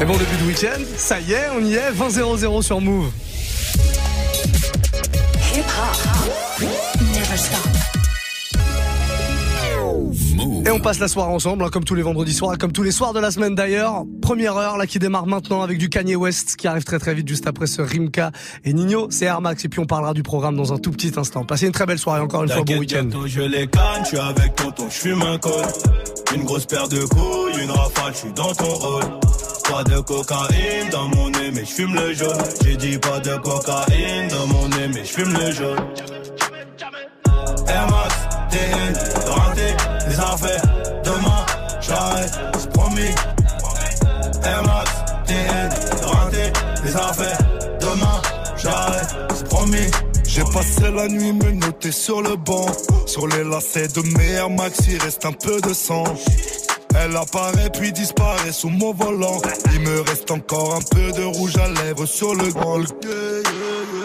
Et 0.00 0.04
bon 0.04 0.16
début 0.16 0.36
de 0.40 0.46
week-end, 0.46 0.80
ça 0.96 1.20
y 1.20 1.32
est, 1.32 1.48
on 1.56 1.64
y 1.64 1.74
est, 1.74 1.90
20-0-0 1.90 2.62
sur 2.62 2.80
Move. 2.80 3.10
On 10.72 10.80
passe 10.80 10.98
la 10.98 11.08
soirée 11.08 11.32
ensemble, 11.32 11.64
hein, 11.64 11.68
comme 11.70 11.84
tous 11.84 11.94
les 11.94 12.02
vendredis 12.02 12.32
soirs, 12.32 12.56
comme 12.58 12.72
tous 12.72 12.82
les 12.82 12.92
soirs 12.92 13.12
de 13.12 13.20
la 13.20 13.30
semaine 13.30 13.54
d'ailleurs. 13.54 14.04
Première 14.22 14.56
heure, 14.56 14.78
là, 14.78 14.86
qui 14.86 14.98
démarre 14.98 15.26
maintenant 15.26 15.62
avec 15.62 15.78
du 15.78 15.88
Kanye 15.88 16.16
West, 16.16 16.56
qui 16.56 16.66
arrive 16.66 16.84
très 16.84 16.98
très 16.98 17.14
vite 17.14 17.28
juste 17.28 17.46
après 17.46 17.66
ce 17.66 17.82
Rimka 17.82 18.32
et 18.64 18.72
Nino. 18.72 19.08
C'est 19.10 19.26
Air 19.26 19.40
Max, 19.40 19.64
et 19.64 19.68
puis 19.68 19.80
on 19.80 19.86
parlera 19.86 20.14
du 20.14 20.22
programme 20.22 20.56
dans 20.56 20.72
un 20.72 20.78
tout 20.78 20.90
petit 20.90 21.12
instant. 21.16 21.44
Passez 21.44 21.66
une 21.66 21.72
très 21.72 21.86
belle 21.86 21.98
soirée, 21.98 22.20
encore 22.20 22.44
une 22.44 22.48
fois, 22.48 22.62
bon 22.62 22.78
week-end. 22.78 23.08
je 23.26 23.42
les 23.42 23.66
canne, 23.66 24.02
je 24.02 24.08
suis 24.08 24.18
avec 24.18 24.54
tonton, 24.56 24.84
je 24.88 24.94
fume 24.94 25.22
un 25.22 25.38
col. 25.38 25.52
Une 26.34 26.44
grosse 26.44 26.64
paire 26.64 26.88
de 26.88 27.04
couilles, 27.04 27.62
une 27.62 27.70
rafale, 27.70 28.12
je 28.14 28.18
suis 28.18 28.32
dans 28.32 28.52
ton 28.54 28.64
rôle. 28.64 29.04
Pas 29.70 29.84
de 29.84 30.00
cocaïne 30.00 30.90
dans 30.90 31.08
mon 31.08 31.30
nez, 31.30 31.50
mais 31.52 31.64
je 31.64 31.70
fume 31.70 31.94
le 31.94 32.14
jaune. 32.14 32.42
J'ai 32.64 32.76
dit 32.76 32.98
pas 32.98 33.20
de 33.20 33.36
cocaïne 33.36 34.28
dans 34.28 34.46
mon 34.46 34.68
nez, 34.68 34.88
mais 34.94 35.04
je 35.04 35.10
fume 35.10 35.32
le 35.32 35.50
jaune. 35.52 35.78
Air 37.68 37.86
Max, 37.90 38.14
TN, 38.50 39.30
rentré, 39.30 39.76
les 40.08 40.18
affaires. 40.18 40.62
Demain, 41.04 41.46
j'arrête, 41.80 42.32
c'est 42.58 42.70
promis. 42.70 43.14
Air 44.44 44.84
TN, 45.26 45.70
rentré, 46.04 46.52
les 46.84 46.96
affaires. 46.96 47.38
Demain, 47.80 48.22
j'arrête, 48.56 49.16
c'est 49.34 49.48
promis. 49.48 49.90
J'ai 50.24 50.44
passé 50.44 50.90
la 50.94 51.08
nuit 51.08 51.32
me 51.32 51.50
noter 51.52 51.92
sur 51.92 52.22
le 52.22 52.36
banc. 52.36 52.66
Sur 53.06 53.26
les 53.26 53.44
lacets 53.44 53.88
de 53.88 54.02
mes 54.16 54.30
Air 54.32 54.50
Max, 54.50 54.78
il 54.88 54.98
reste 54.98 55.26
un 55.26 55.32
peu 55.32 55.60
de 55.60 55.74
sang. 55.74 56.04
Elle 56.94 57.16
apparaît 57.16 57.70
puis 57.70 57.92
disparaît 57.92 58.52
sous 58.52 58.68
mon 58.68 58.92
volant. 58.92 59.40
Il 59.74 59.80
me 59.80 60.00
reste 60.00 60.30
encore 60.30 60.74
un 60.74 60.82
peu 60.90 61.12
de 61.12 61.24
rouge 61.24 61.56
à 61.56 61.68
lèvres 61.68 62.06
sur 62.06 62.34
le 62.34 62.50
grand. 62.52 62.80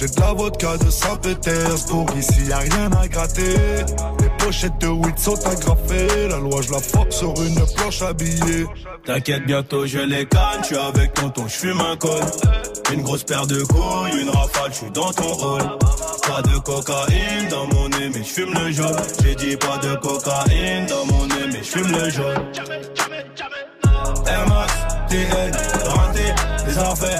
J'ai 0.00 0.06
de 0.06 0.18
la 0.18 0.32
vodka 0.32 0.78
de 0.78 0.90
Saint-Pétersbourg. 0.90 2.06
Ici, 2.16 2.46
y 2.48 2.52
a 2.52 2.58
rien 2.60 2.90
à 2.92 3.06
gratter. 3.06 3.84
Les 4.18 4.30
pochettes 4.38 4.78
de 4.80 4.86
weed 4.86 5.18
sont 5.18 5.46
agrafées. 5.46 6.26
La 6.26 6.38
loi, 6.38 6.62
je 6.62 6.72
la 6.72 6.78
force 6.78 7.18
sur 7.18 7.34
une 7.42 7.60
planche 7.76 8.00
habillée. 8.00 8.64
T'inquiète, 9.04 9.44
bientôt 9.44 9.84
je 9.84 9.98
les 9.98 10.24
canne. 10.24 10.64
Suis 10.64 10.78
avec 10.78 11.12
tonton, 11.12 11.46
je 11.46 11.54
fume 11.54 11.82
un 11.82 11.98
col. 11.98 12.22
Une 12.94 13.02
grosse 13.02 13.24
paire 13.24 13.46
de 13.46 13.62
couilles, 13.64 14.22
une 14.22 14.30
rafale, 14.30 14.70
je 14.72 14.76
suis 14.76 14.90
dans 14.90 15.12
ton 15.12 15.34
rôle. 15.34 15.68
Pas 16.26 16.40
de 16.40 16.58
cocaïne 16.60 17.48
dans 17.50 17.66
mon 17.66 17.90
nez, 17.90 18.08
mais 18.14 18.24
je 18.24 18.32
fume 18.32 18.54
le 18.54 18.72
jaune. 18.72 18.96
J'ai 19.22 19.34
dit 19.34 19.56
pas 19.58 19.76
de 19.76 19.96
cocaïne 19.96 20.86
dans 20.86 21.04
mon 21.12 21.26
nez, 21.26 21.46
mais 21.52 21.58
je 21.62 21.78
fume 21.78 21.92
le 21.92 22.08
jaune. 22.08 22.52
Air 24.26 24.48
Max, 24.48 24.72
TN, 25.10 25.52
les 26.66 26.78
affaires. 26.78 27.19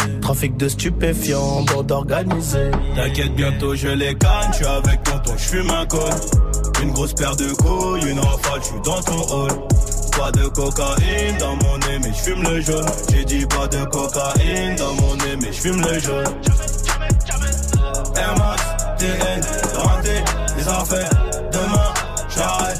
Trafic 0.31 0.55
de 0.55 0.69
stupéfiants, 0.69 1.61
bande 1.63 1.91
organisée. 1.91 2.71
T'inquiète, 2.95 3.35
bientôt 3.35 3.75
je 3.75 3.89
les 3.89 4.15
canne, 4.15 4.53
suis 4.53 4.65
avec 4.65 5.03
tonton, 5.03 5.33
je 5.35 5.43
fume 5.43 5.69
un 5.69 5.85
col. 5.85 6.09
Une 6.81 6.91
grosse 6.93 7.13
paire 7.13 7.35
de 7.35 7.51
couilles, 7.55 8.09
une 8.09 8.17
rafale, 8.17 8.61
je 8.61 8.67
suis 8.67 8.81
dans 8.81 9.01
ton 9.01 9.35
hall. 9.35 9.51
Pas 10.17 10.31
de 10.31 10.47
cocaïne 10.47 11.37
dans 11.37 11.57
mon 11.57 11.77
nez, 11.79 11.99
mais 12.01 12.13
je 12.13 12.31
fume 12.31 12.43
le 12.43 12.61
jaune. 12.61 12.85
J'ai 13.11 13.25
dit 13.25 13.45
pas 13.45 13.67
de 13.67 13.83
cocaïne 13.83 14.75
dans 14.77 14.93
mon 14.93 15.15
nez, 15.17 15.35
mais 15.41 15.51
je 15.51 15.59
fume 15.59 15.81
le 15.81 15.99
jaune. 15.99 16.23
Air 18.15 18.35
Max, 18.37 18.63
TN, 18.99 19.41
les 20.57 20.67
affaires. 20.69 21.09
Demain, 21.51 21.93
j'arrête, 22.33 22.79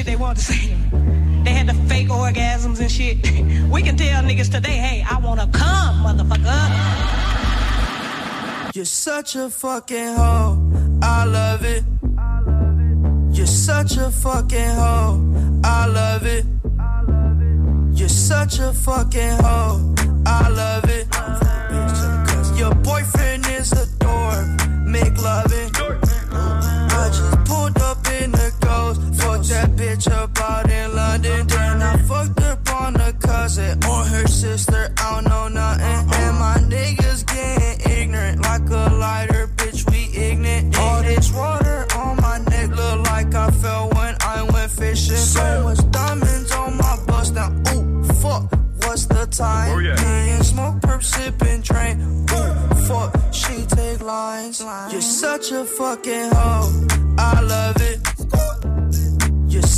Shit 0.00 0.06
they 0.06 0.16
want 0.16 0.38
to 0.38 0.44
say. 0.44 0.74
They 1.44 1.52
had 1.52 1.68
the 1.68 1.74
fake 1.88 2.08
orgasms 2.08 2.80
and 2.80 2.90
shit. 2.90 3.18
We 3.70 3.82
can 3.82 3.96
tell 3.96 4.22
niggas 4.24 4.50
today, 4.50 4.78
hey, 4.86 5.04
I 5.08 5.18
wanna 5.20 5.48
come, 5.52 5.94
motherfucker. 6.04 6.62
You're 8.74 8.84
such 8.84 9.36
a 9.36 9.48
fucking 9.48 10.14
hoe. 10.16 10.58
I 11.02 11.24
love 11.24 11.64
it. 11.64 11.84
You're 13.36 13.46
such 13.46 13.96
a 13.96 14.10
fucking 14.10 14.74
hoe. 14.80 15.60
I 15.64 15.86
love 15.86 16.26
it. 16.26 16.44
I 16.78 17.02
love 17.02 17.42
it. 17.42 17.98
You're 17.98 18.08
such 18.08 18.58
a 18.58 18.72
fucking 18.72 19.36
hoe. 19.44 19.94
I 20.26 20.48
love 20.48 20.86
it. 20.98 21.06
Your 22.58 22.74
boyfriend 22.74 23.46
is 23.46 23.72
a 23.72 23.86
dork. 23.98 24.48
Make 24.84 25.16
loving. 25.22 25.59
I 25.59 25.59
that 29.60 29.70
bitch 29.76 30.10
up 30.10 30.38
out 30.40 30.70
in 30.70 30.94
London. 30.94 31.46
Then 31.46 31.82
I 31.82 31.96
fucked 32.08 32.40
up 32.40 32.74
on 32.80 32.96
a 32.96 33.12
cousin 33.12 33.72
or 33.84 34.04
her 34.04 34.26
sister. 34.26 34.92
I 34.96 35.14
don't 35.14 35.24
know 35.24 35.48
nothing. 35.48 35.98
And 36.20 36.38
my 36.38 36.56
niggas 36.74 37.26
getting 37.26 37.92
ignorant 37.98 38.42
like 38.42 38.66
a 38.70 38.94
lighter. 38.94 39.48
Bitch, 39.56 39.90
we 39.90 40.00
ignorant. 40.18 40.76
All 40.78 41.02
this 41.02 41.32
water 41.32 41.86
on 41.96 42.16
my 42.20 42.38
neck 42.50 42.70
look 42.70 43.06
like 43.12 43.34
I 43.34 43.50
fell 43.50 43.90
when 43.90 44.14
I 44.20 44.42
went 44.52 44.70
fishing. 44.70 45.16
So 45.16 45.64
much 45.64 45.90
diamonds 45.90 46.52
on 46.52 46.76
my 46.76 46.96
bust 47.06 47.34
now. 47.34 47.50
Ooh, 47.72 48.04
fuck. 48.22 48.44
What's 48.84 49.06
the 49.06 49.26
time? 49.26 49.72
Oh, 49.72 49.78
yeah. 49.78 49.96
Me 49.96 50.30
and 50.36 50.44
smoke, 50.44 50.76
perp, 50.80 51.02
sipping, 51.02 51.62
train. 51.62 52.26
Ooh, 52.32 52.74
fuck. 52.88 53.10
She 53.32 53.66
take 53.66 54.00
lines. 54.00 54.60
You're 54.90 55.02
such 55.02 55.52
a 55.52 55.64
fucking 55.64 56.30
hoe. 56.32 56.86
I 57.18 57.40
love 57.40 57.76
it. 57.80 57.98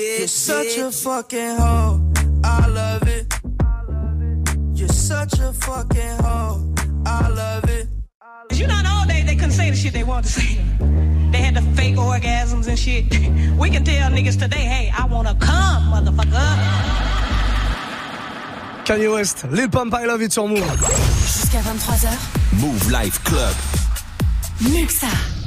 You're 0.00 0.28
such 0.28 0.78
a 0.78 0.90
fucking 0.90 1.56
hoe. 1.56 2.00
I 2.42 2.66
love 2.68 3.06
it. 3.06 3.26
You're 4.72 4.88
such 4.88 5.38
a 5.38 5.52
fucking 5.52 6.16
hoe. 6.24 6.72
I 7.04 7.28
love 7.28 7.64
it. 7.68 7.86
You 8.52 8.66
know, 8.66 8.78
in 8.78 8.84
the 8.84 8.90
old 8.98 9.08
they 9.10 9.34
couldn't 9.34 9.50
say 9.50 9.68
the 9.70 9.76
shit 9.76 9.92
they 9.92 10.04
wanted 10.04 10.24
to 10.24 10.40
say. 10.40 10.56
They 11.32 11.38
had 11.38 11.54
the 11.54 11.62
fake 11.76 11.96
orgasms 11.96 12.66
and 12.66 12.78
shit. 12.78 13.04
We 13.58 13.68
can 13.68 13.84
tell 13.84 14.10
niggas 14.10 14.38
today, 14.38 14.64
hey, 14.64 14.92
I 14.96 15.04
wanna 15.04 15.34
come, 15.34 15.92
motherfucker. 15.92 16.48
Kanye 18.86 19.12
West, 19.12 19.44
Lil 19.50 19.68
Pump, 19.68 19.92
I 19.94 20.06
Love 20.06 20.22
It 20.22 20.32
sur 20.32 20.48
Move. 20.48 20.64
Jusqu'à 21.26 21.60
23h. 21.60 22.10
Move 22.54 22.90
Life 22.90 23.22
Club. 23.22 23.54
Muxa. 24.60 25.39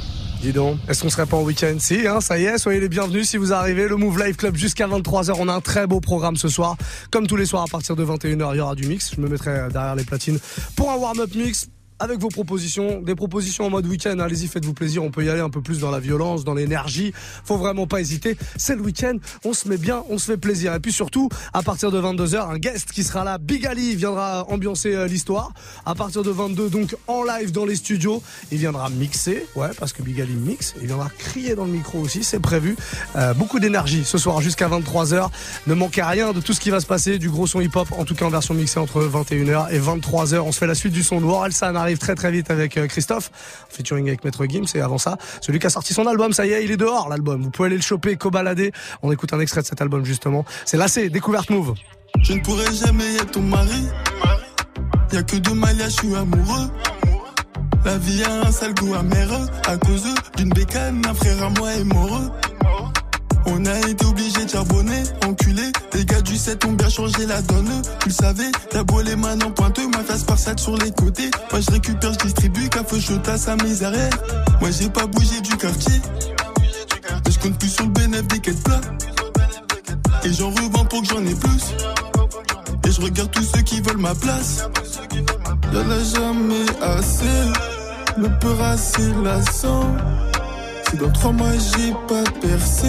Dis 0.44 0.52
donc, 0.52 0.76
est-ce 0.90 1.02
qu'on 1.02 1.08
serait 1.08 1.24
pas 1.24 1.38
en 1.38 1.42
week-end? 1.42 1.76
Si, 1.78 2.06
hein, 2.06 2.20
ça 2.20 2.38
y 2.38 2.44
est, 2.44 2.58
soyez 2.58 2.78
les 2.78 2.90
bienvenus 2.90 3.26
si 3.26 3.38
vous 3.38 3.54
arrivez. 3.54 3.88
Le 3.88 3.96
Move 3.96 4.22
Live 4.22 4.36
Club 4.36 4.56
jusqu'à 4.56 4.86
23h. 4.86 5.36
On 5.38 5.48
a 5.48 5.54
un 5.54 5.62
très 5.62 5.86
beau 5.86 6.00
programme 6.00 6.36
ce 6.36 6.48
soir. 6.48 6.76
Comme 7.10 7.26
tous 7.26 7.36
les 7.36 7.46
soirs 7.46 7.62
à 7.62 7.66
partir 7.66 7.96
de 7.96 8.04
21h, 8.04 8.50
il 8.52 8.58
y 8.58 8.60
aura 8.60 8.74
du 8.74 8.86
mix. 8.86 9.14
Je 9.16 9.22
me 9.22 9.28
mettrai 9.30 9.52
derrière 9.72 9.94
les 9.94 10.04
platines 10.04 10.38
pour 10.76 10.90
un 10.90 10.96
warm-up 10.96 11.34
mix 11.34 11.70
avec 12.04 12.20
vos 12.20 12.28
propositions, 12.28 13.00
des 13.00 13.14
propositions 13.14 13.64
en 13.66 13.70
mode 13.70 13.86
week-end. 13.86 14.18
Allez-y, 14.18 14.46
faites-vous 14.46 14.74
plaisir. 14.74 15.02
On 15.02 15.10
peut 15.10 15.24
y 15.24 15.30
aller 15.30 15.40
un 15.40 15.50
peu 15.50 15.62
plus 15.62 15.78
dans 15.78 15.90
la 15.90 16.00
violence, 16.00 16.44
dans 16.44 16.54
l'énergie. 16.54 17.12
Faut 17.44 17.56
vraiment 17.56 17.86
pas 17.86 18.00
hésiter. 18.00 18.36
C'est 18.56 18.76
le 18.76 18.82
week-end. 18.82 19.16
On 19.44 19.54
se 19.54 19.68
met 19.68 19.78
bien, 19.78 20.04
on 20.10 20.18
se 20.18 20.26
fait 20.26 20.36
plaisir. 20.36 20.74
Et 20.74 20.80
puis 20.80 20.92
surtout, 20.92 21.28
à 21.52 21.62
partir 21.62 21.90
de 21.90 22.00
22h, 22.00 22.50
un 22.50 22.58
guest 22.58 22.92
qui 22.92 23.02
sera 23.02 23.24
là, 23.24 23.38
Big 23.38 23.66
Ali, 23.66 23.96
viendra 23.96 24.44
ambiancer 24.50 24.94
euh, 24.94 25.06
l'histoire. 25.06 25.52
À 25.86 25.94
partir 25.94 26.22
de 26.22 26.30
22, 26.30 26.68
donc 26.68 26.94
en 27.06 27.24
live 27.24 27.52
dans 27.52 27.64
les 27.64 27.76
studios, 27.76 28.22
il 28.52 28.58
viendra 28.58 28.90
mixer. 28.90 29.46
Ouais, 29.56 29.70
parce 29.78 29.92
que 29.92 30.02
Big 30.02 30.20
Ali 30.20 30.34
mixe. 30.34 30.74
Il 30.80 30.88
viendra 30.88 31.08
crier 31.18 31.54
dans 31.54 31.64
le 31.64 31.72
micro 31.72 31.98
aussi. 32.00 32.22
C'est 32.22 32.40
prévu. 32.40 32.76
Euh, 33.16 33.34
beaucoup 33.34 33.60
d'énergie 33.60 34.04
ce 34.04 34.18
soir 34.18 34.40
jusqu'à 34.40 34.68
23h. 34.68 35.28
Ne 35.66 35.74
manquez 35.74 36.02
rien 36.02 36.32
de 36.32 36.40
tout 36.40 36.52
ce 36.52 36.60
qui 36.60 36.70
va 36.70 36.80
se 36.80 36.86
passer, 36.86 37.18
du 37.18 37.30
gros 37.30 37.46
son 37.46 37.60
hip-hop, 37.60 37.88
en 37.96 38.04
tout 38.04 38.14
cas 38.14 38.26
en 38.26 38.30
version 38.30 38.54
mixée 38.54 38.78
entre 38.78 39.02
21h 39.02 39.72
et 39.72 39.80
23h. 39.80 40.40
On 40.40 40.52
se 40.52 40.58
fait 40.58 40.66
la 40.66 40.74
suite 40.74 40.92
du 40.92 41.02
son 41.02 41.20
noir. 41.20 41.46
Elsa 41.46 41.68
arrive 41.68 41.93
très 41.98 42.14
très 42.14 42.30
vite 42.30 42.50
avec 42.50 42.76
euh, 42.76 42.86
Christophe, 42.86 43.30
featuring 43.68 44.08
avec 44.08 44.24
Maître 44.24 44.44
Gims 44.46 44.66
et 44.74 44.80
avant 44.80 44.98
ça, 44.98 45.16
celui 45.40 45.58
qui 45.58 45.66
a 45.66 45.70
sorti 45.70 45.94
son 45.94 46.06
album, 46.06 46.32
ça 46.32 46.46
y 46.46 46.52
est, 46.52 46.64
il 46.64 46.70
est 46.70 46.76
dehors 46.76 47.08
l'album. 47.08 47.42
Vous 47.42 47.50
pouvez 47.50 47.66
aller 47.66 47.76
le 47.76 47.82
choper, 47.82 48.16
co-balader. 48.16 48.72
On 49.02 49.12
écoute 49.12 49.32
un 49.32 49.40
extrait 49.40 49.62
de 49.62 49.66
cet 49.66 49.80
album 49.80 50.04
justement. 50.04 50.44
C'est 50.64 50.76
Lacé, 50.76 51.10
découverte 51.10 51.50
move. 51.50 51.74
Je 52.22 52.32
ne 52.34 52.40
pourrai 52.40 52.72
jamais 52.72 53.14
être 53.16 53.32
ton 53.32 53.42
mari. 53.42 53.84
Y 55.12 55.16
a 55.16 55.22
que 55.22 55.36
deux 55.36 55.54
malias, 55.54 55.88
je 55.88 56.06
suis 56.06 56.14
amoureux. 56.14 56.70
La 57.84 57.98
vie 57.98 58.22
a 58.24 58.48
un 58.48 58.52
sale 58.52 58.74
goût 58.74 58.94
à 58.94 59.76
cause 59.76 60.04
d'une 60.36 60.48
bécane, 60.48 61.04
un 61.06 61.14
frère 61.14 61.42
à 61.42 61.50
moi 61.50 61.72
est. 61.74 61.84
On 63.46 63.66
a 63.66 63.78
été 63.88 64.04
obligé 64.06 64.44
de 64.44 64.50
charbonner, 64.50 65.02
enculé. 65.26 65.72
Les 65.92 66.04
gars 66.04 66.20
du 66.22 66.36
7 66.36 66.64
ont 66.64 66.72
bien 66.72 66.88
changé 66.88 67.26
la 67.26 67.42
donne. 67.42 67.82
Tu 68.00 68.08
le 68.08 68.14
savais, 68.14 68.50
t'as 68.70 68.82
beau 68.82 69.00
les 69.02 69.16
mains 69.16 69.38
en 69.40 69.50
pointeux, 69.50 69.88
ma 69.88 70.02
face 70.02 70.22
par 70.24 70.38
sac 70.38 70.58
sur 70.58 70.76
les 70.78 70.90
côtés. 70.90 71.30
Moi 71.50 71.60
je 71.60 71.70
récupère, 71.70 72.12
je 72.14 72.18
distribue, 72.18 72.68
café 72.68 73.00
chaud 73.00 73.20
à 73.26 73.36
sa 73.36 73.56
misère. 73.56 73.92
Moi 74.60 74.70
j'ai 74.70 74.88
pas 74.88 75.06
bougé 75.06 75.40
du 75.40 75.56
quartier. 75.56 76.00
Je 77.28 77.38
compte 77.38 77.58
plus 77.58 77.68
sur 77.68 77.84
le 77.84 77.90
bénéfice 77.90 78.28
des 78.28 78.38
quêtes 78.40 78.62
plats. 78.62 78.80
Et 80.24 80.32
j'en 80.32 80.50
revends 80.50 80.84
pour 80.86 81.02
que 81.02 81.08
j'en 81.08 81.24
ai 81.24 81.34
plus. 81.34 81.74
Et 82.86 82.90
je 82.90 83.00
regarde 83.00 83.30
tous 83.30 83.42
ceux 83.44 83.62
qui 83.62 83.80
veulent 83.80 83.98
ma 83.98 84.14
place. 84.14 84.64
Y'en 85.72 85.90
a 85.90 86.02
jamais 86.02 86.66
assez. 86.80 87.24
Le 88.16 88.28
peur 88.38 88.62
assez 88.62 89.12
lassant. 89.22 89.94
Si 90.88 90.96
dans 90.96 91.10
trois 91.10 91.32
mois 91.32 91.50
j'ai 91.52 91.92
pas 92.08 92.22
percé, 92.40 92.88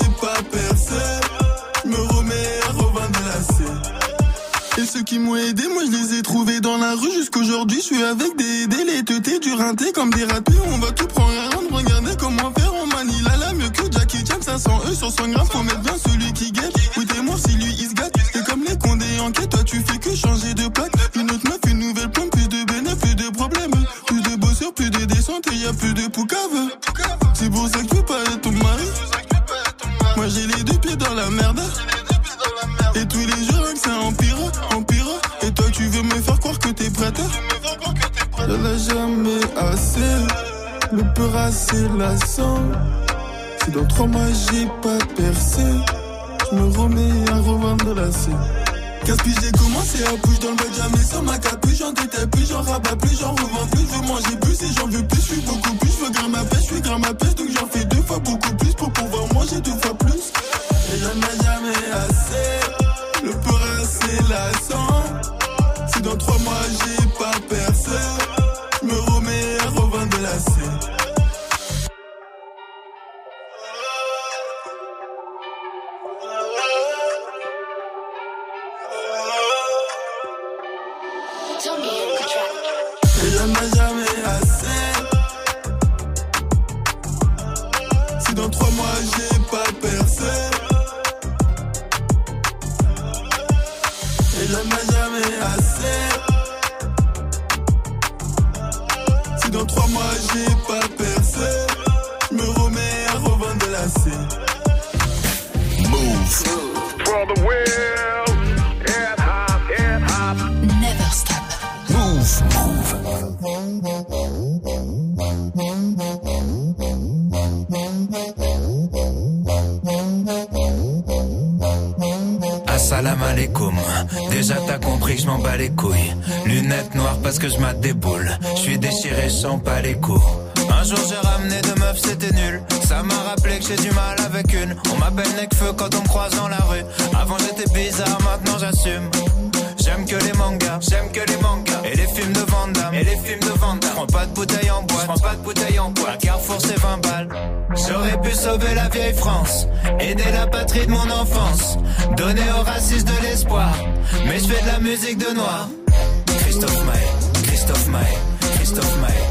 ceux 4.91 5.03
qui 5.03 5.19
m'ont 5.19 5.37
aidé, 5.37 5.63
moi 5.69 5.83
je 5.85 5.91
les 5.91 6.19
ai 6.19 6.21
trouvés 6.21 6.59
dans 6.59 6.77
la 6.77 6.95
rue 6.95 7.11
jusqu'aujourd'hui. 7.11 7.77
Je 7.77 7.95
suis 7.95 8.03
avec 8.03 8.35
des 8.35 8.67
délais, 8.67 9.03
teutés, 9.03 9.39
du 9.39 9.53
rinté 9.53 9.93
comme 9.93 10.09
des 10.09 10.25
ratés. 10.25 10.53
On 10.65 10.77
va 10.79 10.91
tout 10.91 11.07
prendre 11.07 11.31
à 11.31 11.55
rendre, 11.55 11.71
regardez 11.71 12.11
comment 12.19 12.51
faire. 12.51 12.73
On 12.73 12.87
manie 12.87 13.21
la 13.23 13.37
la 13.37 13.53
mieux 13.53 13.69
que 13.69 13.83
Jackie 13.89 14.25
Chan, 14.27 14.41
500 14.41 14.81
E 14.89 14.93
sur 14.93 15.09
100 15.09 15.29
grammes. 15.29 15.47
Faut 15.49 15.63
mettre 15.63 15.79
bien 15.79 15.95
celui 16.05 16.33
qui 16.33 16.51
guette. 16.51 16.73
Oui, 16.97 17.05
t'es 17.05 17.21
mort 17.21 17.37
si 17.37 17.53
lui 17.53 17.73
il 17.79 17.89
se 17.89 17.93
gâte. 17.93 18.13
C'est 18.33 18.43
comme 18.43 18.63
les 18.67 18.77
condés 18.77 19.19
en 19.21 19.31
toi 19.31 19.63
tu 19.63 19.77
fais 19.79 19.97
que 19.97 20.13
changer 20.13 20.53
de 20.53 20.67
plaque. 20.67 20.91
Une 21.15 21.31
autre 21.31 21.47
meuf, 21.47 21.59
une 21.67 21.79
nouvelle 21.79 22.11
pompe, 22.11 22.31
plus 22.31 22.49
de 22.49 22.63
bénéfices, 22.65 22.99
plus 22.99 23.15
de 23.15 23.29
problèmes. 23.29 23.71
Plus 24.07 24.21
de 24.21 24.35
bosseurs, 24.35 24.73
plus 24.73 24.89
de 24.89 25.05
descentes 25.05 25.47
et 25.53 25.55
y 25.55 25.65
a 25.67 25.73
plus 25.73 25.93
de 25.93 26.07
poucave. 26.07 26.57
C'est 27.33 27.49
pour 27.49 27.67
ça 27.69 27.79
que 27.79 27.95
tu 27.95 28.03
pas 28.03 28.19
être 28.23 28.41
ton 28.41 28.51
mari. 28.51 28.87
Moi 30.17 30.27
j'ai 30.27 30.47
les 30.47 30.63
deux 30.63 30.77
pieds 30.79 30.97
dans 30.97 31.13
la 31.13 31.29
merde. 31.29 31.50
Le 41.11 41.13
peur 41.13 41.35
assez 41.35 41.87
lassant. 41.97 42.59
Si 43.63 43.71
dans 43.71 43.85
trois 43.85 44.07
mois 44.07 44.21
j'ai 44.51 44.65
pas 44.81 44.97
percé, 45.15 45.61
je 46.51 46.55
me 46.55 46.77
remets 46.77 47.31
à 47.31 47.35
revendre 47.35 47.93
la 47.95 48.11
scène. 48.11 48.37
Que 49.05 49.13
j'ai 49.25 49.51
commencé 49.51 50.03
à 50.03 50.15
bouger 50.23 50.39
dans 50.39 50.51
le 50.51 50.73
jamais 50.77 51.03
sans 51.03 51.23
ma 51.23 51.37
capuche, 51.37 51.77
j'en 51.79 51.91
détaille 51.91 52.27
plus, 52.27 52.47
j'en 52.47 52.61
rabats 52.61 52.95
plus, 52.95 53.19
j'en 53.19 53.31
revends 53.31 53.67
plus, 53.71 53.81
je 53.81 53.95
veux 53.95 54.07
manger 54.07 54.35
plus 54.39 54.61
et 54.61 54.73
j'en 54.77 54.87
veux 54.87 55.03
plus, 55.07 55.21
je 55.21 55.33
suis 55.33 55.41
beaucoup 55.41 55.73
plus, 55.73 55.89
je 55.89 56.05
veux 56.05 56.11
grimper 56.11 56.31
ma 56.31 56.43
pêche, 56.43 56.59
je 56.59 56.73
suis 56.73 56.81
grimper 56.81 57.07
ma 57.07 57.13
pêche, 57.13 57.35
donc 57.35 57.47
j'en 57.49 57.67
fais 57.67 57.85
deux 57.85 58.01
fois 58.03 58.19
beaucoup 58.19 58.55
plus 58.57 58.73
pour 58.73 58.91
pouvoir 58.93 59.33
manger 59.33 59.59
deux 59.61 59.71
fois 59.81 59.97
plus. 59.97 60.31
Et 60.93 60.99
Et 94.41 94.45
a 94.45 94.57
jamais 94.91 95.33
assez. 95.53 95.99
Si 99.37 99.51
dans 99.51 99.65
trois 99.67 99.87
mois 99.89 100.01
j'ai 100.33 100.55
pas 100.67 100.87
percé. 100.97 101.51
Je 102.31 102.35
me 102.37 102.49
remets 102.59 103.05
à 103.09 103.17
revendre 103.19 103.67
la 103.71 103.87
scène. 103.87 104.27
Move. 105.89 106.43
Brother 107.03 107.37
Will, 107.45 108.25
hip 108.87 109.19
hop, 109.19 109.61
hip 109.69 110.01
hop. 110.09 110.37
Never 110.81 111.11
stop. 111.11 111.45
Move. 111.89 112.41
salam 113.03 114.20
Déjà 124.29 124.55
t'as 124.67 124.77
compris 124.77 125.15
que 125.15 125.21
je 125.21 125.27
m'en 125.27 125.39
bats 125.39 125.57
les 125.57 125.69
couilles. 125.69 126.15
Lunettes 126.45 126.95
noires 126.95 127.17
parce 127.23 127.39
que 127.39 127.49
je 127.49 127.57
mate 127.57 127.79
des 127.79 127.93
boules. 127.93 128.29
Je 128.55 128.61
suis 128.61 128.77
déchiré, 128.77 129.29
je 129.29 129.57
pas 129.59 129.81
les 129.81 129.95
coups. 129.95 130.23
Un 130.69 130.83
jour 130.83 130.99
j'ai 131.09 131.27
ramené 131.27 131.61
deux 131.61 131.75
meufs, 131.75 131.99
c'était 131.99 132.33
nul. 132.33 132.61
Ça 132.87 133.03
m'a 133.03 133.15
rappelé 133.29 133.59
que 133.59 133.65
j'ai 133.65 133.75
du 133.77 133.91
mal 133.91 134.19
avec 134.25 134.53
une. 134.53 134.75
On 134.93 134.97
m'appelle 134.97 135.31
Necfeu 135.35 135.73
quand 135.75 135.93
on 135.95 136.01
me 136.01 136.07
croise 136.07 136.35
dans 136.35 136.47
la 136.47 136.57
rue. 136.57 136.83
Avant 137.19 137.37
j'étais 137.39 137.69
bizarre, 137.73 138.17
maintenant 138.23 138.57
j'assume. 138.59 139.09
J'aime 139.91 140.05
que 140.05 140.25
les 140.25 140.33
mangas, 140.33 140.79
j'aime 140.89 141.11
que 141.11 141.19
les 141.19 141.37
mangas. 141.41 141.81
Et 141.83 141.95
les 141.97 142.07
films 142.07 142.31
de 142.31 142.39
Vandam, 142.39 142.93
et 142.93 143.03
les 143.03 143.17
films 143.17 143.41
de 143.41 143.59
Vandam. 143.59 143.91
Prends 143.93 144.07
pas 144.07 144.25
de 144.25 144.33
bouteille 144.33 144.71
en 144.71 144.83
bois, 144.83 145.01
prends 145.05 145.19
pas 145.19 145.35
de 145.35 145.41
bouteille 145.41 145.79
en 145.79 145.91
bois. 145.91 146.15
Carrefour 146.17 146.57
c'est 146.61 146.79
20 146.79 146.97
balles. 147.01 147.27
J'aurais 147.75 148.21
pu 148.21 148.31
sauver 148.31 148.73
la 148.73 148.87
vieille 148.87 149.13
France, 149.13 149.67
aider 149.99 150.31
la 150.31 150.47
patrie 150.47 150.85
de 150.85 150.91
mon 150.91 151.09
enfance, 151.09 151.77
donner 152.15 152.49
aux 152.57 152.63
racistes 152.63 153.05
de 153.05 153.21
l'espoir. 153.21 153.73
Mais 154.25 154.39
je 154.39 154.45
fais 154.45 154.61
de 154.61 154.67
la 154.67 154.79
musique 154.79 155.17
de 155.17 155.35
noir. 155.35 155.67
Christophe 156.39 156.85
Maé, 156.85 157.43
Christophe 157.43 157.87
Maé, 157.87 158.17
Christophe 158.55 158.97
Maé, 159.01 159.30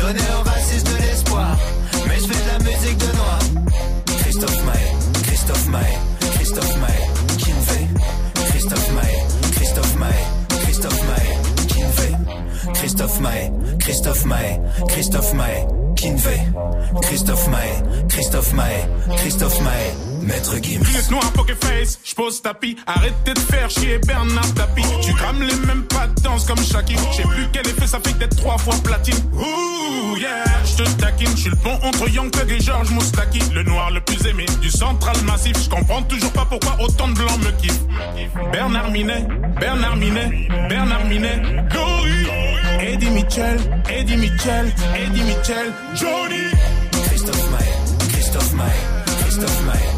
donner 0.00 0.28
aux 0.38 0.48
racistes 0.48 0.86
de 0.86 1.02
l'espoir. 1.02 1.56
Mais 2.06 2.16
je 2.16 2.26
fais 2.26 2.44
de 2.44 2.48
la 2.52 2.70
musique 2.70 2.98
de 2.98 3.16
noir. 3.16 3.38
Christophe 4.22 4.62
Maé, 4.64 4.86
Christophe 5.24 5.68
Maé, 5.68 5.98
Christophe 6.34 6.76
Maé, 6.78 7.00
fait 7.68 7.88
Christophe 8.50 8.90
Maé, 8.92 9.14
Christophe 9.52 9.96
Maé, 9.96 10.20
Christophe 10.62 11.02
Maé, 11.08 11.28
fait 11.92 12.72
Christophe 12.74 13.20
Maé, 13.20 13.52
Christophe 13.78 14.24
Maé, 14.24 14.60
Christophe 14.88 15.34
Maé, 15.34 15.66
fait 16.18 16.42
Christophe 17.02 17.48
Maé, 17.48 18.06
Christophe 18.08 18.52
Maé, 18.54 18.84
Christophe 19.16 19.60
Maé, 19.62 20.07
Maître 20.28 20.56
Gims. 20.62 20.84
Lunettes 20.84 21.10
noires, 21.10 21.32
poker 21.32 21.56
face, 21.56 21.98
j'pose 22.04 22.42
tapis. 22.42 22.76
Arrêtez 22.86 23.32
de 23.32 23.38
faire 23.38 23.70
chier 23.70 23.98
Bernard 24.06 24.52
Tapie. 24.54 24.82
Tu 25.02 25.12
crames 25.14 25.42
les 25.42 25.56
mêmes 25.66 25.84
pas 25.84 26.06
de 26.06 26.20
danse 26.20 26.44
comme 26.44 26.62
Shaki. 26.62 26.94
J'sais 27.12 27.22
plus 27.22 27.48
quel 27.52 27.66
effet 27.66 27.86
ça 27.86 27.98
fait 27.98 28.16
d'être 28.18 28.36
trois 28.36 28.58
fois 28.58 28.74
platine. 28.84 29.16
Ouh, 29.32 30.16
yeah, 30.18 30.44
j'te 30.64 30.84
taquine. 30.98 31.34
J'suis 31.34 31.48
le 31.48 31.56
pont 31.56 31.78
entre 31.82 32.08
Young 32.10 32.30
Thug 32.30 32.50
et 32.50 32.60
George 32.60 32.90
Moustaki. 32.90 33.40
Le 33.54 33.62
noir 33.62 33.90
le 33.90 34.00
plus 34.02 34.24
aimé 34.26 34.44
du 34.60 34.68
central 34.68 35.16
massif. 35.24 35.56
J'comprends 35.64 36.02
toujours 36.02 36.32
pas 36.32 36.46
pourquoi 36.48 36.76
autant 36.80 37.08
de 37.08 37.14
blancs 37.14 37.38
me 37.38 37.50
kiffent. 37.62 37.80
Bernard 38.52 38.90
Minet, 38.90 39.26
Bernard 39.58 39.96
Minet, 39.96 40.48
Bernard 40.68 41.04
Minet. 41.06 41.40
Glory. 41.70 42.28
Eddie 42.80 43.10
Mitchell, 43.10 43.58
Eddie 43.88 44.16
Mitchell, 44.16 44.72
Eddie 44.94 45.22
Mitchell. 45.22 45.72
Johnny. 45.94 46.48
Christophe 47.08 47.50
Maé, 47.50 48.08
Christophe 48.12 48.52
Maé, 48.54 48.64
Christophe 49.20 49.64
Maé, 49.66 49.97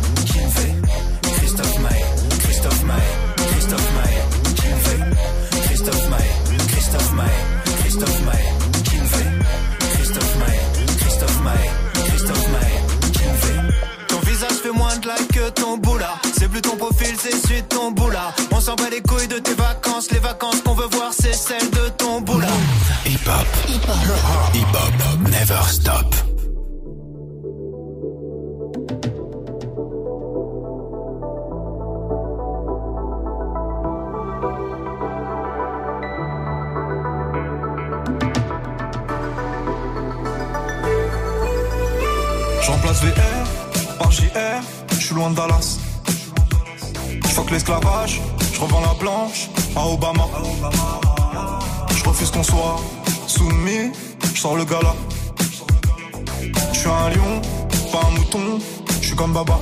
Christophe 6.90 7.12
Maé, 7.12 7.24
Christophe 7.82 8.20
Maé, 8.22 8.82
qui 8.82 8.96
me 8.96 9.04
fait 9.04 9.26
Christophe 9.94 10.36
Maé, 10.38 10.60
Christophe 10.98 11.40
Maé, 11.44 11.70
Christophe 12.04 12.48
Maé, 12.48 13.12
qui 13.12 13.24
me 13.28 13.34
fait 13.36 14.06
Ton 14.08 14.18
visage 14.28 14.58
fait 14.60 14.72
moins 14.72 14.96
de 14.96 15.06
like 15.06 15.28
que 15.28 15.50
ton 15.50 15.76
boula. 15.76 16.14
C'est 16.36 16.48
plus 16.48 16.60
ton 16.60 16.76
profil, 16.76 17.14
c'est 17.16 17.30
celui 17.30 17.62
de 17.62 17.68
ton 17.68 17.92
boula. 17.92 18.34
On 18.50 18.60
s'en 18.60 18.74
bat 18.74 18.90
les 18.90 19.02
couilles 19.02 19.28
de 19.28 19.38
tes 19.38 19.54
vacances. 19.54 20.10
Les 20.10 20.18
vacances 20.18 20.62
qu'on 20.62 20.74
veut 20.74 20.88
voir, 20.90 21.12
c'est 21.16 21.32
celles 21.32 21.70
de 21.70 21.90
ton 21.90 22.22
boula. 22.22 22.48
Hip 23.06 23.20
hop. 23.24 23.46
Hip 23.68 23.88
hop. 23.88 24.54
Hip 24.54 24.66
hop. 24.74 25.30
Never 25.30 25.62
stop. 25.68 26.29
VR 43.00 43.98
par 43.98 44.10
JR, 44.10 44.60
je 44.92 45.06
suis 45.06 45.14
loin 45.14 45.30
de 45.30 45.36
Dallas. 45.36 45.78
Je 47.08 47.28
fuck 47.28 47.50
l'esclavage, 47.50 48.20
je 48.52 48.60
revends 48.60 48.80
la 48.80 48.94
blanche 48.94 49.48
à 49.74 49.86
Obama. 49.86 50.26
Je 51.96 52.04
refuse 52.04 52.30
qu'on 52.30 52.42
soit 52.42 52.76
soumis, 53.26 53.92
je 54.34 54.40
sors 54.40 54.56
le 54.56 54.64
gala. 54.64 54.94
Je 56.72 56.78
suis 56.78 56.88
un 56.88 57.08
lion, 57.10 57.40
pas 57.90 58.00
un 58.06 58.10
mouton, 58.18 58.58
je 59.00 59.06
suis 59.06 59.16
comme 59.16 59.32
Baba. 59.32 59.58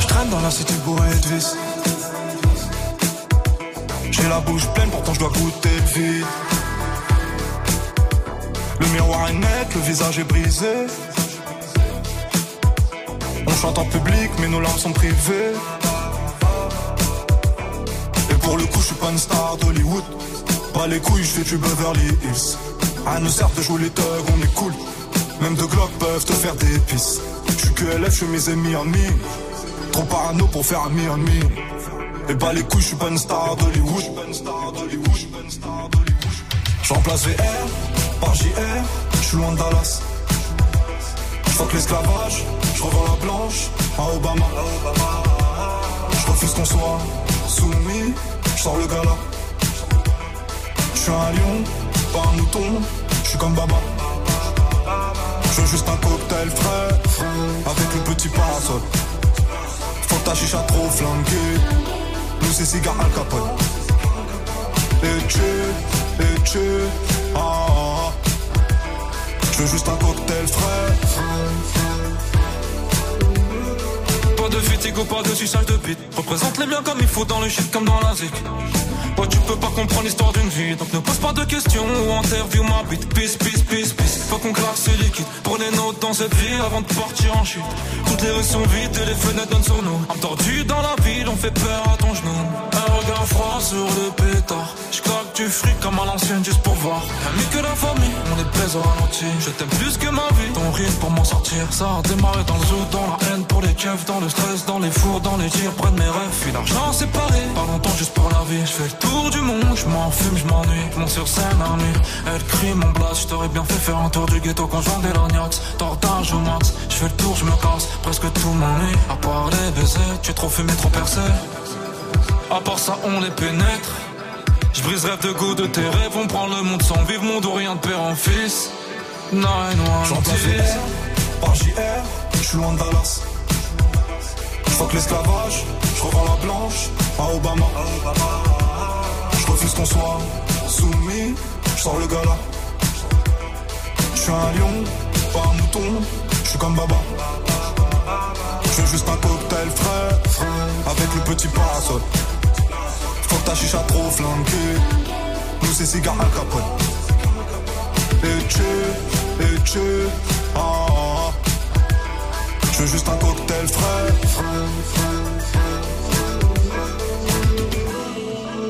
Je 0.00 0.06
traîne 0.08 0.30
dans 0.30 0.40
la 0.40 0.50
cité 0.50 0.74
bourrée 0.84 1.08
de 1.08 1.34
vis. 1.34 1.56
J'ai 4.10 4.28
la 4.28 4.40
bouche 4.40 4.66
pleine, 4.74 4.90
pourtant 4.90 5.14
je 5.14 5.20
dois 5.20 5.30
goûter 5.30 5.70
le 5.76 6.00
vide. 6.00 6.26
Le 8.80 8.86
miroir 8.88 9.28
est 9.28 9.34
net, 9.34 9.74
le 9.74 9.80
visage 9.82 10.18
est 10.18 10.24
brisé. 10.24 10.86
On 13.46 13.52
chante 13.52 13.78
en 13.78 13.84
public, 13.84 14.30
mais 14.40 14.48
nos 14.48 14.60
larmes 14.60 14.78
sont 14.78 14.92
privées. 14.92 15.52
Et 18.30 18.34
pour 18.34 18.56
le 18.56 18.64
coup, 18.64 18.80
je 18.80 18.86
suis 18.86 18.94
pas 18.94 19.10
une 19.10 19.18
star 19.18 19.56
d'Hollywood. 19.58 20.04
Pas 20.74 20.86
les 20.86 21.00
couilles, 21.00 21.24
je 21.24 21.28
fais 21.28 21.44
du 21.44 21.56
Beverly 21.56 22.08
Hills. 22.22 22.56
À 23.06 23.18
nous 23.20 23.30
sert 23.30 23.50
de 23.56 23.62
jouer 23.62 23.82
les 23.82 23.90
thugs, 23.90 24.04
on 24.34 24.42
est 24.42 24.54
cool. 24.54 24.72
Même 25.40 25.54
deux 25.54 25.66
glocks 25.66 25.98
peuvent 25.98 26.24
te 26.24 26.32
faire 26.32 26.54
des 26.56 26.78
pisses. 26.80 27.20
Je 27.48 27.52
suis 27.52 27.74
que 27.74 27.84
LF, 27.84 28.20
je 28.20 28.24
mes 28.26 28.50
ennemis 28.50 28.76
en 28.76 28.84
mine. 28.84 29.18
Trop 29.92 30.04
parano 30.04 30.46
pour 30.46 30.64
faire 30.64 30.82
un 30.82 30.90
mi-en-mi. 30.90 31.40
Et 32.28 32.34
pas 32.34 32.52
les 32.52 32.62
couilles, 32.62 32.82
je 32.82 32.86
suis 32.88 32.96
pas 32.96 33.08
une 33.08 33.18
star 33.18 33.56
d'Hollywood. 33.56 34.04
Je 36.82 36.94
remplace 36.94 37.26
VR 37.26 38.20
par 38.20 38.34
JR, 38.34 38.48
je 39.12 39.26
suis 39.26 39.36
loin 39.36 39.52
de 39.52 39.58
Dallas. 39.58 40.02
Fuck 41.60 41.74
l'esclavage, 41.74 42.46
je 42.74 42.82
revends 42.82 43.04
la 43.04 43.22
blanche 43.22 43.68
à 43.98 44.16
Obama. 44.16 44.46
Je 46.10 46.30
refuse 46.30 46.54
qu'on 46.54 46.64
soit 46.64 46.98
soumis, 47.48 48.14
je 48.56 48.62
sors 48.62 48.78
le 48.78 48.86
gala. 48.86 49.14
Je 50.94 51.00
suis 51.00 51.12
un 51.12 51.32
lion, 51.32 51.62
pas 52.14 52.22
un 52.30 52.36
mouton, 52.38 52.80
je 53.24 53.28
suis 53.28 53.38
comme 53.38 53.52
Baba. 53.52 53.74
Je 55.52 55.60
veux 55.60 55.66
juste 55.66 55.86
un 55.86 55.96
cocktail 55.96 56.48
frais, 56.48 56.98
avec 57.66 57.94
le 57.94 58.14
petit 58.14 58.28
parasol. 58.30 58.80
Faut 60.08 60.16
ta 60.24 60.34
chicha 60.34 60.64
trop 60.66 60.88
flanquée, 60.88 61.60
nous 62.40 62.52
c'est 62.52 62.64
cigare 62.64 62.96
Al 63.00 63.10
Capone. 63.10 63.50
Et 65.02 65.26
tu, 65.26 65.40
et 66.20 66.40
tu, 66.42 66.58
ah, 67.34 67.38
ah, 67.38 67.66
ah. 67.76 67.89
Veux 69.60 69.66
juste 69.66 69.88
un 69.90 69.96
cocktail 69.96 70.46
frais. 70.46 70.92
Pas 74.34 74.48
de 74.48 74.56
fatigue 74.56 74.96
ou 74.96 75.04
pas 75.04 75.22
de 75.22 75.34
suçage 75.34 75.66
de 75.66 75.76
bite. 75.76 75.98
Représente 76.16 76.56
les 76.56 76.66
biens 76.66 76.82
comme 76.82 76.96
il 76.98 77.06
faut 77.06 77.26
dans 77.26 77.40
le 77.42 77.48
shit 77.50 77.70
comme 77.70 77.84
dans 77.84 78.00
la 78.00 78.14
zik. 78.14 78.32
Ouais, 79.20 79.28
tu 79.28 79.36
peux 79.40 79.56
pas 79.56 79.66
comprendre 79.66 80.04
l'histoire 80.04 80.32
d'une 80.32 80.48
vie, 80.48 80.74
donc 80.76 80.90
ne 80.94 80.98
pose 80.98 81.18
pas 81.18 81.34
de 81.34 81.44
questions 81.44 81.84
ou 81.84 82.12
interview 82.14 82.62
ma 82.62 82.82
bite. 82.88 83.06
Peace, 83.12 83.36
peace, 83.36 83.62
peace, 83.68 83.92
peace. 83.92 84.24
Faut 84.30 84.38
qu'on 84.38 84.54
claque 84.54 84.76
ce 84.76 84.90
liquide. 84.92 85.26
Prenez 85.42 85.70
notes 85.76 86.00
dans 86.00 86.14
cette 86.14 86.34
vie 86.36 86.54
avant 86.64 86.80
de 86.80 86.86
partir 86.86 87.36
en 87.36 87.44
chute. 87.44 87.60
Toutes 88.06 88.22
les 88.22 88.30
rues 88.30 88.42
sont 88.42 88.62
vides 88.62 88.96
et 88.96 89.04
les 89.04 89.14
fenêtres 89.14 89.50
donnent 89.50 89.62
sur 89.62 89.82
nous. 89.82 90.00
Entendu 90.08 90.64
dans 90.64 90.80
la 90.80 90.96
ville, 91.04 91.28
on 91.28 91.36
fait 91.36 91.50
peur 91.50 91.82
à 91.92 91.98
ton 91.98 92.14
genou. 92.14 92.32
Un 92.72 92.92
regard 92.96 93.26
froid 93.26 93.58
sur 93.60 93.84
le 93.84 94.10
pétard. 94.16 94.74
Je 94.90 95.02
claque 95.02 95.34
du 95.36 95.44
fric 95.48 95.78
comme 95.80 95.98
à 95.98 96.06
l'ancienne 96.06 96.42
juste 96.42 96.62
pour 96.62 96.74
voir. 96.76 97.02
Ami 97.28 97.44
que 97.52 97.58
la 97.58 97.74
famille, 97.76 98.16
on 98.34 98.40
est 98.40 98.50
plaisir 98.52 98.80
au 98.80 98.88
ralenti. 98.88 99.26
Je 99.40 99.50
t'aime 99.50 99.68
plus 99.80 99.98
que 99.98 100.08
ma 100.08 100.28
vie. 100.38 100.52
Ton 100.54 100.70
rythme 100.70 100.98
pour 100.98 101.10
m'en 101.10 101.24
sortir. 101.24 101.60
Ça 101.72 101.98
a 101.98 102.02
démarré 102.08 102.42
dans 102.46 102.56
le 102.56 102.64
zoo, 102.64 102.86
dans 102.90 103.06
la 103.12 103.18
haine 103.28 103.44
pour 103.44 103.60
les 103.60 103.74
keufs, 103.74 104.06
dans 104.06 104.20
le 104.20 104.30
stress, 104.30 104.64
dans 104.64 104.78
les 104.78 104.90
fours, 104.90 105.20
dans 105.20 105.36
les 105.36 105.50
tirs, 105.50 105.72
près 105.72 105.90
mes 105.90 106.08
rêves. 106.08 106.36
Puis 106.40 106.52
l'argent 106.52 106.90
séparé. 106.94 107.42
Pas 107.54 107.66
longtemps 107.70 107.96
juste 107.98 108.14
pour 108.14 108.30
la 108.30 108.42
vie. 108.48 108.64
Je 108.64 108.72
fais 108.72 108.84
le 108.84 108.98
tour 108.98 109.09
du 109.30 109.40
monde, 109.40 109.76
je 109.76 109.86
m'en 109.86 110.10
fume, 110.10 110.36
je 110.36 110.44
m'ennuie. 110.44 110.86
Mon 110.96 111.06
sur 111.06 111.26
scène 111.26 111.44
à 111.60 111.76
nu. 111.76 111.92
Elle 112.26 112.44
crie 112.44 112.74
mon 112.74 112.90
blast. 112.90 113.22
Je 113.22 113.26
t'aurais 113.28 113.48
bien 113.48 113.64
fait 113.64 113.74
faire 113.74 113.98
un 113.98 114.08
tour 114.08 114.26
du 114.26 114.40
ghetto 114.40 114.66
quand 114.66 114.82
j'en 114.82 114.98
des 115.00 115.12
lorgnax. 115.12 115.60
Tortage 115.78 116.32
au 116.32 116.38
max. 116.38 116.74
Je 116.88 116.94
fais 116.94 117.04
le 117.06 117.16
tour, 117.22 117.34
je 117.36 117.44
me 117.44 117.50
casse. 117.62 117.86
Presque 118.02 118.32
tout 118.32 118.52
m'ennuie. 118.52 118.96
À 119.08 119.16
part 119.16 119.50
les 119.50 119.70
baisers, 119.80 120.20
tu 120.22 120.30
es 120.30 120.34
trop 120.34 120.48
fumé, 120.48 120.72
trop 120.74 120.88
percé. 120.88 121.20
À 122.50 122.60
part 122.60 122.78
ça, 122.78 122.98
on 123.04 123.20
les 123.20 123.30
pénètre. 123.30 123.90
Je 124.72 124.82
brise 124.82 125.04
rêve 125.04 125.22
de 125.22 125.32
goût 125.32 125.54
de 125.54 125.66
tes 125.66 125.88
rêves. 125.88 126.16
On 126.16 126.26
prend 126.26 126.46
le 126.46 126.62
monde 126.62 126.82
sans 126.82 127.02
vivre, 127.04 127.22
monde 127.24 127.44
ou 127.44 127.52
rien 127.52 127.74
de 127.74 127.80
père 127.80 128.00
en 128.00 128.14
fils. 128.14 128.70
J'en 129.32 130.16
place 130.22 130.76
par 131.40 131.54
JR, 131.54 131.72
je 132.34 132.42
suis 132.42 132.56
loin 132.58 132.72
de 132.72 132.78
Dallas. 132.78 133.20
Fuck 134.66 134.92
l'esclavage, 134.92 135.64
je 135.96 136.02
revends 136.02 136.24
la 136.24 136.44
blanche 136.44 136.88
à 137.18 137.34
Obama. 137.34 137.66
Refuse 137.76 138.49
qu'on 139.80 140.68
soumis, 140.68 141.34
je 141.76 141.82
sors 141.82 141.98
le 141.98 142.06
gala. 142.06 142.36
Je 144.14 144.20
suis 144.20 144.30
un 144.30 144.52
lion, 144.58 144.84
pas 145.32 145.40
un 145.40 145.54
mouton, 145.54 146.02
je 146.44 146.48
suis 146.50 146.58
comme 146.58 146.74
Baba. 146.74 146.96
Je 148.64 148.82
veux 148.82 148.86
juste 148.88 149.08
un 149.08 149.16
cocktail 149.16 149.68
frais, 149.74 150.30
frais, 150.30 150.46
avec 150.86 151.14
le 151.14 151.20
petit 151.34 151.48
parasol. 151.48 152.00
Faut 153.22 153.36
que 153.36 153.46
ta 153.46 153.54
chicha 153.54 153.78
trop 153.88 154.10
flanquée, 154.10 154.76
nous 155.62 155.72
c'est 155.72 155.86
cigare 155.86 156.20
à 156.20 156.24
capote. 156.24 156.62
Et 158.22 158.46
tu, 158.48 159.44
et 159.44 159.60
tu, 159.64 159.78
ah, 160.56 160.60
ah, 160.60 160.86
ah. 160.90 161.32
Je 162.72 162.82
veux 162.82 162.86
juste 162.86 163.08
un 163.08 163.16
cocktail 163.16 163.66
frais, 163.66 164.12
frais, 164.28 164.44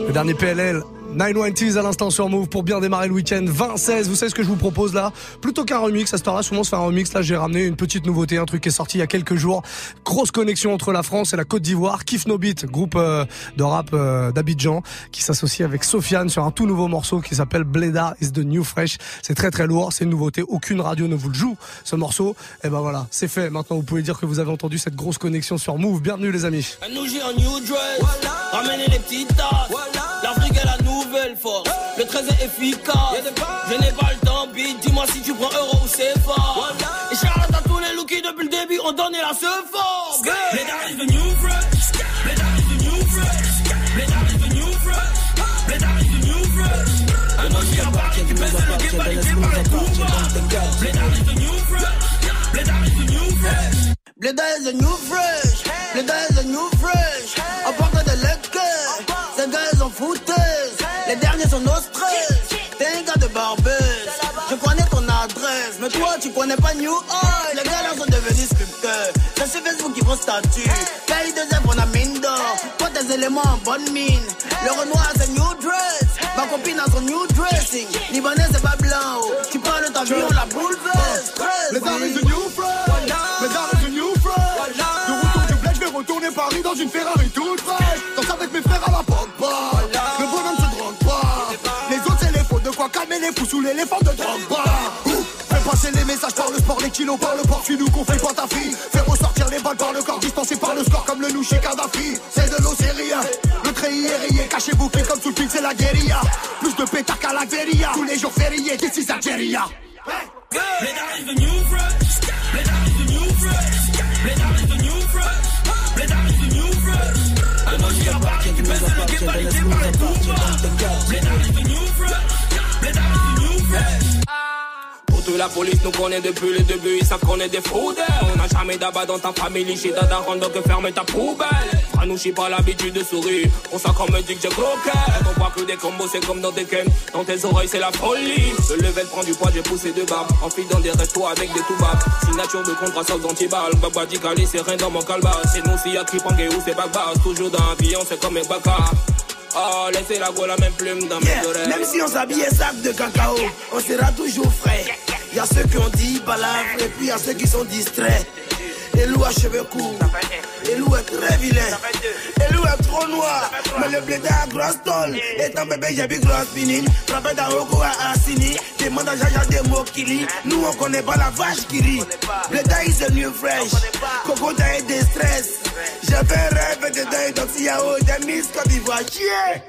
Le 0.07 0.13
dernier 0.13 0.35
PLL. 0.35 0.83
990 1.15 1.77
à 1.77 1.83
l'instant 1.83 2.09
sur 2.11 2.29
Move 2.29 2.49
pour 2.49 2.63
bien 2.63 2.81
démarrer 2.81 3.09
le 3.09 3.15
week-end 3.15 3.45
20-16. 3.45 4.05
Vous 4.05 4.15
savez 4.15 4.31
ce 4.31 4.35
que 4.35 4.43
je 4.43 4.49
vous 4.49 4.57
propose 4.57 4.95
là? 4.95 5.13
Plutôt 5.41 5.65
qu'un 5.65 5.79
remix, 5.79 6.15
à 6.15 6.19
ce 6.19 6.23
temps-là, 6.23 6.43
souvent 6.43 6.63
se 6.63 6.71
faire 6.71 6.79
un 6.79 6.87
remix. 6.87 7.13
Là, 7.13 7.23
j'ai 7.23 7.37
ramené 7.37 7.65
une 7.65 7.75
petite 7.75 8.07
nouveauté, 8.07 8.39
un 8.39 8.45
truc 8.45 8.63
qui 8.63 8.69
est 8.69 8.73
sorti 8.73 8.99
il 8.99 9.01
y 9.01 9.03
a 9.03 9.09
quelques 9.09 9.35
jours. 9.35 9.63
Grosse 10.05 10.31
connexion 10.31 10.73
entre 10.73 10.93
la 10.93 11.03
France 11.03 11.33
et 11.33 11.37
la 11.37 11.45
Côte 11.45 11.63
d'Ivoire. 11.63 12.05
Kiff 12.05 12.27
No 12.27 12.39
Beat, 12.39 12.67
groupe 12.67 12.95
euh, 12.95 13.25
de 13.57 13.63
rap 13.63 13.91
euh, 13.93 14.31
d'Abidjan, 14.31 14.83
qui 15.11 15.23
s'associe 15.23 15.67
avec 15.69 15.83
Sofiane 15.83 16.29
sur 16.29 16.45
un 16.45 16.53
tout 16.53 16.67
nouveau 16.67 16.87
morceau 16.87 17.21
qui 17.21 17.35
s'appelle 17.35 17.65
Bleda 17.65 18.15
is 18.21 18.31
the 18.31 18.39
New 18.39 18.63
Fresh. 18.63 18.99
C'est 19.23 19.35
très 19.35 19.51
très 19.51 19.67
lourd, 19.67 19.93
c'est 19.93 20.05
une 20.05 20.11
nouveauté. 20.11 20.43
Aucune 20.47 20.81
radio 20.81 21.09
ne 21.09 21.17
vous 21.17 21.29
le 21.29 21.35
joue, 21.35 21.57
ce 21.83 21.97
morceau. 21.97 22.37
Et 22.63 22.69
ben 22.69 22.81
voilà, 22.81 23.07
c'est 23.11 23.29
fait. 23.29 23.51
Maintenant, 23.51 23.77
vous 23.77 23.83
pouvez 23.83 24.03
dire 24.03 24.19
que 24.19 24.27
vous 24.27 24.39
avez 24.39 24.51
entendu 24.51 24.79
cette 24.79 24.95
grosse 24.95 25.19
connexion 25.19 25.59
sur 25.59 25.77
Move. 25.77 26.01
Bienvenue 26.01 26.31
les 26.31 26.45
amis. 26.45 26.77
Nouvelle 31.21 31.37
force, 31.37 31.69
le 31.99 32.05
13 32.05 32.29
est 32.29 32.45
efficace, 32.45 32.95
je 33.71 33.75
n'ai 33.75 33.93
pas 33.93 34.11
le 34.13 34.27
temps, 34.27 34.47
bitch, 34.55 34.81
dis-moi 34.81 35.05
si 35.13 35.21
tu 35.21 35.35
prends 35.35 35.51
euro 35.53 35.77
ou 35.85 35.87
CFA, 35.87 36.35
voilà. 36.55 36.73
et 37.13 37.17
Charlotte 37.17 37.55
à 37.55 37.69
tous 37.69 37.79
les 37.79 37.95
lookies 37.95 38.23
depuis 38.23 38.45
le 38.45 38.49
début, 38.49 38.81
on 38.85 38.93
donné 38.93 39.19
la 39.21 39.35
seule 39.35 39.65
force, 39.71 40.23
les 40.25 40.93
is 40.93 40.97
the 40.97 41.11
new 41.11 41.37
fresh, 41.37 41.93
les 42.25 42.33
is 42.33 42.69
the 42.69 42.77
new 42.85 43.05
fresh, 43.07 43.49
les 43.97 44.05
is 44.05 44.39
the 44.39 44.49
new 44.55 44.73
fresh, 44.81 45.21
is 45.69 45.79
the 45.79 46.21
new 46.25 46.43
fresh, 46.57 46.93
un 47.39 47.49
nous 47.49 47.75
j'ai 47.75 47.81
un 47.81 47.91
parti 47.91 48.21
qui 48.25 48.35
pèse 48.35 48.53
le 48.53 48.77
game 48.79 48.97
validé 48.97 49.31
par 49.41 49.51
les 49.51 49.65
coups, 49.69 49.99
les 50.81 50.89
is 50.89 51.25
the 51.25 51.37
new 51.39 51.57
fresh, 51.69 51.85
les 52.55 52.63
is 52.63 52.95
the 52.97 53.11
new 53.11 53.37
fresh. 53.37 53.91
Bleda 54.21 54.45
is 54.59 54.67
a 54.67 54.73
new 54.75 54.97
fresh, 55.09 55.65
Bleda 55.95 56.15
is 56.31 56.39
a 56.39 56.45
new 56.45 56.69
fresh. 56.79 57.30
Toi 65.93 66.17
tu 66.21 66.31
connais 66.31 66.57
pas 66.57 66.75
New 66.75 66.91
Oil. 66.93 67.57
Les 67.57 67.63
gars 67.63 67.83
là 67.83 67.91
sont 67.97 68.07
devenus 68.07 68.49
sculpteurs. 68.49 69.13
C'est 69.37 69.49
sur 69.51 69.61
Facebook 69.63 69.95
qui 69.95 70.01
font 70.05 70.17
statut. 70.17 70.69
Paye 71.07 71.33
deux 71.33 71.55
œuvres, 71.57 71.75
on 71.75 71.79
a 71.79 71.87
mine 71.87 72.21
d'or. 72.21 72.57
Toi 72.79 72.89
tes 72.95 73.15
éléments 73.15 73.43
en 73.43 73.59
bonne 73.65 73.91
mine. 73.93 74.21
Le 74.65 74.71
Renoir 74.73 75.11
c'est 75.17 75.29
new 75.31 75.55
dress. 75.61 76.05
Ma 76.37 76.47
copine 76.47 76.79
a 76.81 76.85
son 76.91 77.01
new 77.03 77.27
dressing. 77.35 77.87
Libanais 78.13 78.47
c'est 78.53 78.63
pas 78.63 78.77
blanc. 78.79 79.19
oh. 79.23 79.33
Tu 79.51 79.59
parles 79.59 79.87
de 79.89 79.93
ta 79.93 80.05
vie, 80.05 80.13
on 80.29 80.35
la 80.35 80.47
bouleverse. 80.47 81.33
Les 81.73 81.87
armes 81.87 82.05
is 82.05 82.15
the 82.15 82.25
new 82.25 82.49
fresh. 82.51 83.11
Les 83.41 83.57
armes 83.57 83.71
is 83.75 83.87
the 83.87 83.91
new 83.91 84.15
fresh. 84.23 84.77
De 84.77 85.13
retour 85.15 85.43
du 85.49 85.55
bled, 85.55 85.75
je 85.75 85.81
vais 85.81 85.97
retourner 85.97 86.31
Paris 86.31 86.63
dans 86.63 86.75
une 86.75 86.89
Ferrari 86.91 87.29
toute 87.31 87.61
fraîche. 87.61 88.01
Danse 88.17 88.31
avec 88.31 88.53
mes 88.53 88.63
frères 88.63 88.83
à 88.87 88.91
la 88.91 88.99
Pogba. 89.03 89.55
Le 90.19 90.27
bonhomme 90.27 90.57
se 90.57 90.77
drogue 90.77 90.95
pas. 91.05 91.49
Les 91.91 91.97
autres, 91.99 92.19
c'est 92.21 92.33
les 92.33 92.45
faux. 92.45 92.61
De 92.61 92.71
quoi 92.71 92.89
calmer 92.89 93.19
les 93.21 93.33
fous 93.33 93.47
sous 93.47 93.61
l'éléphant 93.61 93.99
de 94.03 94.11
Fais 94.11 94.23
passer 95.81 95.97
les 95.97 96.05
messages 96.05 96.35
par 96.35 96.51
le 96.51 96.59
sport, 96.59 96.79
les 96.83 96.91
kilos 96.91 97.19
par 97.19 97.35
le 97.37 97.43
port, 97.43 97.63
nous 97.69 97.91
qu'on 97.91 98.05
pas 98.05 98.15
ta 98.15 98.47
fille. 98.47 98.75
Fais 98.93 99.01
ressortir 99.01 99.49
les 99.49 99.59
balles 99.61 99.77
par 99.77 99.93
le 99.93 100.03
corps, 100.03 100.19
distancé 100.19 100.57
par 100.57 100.75
le 100.75 100.85
score 100.85 101.05
comme 101.05 101.21
le 101.21 101.29
louche 101.29 101.51
Kadhafi. 101.51 102.17
C'est 102.31 102.51
de 102.51 102.63
l'eau, 102.63 102.75
c'est 102.79 102.91
rien. 102.91 103.21
Le 103.65 103.73
treillis 103.73 104.07
est 104.07 104.17
rayé, 104.17 104.49
caché 104.49 104.73
bouclé 104.75 105.03
comme 105.03 105.21
sous 105.21 105.31
le 105.31 105.35
film, 105.35 105.49
c'est 105.51 105.63
la 105.63 105.75
guérilla. 105.75 106.21
Plus 106.61 106.75
de 106.75 106.85
pétard 106.85 107.19
qu'à 107.19 107.33
la 107.33 107.47
guérilla. 107.47 107.91
Tous 107.95 108.05
les 108.05 108.19
jours 108.19 108.33
fériés, 108.33 108.77
this 108.77 108.97
is 108.97 109.11
Algeria. 109.11 109.65
Bleda 114.23 114.60
La 125.37 125.49
police 125.49 125.83
nous 125.83 125.91
connaît 125.91 126.21
depuis 126.21 126.51
le 126.51 126.61
début, 126.61 126.99
ils 127.01 127.07
savent 127.07 127.21
qu'on 127.21 127.41
est 127.41 127.49
des 127.49 127.63
fraudeurs. 127.63 128.05
On 128.35 128.37
n'a 128.37 128.47
jamais 128.47 128.77
d'abat 128.77 129.07
dans 129.07 129.19
ta 129.19 129.33
famille, 129.33 129.75
chez 129.75 129.91
Dada 129.91 130.19
Rondo 130.19 130.51
que 130.51 130.61
ferme 130.61 130.93
ta 130.93 131.03
poubelle. 131.03 131.49
Franouchi 131.95 132.33
pas 132.33 132.51
l'habitude 132.51 132.93
de 132.93 133.03
sourire, 133.03 133.49
on 133.73 133.79
sent 133.79 133.89
qu'on 133.97 134.13
me 134.13 134.21
dit 134.21 134.37
que 134.37 134.43
j'ai 134.43 134.49
croqué. 134.49 134.91
On 135.31 135.41
voit 135.41 135.51
que 135.57 135.63
des 135.63 135.77
combos, 135.77 136.09
c'est 136.13 136.25
comme 136.27 136.43
dans 136.43 136.51
des 136.51 136.65
ken. 136.65 136.87
Dans 137.15 137.25
tes 137.25 137.43
oreilles, 137.47 137.69
c'est 137.69 137.79
la 137.79 137.91
folie. 137.91 138.53
Le 138.69 138.77
level 138.83 139.07
prend 139.07 139.23
du 139.23 139.33
poids, 139.33 139.51
j'ai 139.55 139.63
poussé 139.63 139.93
deux 139.93 140.05
barbes. 140.05 140.29
Enfile 140.43 140.67
dans 140.71 140.81
des 140.81 140.91
restos 140.91 141.27
avec 141.27 141.51
des 141.55 141.61
tout-bas. 141.61 141.99
Signature 142.27 142.63
de 142.63 142.73
contrat 142.73 143.05
sans 143.05 143.25
anti-balle. 143.25 143.75
Baba 143.81 144.05
dit 144.05 144.19
c'est 144.51 144.61
rien 144.61 144.77
dans 144.77 144.91
mon 144.91 145.01
calba. 145.01 145.33
C'est 145.53 145.65
nous, 145.65 145.79
si 145.83 145.93
y'a 145.93 146.05
Tripangé 146.05 146.49
ou 146.49 146.61
c'est 146.65 146.77
Bagbas. 146.77 147.15
Toujours 147.23 147.51
dans 147.51 147.65
l'avion, 147.71 148.01
c'est 148.07 148.21
comme 148.21 148.37
un 148.37 148.43
baka. 148.43 148.77
Oh, 149.57 149.89
laissez 149.93 150.21
la 150.21 150.31
go 150.31 150.47
la 150.47 150.57
même 150.59 150.73
plume 150.75 151.09
dans 151.09 151.19
mes 151.21 151.47
oreilles. 151.47 151.69
Même 151.69 151.85
si 151.85 152.01
on 152.03 152.09
s'habillait 152.09 152.51
sac 152.51 152.81
de 152.83 152.93
cacao, 152.93 153.37
on 153.73 153.81
sera 153.81 154.13
toujours 154.13 154.53
frais. 154.53 154.85
Y 155.33 155.39
a 155.39 155.47
ceux 155.47 155.63
qui 155.63 155.79
ont 155.79 155.89
dit 155.91 156.21
balafre 156.27 156.81
et 156.81 156.89
puis 156.89 157.07
y 157.07 157.11
a 157.11 157.19
ceux 157.19 157.35
qui 157.35 157.47
sont 157.47 157.65
distraits. 157.65 158.27
Elou 158.99 159.25
a 159.25 159.31
cheveux 159.31 159.63
courts, 159.65 159.95
Elou 160.71 160.95
est 160.97 161.03
très 161.03 161.37
vilain, 161.39 161.79
Elou 162.49 162.63
est 162.65 162.83
trop 162.83 163.07
noir, 163.07 163.51
mais 163.79 163.89
le 163.89 164.01
blé 164.01 164.21
a 164.29 164.47
grosse 164.49 164.83
tôle. 164.85 165.17
Étant 165.39 165.65
bébé, 165.67 165.89
j'ai 165.95 166.07
vu 166.07 166.21
grosse 166.21 166.49
pinine, 166.53 166.85
frappé 167.07 167.35
d'Aoko 167.35 167.81
à 167.81 168.11
Assini, 168.11 168.57
demande 168.79 169.09
à 169.09 169.17
Jaja 169.17 169.45
des 169.49 169.69
mots 169.69 169.85
qui 169.85 170.05
lit. 170.05 170.27
Nous 170.45 170.65
on 170.65 170.73
connaît 170.75 171.03
pas 171.03 171.17
la 171.17 171.31
vache 171.31 171.67
qui 171.69 171.81
rit. 171.81 172.03
Bleda 172.51 172.85
is 172.85 173.03
a 173.03 173.11
new 173.11 173.33
fresh, 173.33 173.71
Coco 174.27 174.53
t'as 174.53 174.81
des 174.83 175.01
stress. 175.01 175.61
J'avais 176.09 176.49
rêvé 176.49 176.91
de 176.91 177.11
deuil, 177.11 177.33
donc 177.35 177.49
s'il 177.55 177.65
y 177.65 177.69
a 177.69 177.83
haut 177.83 177.99
des 177.99 178.81
Côte 178.81 179.19
yeah. 179.19 179.63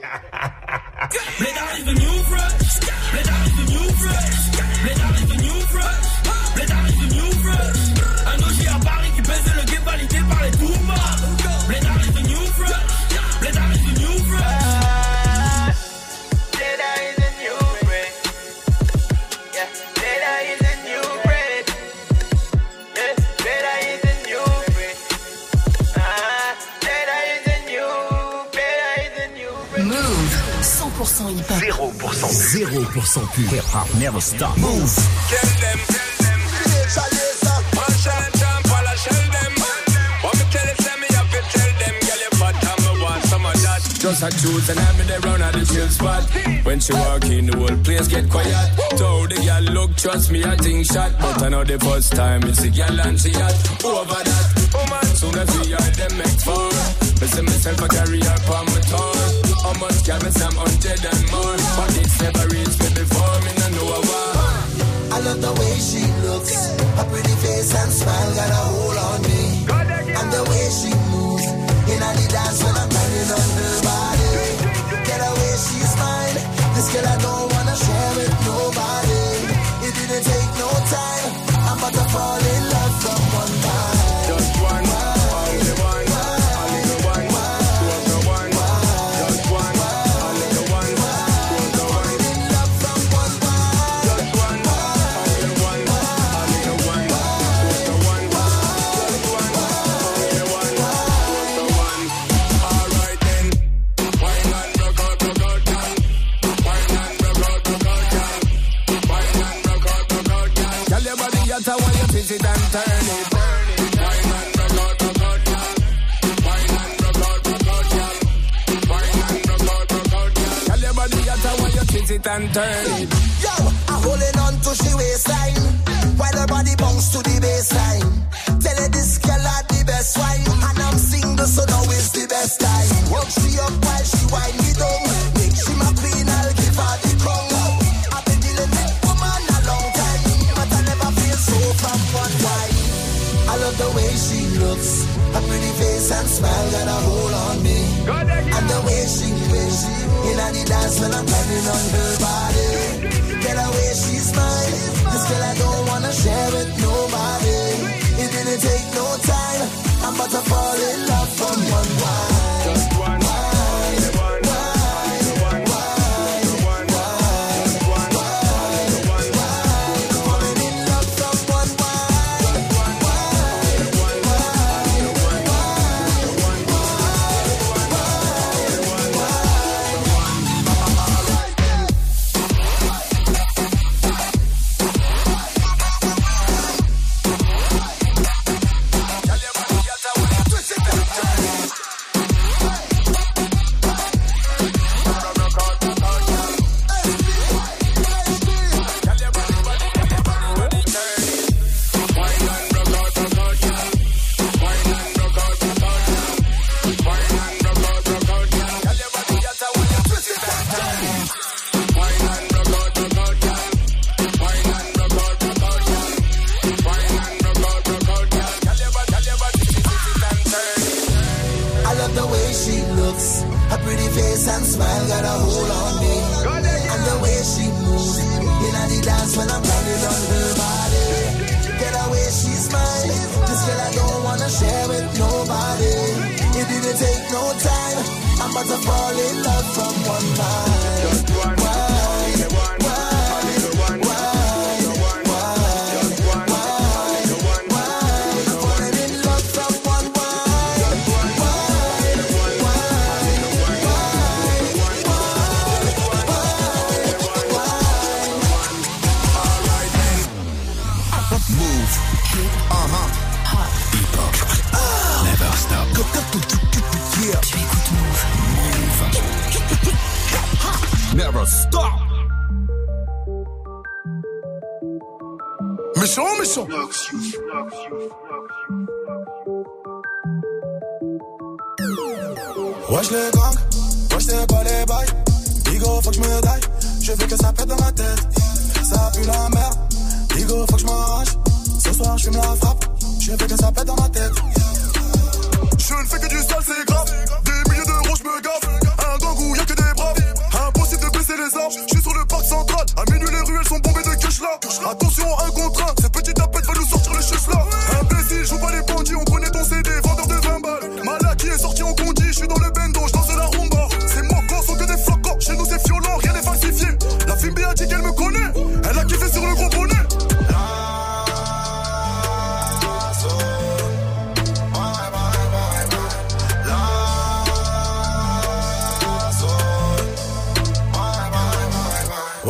Bleda 1.38 1.78
is 1.78 1.84
the 1.86 1.94
new 1.94 2.24
fresh. 2.24 2.80
Bleda 3.14 3.36
is 3.46 3.56
the 3.56 3.72
new 3.72 3.90
fresh. 3.94 4.51
0% 32.66 33.50
Hip 33.50 33.64
hop 33.66 33.88
never 34.00 34.22
stop. 34.22 34.58
Move. 34.58 34.92
Just 44.02 44.24
a 44.24 44.30
truth 44.42 44.68
and 44.70 44.80
I'm 44.80 45.00
in 45.00 45.08
the 45.08 45.20
round 45.28 45.44
of 45.44 45.54
the 45.54 45.74
chill 45.74 45.88
spot. 45.88 46.24
When 46.66 46.80
she 46.80 46.92
walk 46.94 47.24
in, 47.26 47.46
the 47.46 47.56
whole 47.56 47.78
place 47.84 48.08
get 48.08 48.30
quiet. 48.32 48.56
Told 48.98 49.30
the 49.30 49.36
girl, 49.36 49.74
look, 49.74 49.96
trust 49.96 50.32
me, 50.32 50.44
I 50.44 50.56
think 50.58 50.88
shot. 50.88 51.12
But 51.20 51.44
I 51.44 51.50
know 51.50 51.64
the 51.64 51.78
first 51.80 52.14
time 52.14 52.42
it's 52.44 52.64
a 52.64 52.70
girl 52.72 53.00
and 53.00 53.20
she 53.20 53.30
hot. 53.30 53.54
Over 53.86 54.24
that, 54.24 54.70
woman, 54.74 55.06
soon 55.16 55.38
as 55.38 55.68
we 55.68 55.74
are 55.74 55.92
them 56.02 56.18
make 56.18 56.40
fun. 56.42 56.74
Listen 57.22 57.46
myself, 57.46 57.82
I 57.84 57.88
carry 57.88 58.20
her 58.22 58.38
my 58.50 58.82
tongue. 58.90 59.41
I 59.64 59.78
must 59.78 60.06
carry 60.06 60.32
some 60.32 60.56
hundred 60.58 61.06
and 61.06 61.22
more. 61.30 61.58
But 61.78 61.94
it's 61.94 62.18
never 62.18 62.50
reached 62.50 62.82
me 62.82 62.90
before, 62.98 63.38
me 63.46 63.52
no 63.62 63.68
know 63.78 64.02
why. 64.10 64.42
I 65.14 65.18
love 65.22 65.38
the 65.38 65.54
way 65.54 65.74
she 65.78 66.02
looks. 66.26 66.74
Her 66.98 67.06
pretty 67.06 67.36
face 67.46 67.70
and 67.70 67.92
smile 67.94 68.32
got 68.34 68.50
a 68.50 68.62
hold 68.74 68.98
on 68.98 69.22
me. 69.22 69.62
And 70.18 70.28
the 70.34 70.44
way 70.50 70.66
she 70.74 70.90
moves 71.14 71.46
in 71.94 72.02
the 72.02 72.26
dance 72.34 72.58
when 72.66 72.74
I'm 72.74 72.90
banging 72.90 73.32
on 73.38 73.50
her 73.62 73.76
body. 73.86 74.34
Get 75.06 75.22
away, 75.30 75.54
she's 75.62 75.94
mine. 75.94 76.38
This 76.74 76.90
girl 76.90 77.06
I 77.06 77.18
don't 77.22 77.48
wanna 77.54 77.76
share 77.78 78.12
with 78.18 78.34
nobody. 78.42 79.22
It 79.86 79.94
didn't 79.94 80.26
take 80.26 80.52
no 80.58 80.70
time. 80.90 81.32
I'm 81.70 81.78
about 81.78 81.94
to 81.94 82.06
fall. 82.10 82.41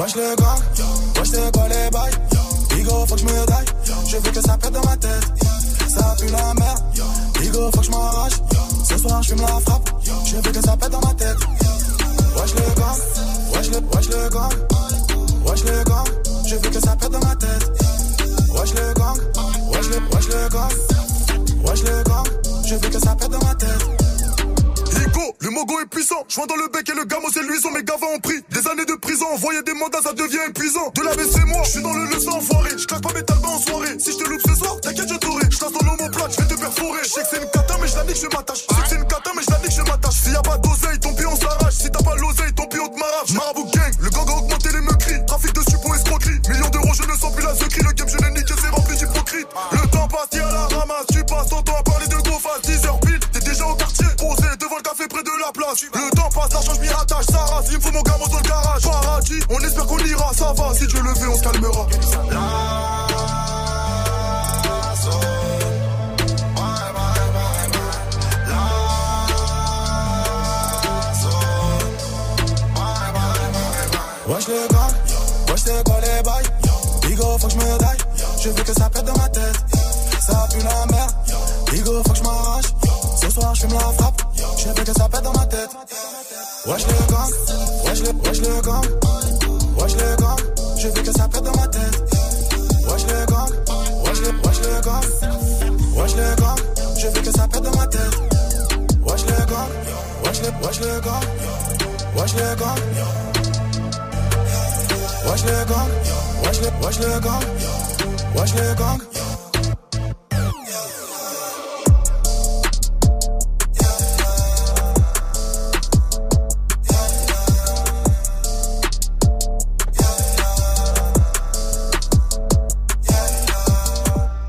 Wesh 0.01 0.15
le 0.15 0.35
gang, 0.35 0.59
wesh 1.15 1.29
c'est 1.29 1.51
quoi 1.53 1.67
les 1.67 1.89
bails. 1.91 2.17
Bigo 2.71 3.05
faut 3.05 3.13
que 3.13 3.21
je 3.21 3.25
me 3.25 3.45
daille, 3.45 3.65
je 4.07 4.17
veux 4.17 4.31
que 4.31 4.41
ça 4.41 4.57
pète 4.57 4.71
dans 4.71 4.83
ma 4.83 4.97
tête. 4.97 5.31
Ça 5.89 6.15
pue 6.19 6.25
la 6.31 6.53
merde, 6.55 6.79
Bigo 7.39 7.69
faut 7.71 7.81
que 7.81 7.85
je 7.85 7.91
m'arrache. 7.91 8.33
Ce 8.83 8.97
soir 8.97 9.21
je 9.21 9.29
fume 9.29 9.41
la 9.41 9.59
frappe, 9.59 9.89
je 10.25 10.37
veux 10.37 10.41
que 10.41 10.59
ça 10.59 10.75
pète 10.75 10.89
dans 10.89 11.01
ma 11.01 11.13
tête. 11.13 11.37
Wesh 12.35 12.55
le 12.55 12.81
gang, 12.81 12.97
wesh 13.53 13.69
le, 13.69 13.95
wesh 13.95 14.09
le 14.09 14.29
gang 14.29 14.53
Wesh 15.45 15.63
le 15.65 15.83
gang, 15.83 16.07
je 16.47 16.55
veux 16.55 16.69
que 16.71 16.79
ça 16.79 16.95
pète 16.95 17.11
dans 17.11 17.19
ma 17.19 17.35
tête. 17.35 17.71
Wesh 18.55 18.73
le 18.73 18.93
gang, 18.95 19.17
wesh 19.71 19.87
le, 19.87 20.15
wesh 20.15 20.27
le 20.29 20.49
gang 20.49 20.71
Wesh 21.63 21.83
le 21.83 22.03
gang, 22.03 22.25
je 22.65 22.73
veux 22.73 22.89
que 22.89 22.99
ça 22.99 23.15
pète 23.15 23.29
dans 23.29 23.45
ma 23.45 23.53
tête 23.53 24.00
puissant. 26.01 26.25
Joint 26.29 26.47
dans 26.47 26.55
le 26.55 26.67
bec 26.69 26.89
et 26.89 26.95
le 26.95 27.05
gamo 27.05 27.27
c'est 27.31 27.43
luisant. 27.43 27.69
Mes 27.71 27.83
gavas 27.83 28.07
ont 28.07 28.19
pris 28.19 28.41
des 28.49 28.67
années 28.67 28.85
de 28.85 28.95
prison. 28.95 29.25
Envoyer 29.33 29.61
des 29.61 29.73
mandats, 29.73 30.01
ça 30.01 30.13
devient 30.13 30.41
épuisant. 30.49 30.91
De 30.95 31.03
la 31.03 31.11
c'est 31.13 31.45
moi, 31.45 31.61
je 31.63 31.69
suis 31.69 31.81
dans 31.81 31.93
le 31.93 32.05
leçon 32.05 32.31
enfoiré. 32.31 32.71
Je 32.75 32.85
claque 32.87 33.01
pas 33.01 33.13
mes 33.13 33.23
talbans 33.23 33.53
en 33.53 33.61
soirée. 33.61 33.99
Si 33.99 34.11
je 34.11 34.17
te 34.17 34.29
loupe 34.29 34.41
ce 34.41 34.55
soir, 34.55 34.81
t'inquiète, 34.81 35.07
je 35.07 35.15
t'aurai. 35.15 35.45
Je 35.49 35.59
dans 35.59 35.85
l'homoplate, 35.85 36.31
je 36.33 36.41
vais 36.41 36.55
te 36.55 36.59
perforer. 36.59 36.99
Je 37.03 37.09
sais 37.09 37.21
que 37.21 37.27
c'est 37.29 37.43
une 37.43 37.51
cata, 37.51 37.77
mais 37.79 37.87
je 37.87 37.95
la 37.95 38.13
je 38.13 38.35
m'attache. 38.35 38.65
Je 38.67 38.75
sais 38.75 38.81
que 38.81 38.89
c'est 38.89 38.95
une 38.95 39.07
cata, 39.07 39.31
mais 39.35 39.43
je 39.43 39.51
la 39.51 39.69
je 39.69 39.81
m'attache. 39.89 40.15
S'il 40.23 40.33
y 40.33 40.35
a 40.35 40.41
pas 40.41 40.57
d'oseille, 40.57 40.99
ton 40.99 41.13
pied 41.13 41.25
on 41.27 41.35
s'arrache. 41.35 41.73
Si 41.73 41.91
t'as 41.91 42.03
pas 42.03 42.15
l'oseille, 42.15 42.53
ton 42.55 42.65
pied 42.65 42.79
on 42.79 42.89
te 42.89 42.97
m'arrache. 42.97 43.33
Wesh 105.31 105.45
le 105.45 105.65
gang, 105.65 105.89
wesh 106.43 106.59
le, 106.59 106.85
wesh 106.85 106.99
le 106.99 107.19
gang, 107.21 107.43
wesh 108.35 108.53
le 108.53 108.75
gang. 108.75 109.20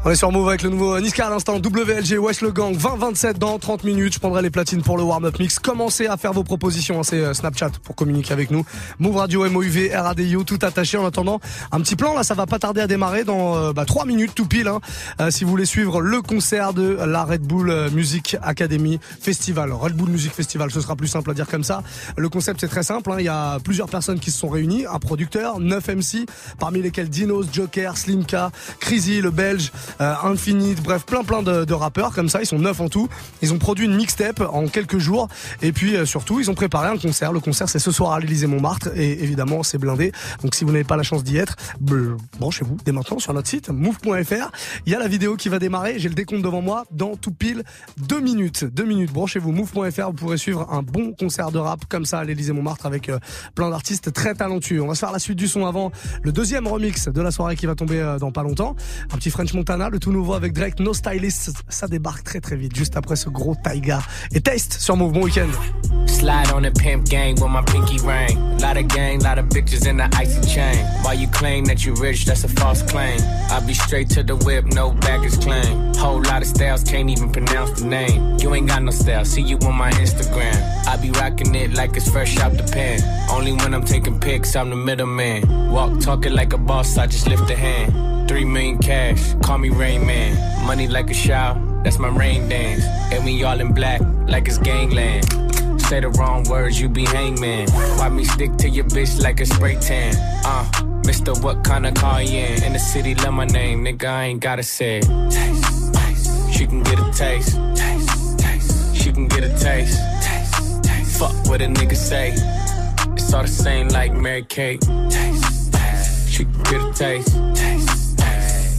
On 0.05 0.11
est 0.11 0.17
sur 0.17 0.33
Move 0.33 0.49
avec 0.49 0.63
le 0.63 0.69
nouveau 0.71 0.99
Niska 0.99 1.29
à 1.29 1.31
l'instant 1.31 1.59
WLG 1.59 2.19
Wesh 2.19 2.41
le 2.41 2.51
Gang 2.51 2.75
20-27 2.77 3.35
dans 3.39 3.57
30 3.61 3.85
minutes. 3.85 4.15
Je 4.15 4.19
prendrai 4.19 4.43
les 4.43 4.51
platines 4.51 4.83
pour 4.83 4.97
le 4.97 5.05
warm-up 5.05 5.39
mix. 5.39 5.61
Commencez 5.61 6.09
à 6.09 6.17
faire 6.17 6.33
vos 6.33 6.43
propositions. 6.43 6.99
hein, 6.99 7.03
C'est 7.05 7.21
euh, 7.21 7.35
Snapchat 7.35 7.71
pour 7.85 7.95
communiquer 7.95 8.33
avec 8.33 8.51
nous. 8.51 8.65
Move 8.99 9.15
Radio, 9.15 9.49
MOUV, 9.49 9.93
RADIO, 9.95 10.43
tout 10.43 10.59
attaché. 10.63 10.99
En 10.99 11.07
attendant, 11.07 11.39
un 11.71 11.81
petit 11.81 11.95
plan 11.95 12.17
là, 12.17 12.25
ça 12.25 12.35
va 12.35 12.47
pas 12.47 12.59
tarder 12.59 12.81
à 12.81 12.89
démarrer 12.89 13.23
dans 13.23 13.57
euh, 13.57 13.73
bah, 13.73 13.85
3 13.85 14.05
minutes 14.05 14.33
tout 14.35 14.47
pile. 14.47 14.67
hein. 14.67 14.81
Euh, 15.21 15.31
si 15.31 15.45
vous 15.45 15.51
voulez 15.51 15.67
suivre 15.67 16.01
le 16.01 16.21
concert 16.21 16.73
de 16.75 16.99
la 17.07 17.23
Red 17.23 17.43
Bull 17.43 17.71
euh, 17.71 17.89
Music 17.93 18.37
Academy 18.43 18.99
Festival. 19.21 19.71
Red 19.71 19.93
Bull 19.95 20.11
Music 20.11 20.33
Festival, 20.33 20.73
ce 20.73 20.81
sera 20.81 20.97
plus 20.97 21.07
simple 21.07 21.31
à 21.31 21.35
dire 21.35 21.47
comme 21.47 21.63
ça. 21.63 21.85
Le 22.17 22.29
concept 22.29 22.61
c'est 22.61 22.67
très 22.69 22.83
simple. 22.83 23.13
hein. 23.13 23.17
Il 23.21 23.25
y 23.27 23.29
a 23.29 23.61
plusieurs 23.61 23.89
personnes 23.89 24.19
qui 24.19 24.33
se 24.33 24.39
sont 24.41 24.49
réunies. 24.49 24.85
Un 24.85 24.99
producteur, 24.99 25.61
9 25.61 25.87
MC, 25.91 26.27
parmi 26.59 26.83
lesquels 26.83 27.09
Dinos, 27.09 27.47
Joker, 27.53 27.97
Slimka, 27.97 28.51
Crazy, 28.81 29.21
le 29.21 29.31
Belge, 29.31 29.71
euh, 30.01 30.15
Infinite, 30.25 30.83
bref, 30.83 31.05
plein 31.05 31.25
plein 31.25 31.43
de, 31.43 31.73
rappeurs 31.73 32.13
comme 32.13 32.29
ça. 32.29 32.41
Ils 32.41 32.47
sont 32.47 32.59
neuf 32.59 32.81
en 32.81 32.89
tout. 32.89 33.09
Ils 33.41 33.53
ont 33.53 33.59
produit 33.59 33.87
une 33.87 33.97
mixtape 33.97 34.41
en 34.41 34.67
quelques 34.67 34.99
jours. 34.99 35.29
Et 35.63 35.73
puis 35.73 35.97
euh, 35.97 36.05
surtout, 36.07 36.41
ils 36.41 36.51
ont 36.51 36.55
préparé 36.55 36.89
un 36.89 36.99
concert. 36.99 37.33
Le 37.33 37.41
concert, 37.41 37.69
c'est 37.69 37.79
ce 37.79 37.91
soir 37.91 38.13
à 38.13 38.21
l'Élysée 38.21 38.47
Montmartre. 38.47 38.89
Et 38.97 39.23
évidemment, 39.23 39.63
c'est 39.63 39.79
blindé. 39.79 40.13
Donc 40.43 40.55
si 40.55 40.65
vous 40.65 40.73
n'avez 40.73 40.85
pas 40.85 40.97
la 40.97 41.03
chance 41.03 41.25
d'y 41.25 41.37
être, 41.37 41.57
branchez-vous 41.81 42.77
dès 42.85 42.93
maintenant 42.93 43.19
sur 43.19 43.33
notre 43.35 43.49
site 43.49 43.71
move.fr. 43.71 44.51
Il 44.87 44.93
y 44.93 44.95
a 44.95 44.99
la 44.99 45.09
vidéo 45.09 45.37
qui 45.37 45.49
va 45.49 45.59
démarrer. 45.59 45.99
J'ai 45.99 46.09
le 46.09 46.15
décompte 46.15 46.43
devant 46.43 46.63
moi 46.63 46.85
dans 46.91 47.17
tout 47.17 47.33
pile 47.33 47.63
deux 47.97 48.21
minutes. 48.21 48.65
Deux 48.65 48.85
minutes. 48.85 49.13
Branchez-vous 49.13 49.53
move.fr. 49.53 50.07
Vous 50.07 50.13
pourrez 50.13 50.39
suivre 50.39 50.67
un 50.71 50.83
bon 50.83 51.13
concert 51.13 51.51
de 51.51 51.59
rap 51.59 51.85
comme 51.89 52.05
ça 52.05 52.19
à 52.19 52.25
l'Élysée 52.25 52.53
Montmartre 52.53 52.87
avec 52.87 53.09
euh, 53.09 53.19
plein 53.55 53.71
d'artistes 53.71 54.13
très 54.13 54.35
talentueux. 54.35 54.83
On 54.83 54.89
va 54.89 54.95
se 54.95 55.01
faire 55.01 55.13
la 55.13 55.19
suite 55.19 55.39
du 55.39 55.49
son 55.49 55.67
avant 55.67 55.93
le 56.23 56.33
deuxième 56.33 56.67
remix 56.67 57.09
de 57.09 57.21
la 57.21 57.31
soirée 57.31 57.57
qui 57.57 57.67
va 57.67 57.75
tomber 57.75 57.99
euh, 58.01 58.19
dans 58.19 58.33
pas 58.33 58.43
longtemps. 58.43 58.77
Un 59.13 59.17
petit 59.17 59.31
French 59.31 59.53
Montana, 59.55 59.82
le 59.89 59.99
tout 59.99 60.13
nouveau 60.13 60.35
avec 60.35 60.53
Drake, 60.53 60.81
No 60.81 60.95
Stylist. 60.95 61.53
Ça 61.69 61.87
débarque 61.87 62.25
très 62.25 62.41
très 62.41 62.57
vite, 62.57 62.77
juste 62.77 62.97
après 62.97 63.17
ce 63.17 63.29
gros 63.29 63.55
Taiga. 63.55 64.01
Et 64.33 64.41
Taste 64.41 64.75
sur 64.81 64.97
Move. 64.97 65.13
Bon 65.13 65.25
week-end. 65.25 65.51
Slide 66.07 66.53
on 66.55 66.63
the 66.63 66.71
pimp 66.71 67.09
gang 67.09 67.35
with 67.41 67.51
my 67.51 67.63
pinky 67.63 67.99
ring. 67.99 68.39
Lot 68.61 68.77
of 68.77 68.89
gang, 68.89 69.21
lot 69.23 69.39
of 69.39 69.47
bitches 69.47 69.87
in 69.87 69.97
the 69.97 70.09
icy 70.17 70.41
chain. 70.49 70.77
While 71.03 71.19
you 71.19 71.29
claim 71.29 71.65
that 71.67 71.85
you 71.85 71.95
rich, 71.95 72.25
that's 72.25 72.45
a 72.45 72.49
false 72.49 72.83
claim. 72.83 73.19
I 73.51 73.61
be 73.67 73.75
straight 73.75 74.09
to 74.11 74.23
the 74.23 74.37
whip, 74.37 74.65
no 74.67 74.93
baggage 74.93 75.41
claim. 75.41 75.93
Whole 75.95 76.23
lot 76.23 76.43
of 76.43 76.49
styles, 76.49 76.85
can't 76.85 77.11
even 77.11 77.31
pronounce 77.31 77.81
the 77.81 77.87
name. 77.87 78.37
You 78.41 78.55
ain't 78.55 78.69
got 78.69 78.83
no 78.83 78.91
style, 78.91 79.25
see 79.25 79.43
you 79.43 79.59
on 79.67 79.75
my 79.75 79.91
Instagram. 79.93 80.87
I 80.87 80.97
be 80.97 81.11
rocking 81.11 81.55
it 81.55 81.75
like 81.75 81.97
it's 81.97 82.09
fresh 82.09 82.39
out 82.39 82.53
the 82.57 82.65
pen. 82.73 83.01
Only 83.31 83.53
when 83.53 83.75
I'm 83.75 83.85
taking 83.85 84.19
pics, 84.21 84.55
I'm 84.55 84.71
the 84.71 84.77
middleman. 84.77 85.71
Walk 85.73 86.01
talking 86.01 86.35
like 86.35 86.53
a 86.53 86.59
boss, 86.59 86.97
I 86.99 87.07
just 87.07 87.27
lift 87.27 87.51
a 87.51 87.57
hand. 87.57 88.22
Three 88.33 88.47
million 88.47 88.79
cash, 88.79 89.35
call 89.43 89.59
me 89.59 89.69
Rain 89.69 90.07
Man. 90.07 90.67
Money 90.67 90.89
like 90.89 91.11
a 91.11 91.15
shower, 91.15 91.61
that's 91.85 91.99
my 91.99 92.09
rain 92.09 92.49
dance. 92.49 92.83
And 93.13 93.27
we 93.27 93.45
all 93.45 93.61
in 93.61 93.75
black, 93.75 94.01
like 94.27 94.49
it's 94.49 94.57
gangland. 94.57 95.31
Say 95.83 96.01
the 96.01 96.09
wrong 96.19 96.45
words, 96.45 96.81
you 96.81 96.89
be 96.89 97.05
hangman. 97.05 97.69
Why 97.99 98.09
me 98.09 98.25
stick 98.25 98.57
to 98.57 98.71
your 98.71 98.87
bitch 98.87 99.23
like 99.23 99.41
a 99.43 99.45
spray 99.45 99.77
tan? 99.77 100.15
Uh, 100.47 100.65
Mister, 101.05 101.35
what 101.43 101.63
kind 101.63 101.85
of 101.85 101.93
car 101.93 102.23
you 102.23 102.39
in? 102.39 102.63
In 102.65 102.73
the 102.73 102.79
city, 102.79 103.15
love 103.17 103.35
my 103.35 103.45
name, 103.45 103.85
nigga, 103.85 104.09
I 104.09 104.25
ain't 104.25 104.41
gotta 104.41 104.63
say 104.63 105.01
it. 105.01 105.31
Taste, 105.31 105.93
taste. 105.93 106.55
She 106.55 106.67
can 106.67 106.83
get 106.83 106.99
a 107.01 107.13
taste. 107.13 107.59
Taste, 107.77 108.39
taste. 108.39 108.97
She 108.97 109.13
can 109.13 109.29
get 109.29 109.45
a 109.45 109.51
taste. 109.59 110.01
Taste, 110.23 110.83
taste. 110.83 111.19
Fuck 111.19 111.35
what 111.49 111.61
a 111.61 111.67
nigga 111.67 111.97
say. 111.97 112.33
It's 113.13 113.35
all 113.35 113.43
the 113.43 113.49
same 113.49 113.89
like 113.89 114.15
Mary 114.15 114.43
Kate. 114.43 114.81
Taste, 114.81 115.71
taste. 115.75 116.31
She 116.31 116.45
can 116.45 116.63
get 116.63 116.81
a. 116.81 116.93
Taste, 116.95 117.37
taste. 117.55 118.02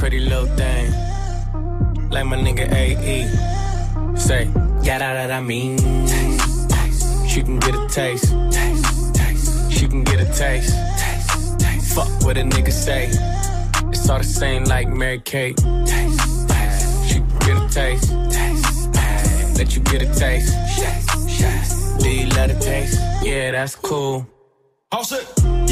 Pretty 0.00 0.20
little 0.20 0.46
thing. 0.56 0.90
Like 2.08 2.24
my 2.24 2.38
nigga 2.38 2.72
AE. 2.72 4.16
Say, 4.16 4.48
yeah, 4.82 4.98
that, 4.98 5.30
I 5.30 5.40
mean. 5.42 5.76
She 7.28 7.42
can 7.42 7.58
get 7.58 7.74
a 7.74 7.86
taste. 7.86 8.28
She 9.70 9.86
can 9.86 10.02
get 10.02 10.20
a 10.20 10.24
taste. 10.32 10.74
Fuck 11.94 12.08
what 12.24 12.38
a 12.38 12.40
nigga 12.40 12.72
say. 12.72 13.10
It's 13.90 14.08
all 14.08 14.16
the 14.16 14.24
same 14.24 14.64
like 14.64 14.88
Mary 14.88 15.20
Kate. 15.20 15.60
She 15.60 17.18
can 17.18 17.38
get 17.40 17.56
a 17.62 17.68
taste. 17.68 18.10
Let 19.58 19.76
you 19.76 19.82
get 19.82 20.00
a 20.00 20.18
taste. 20.18 20.54
Taste. 20.78 22.00
Do 22.00 22.08
you 22.08 22.26
love 22.30 22.48
the 22.48 22.58
taste? 22.58 22.98
Yeah, 23.22 23.50
that's 23.50 23.76
cool. 23.76 24.26
All 24.92 25.04
set. 25.04 25.59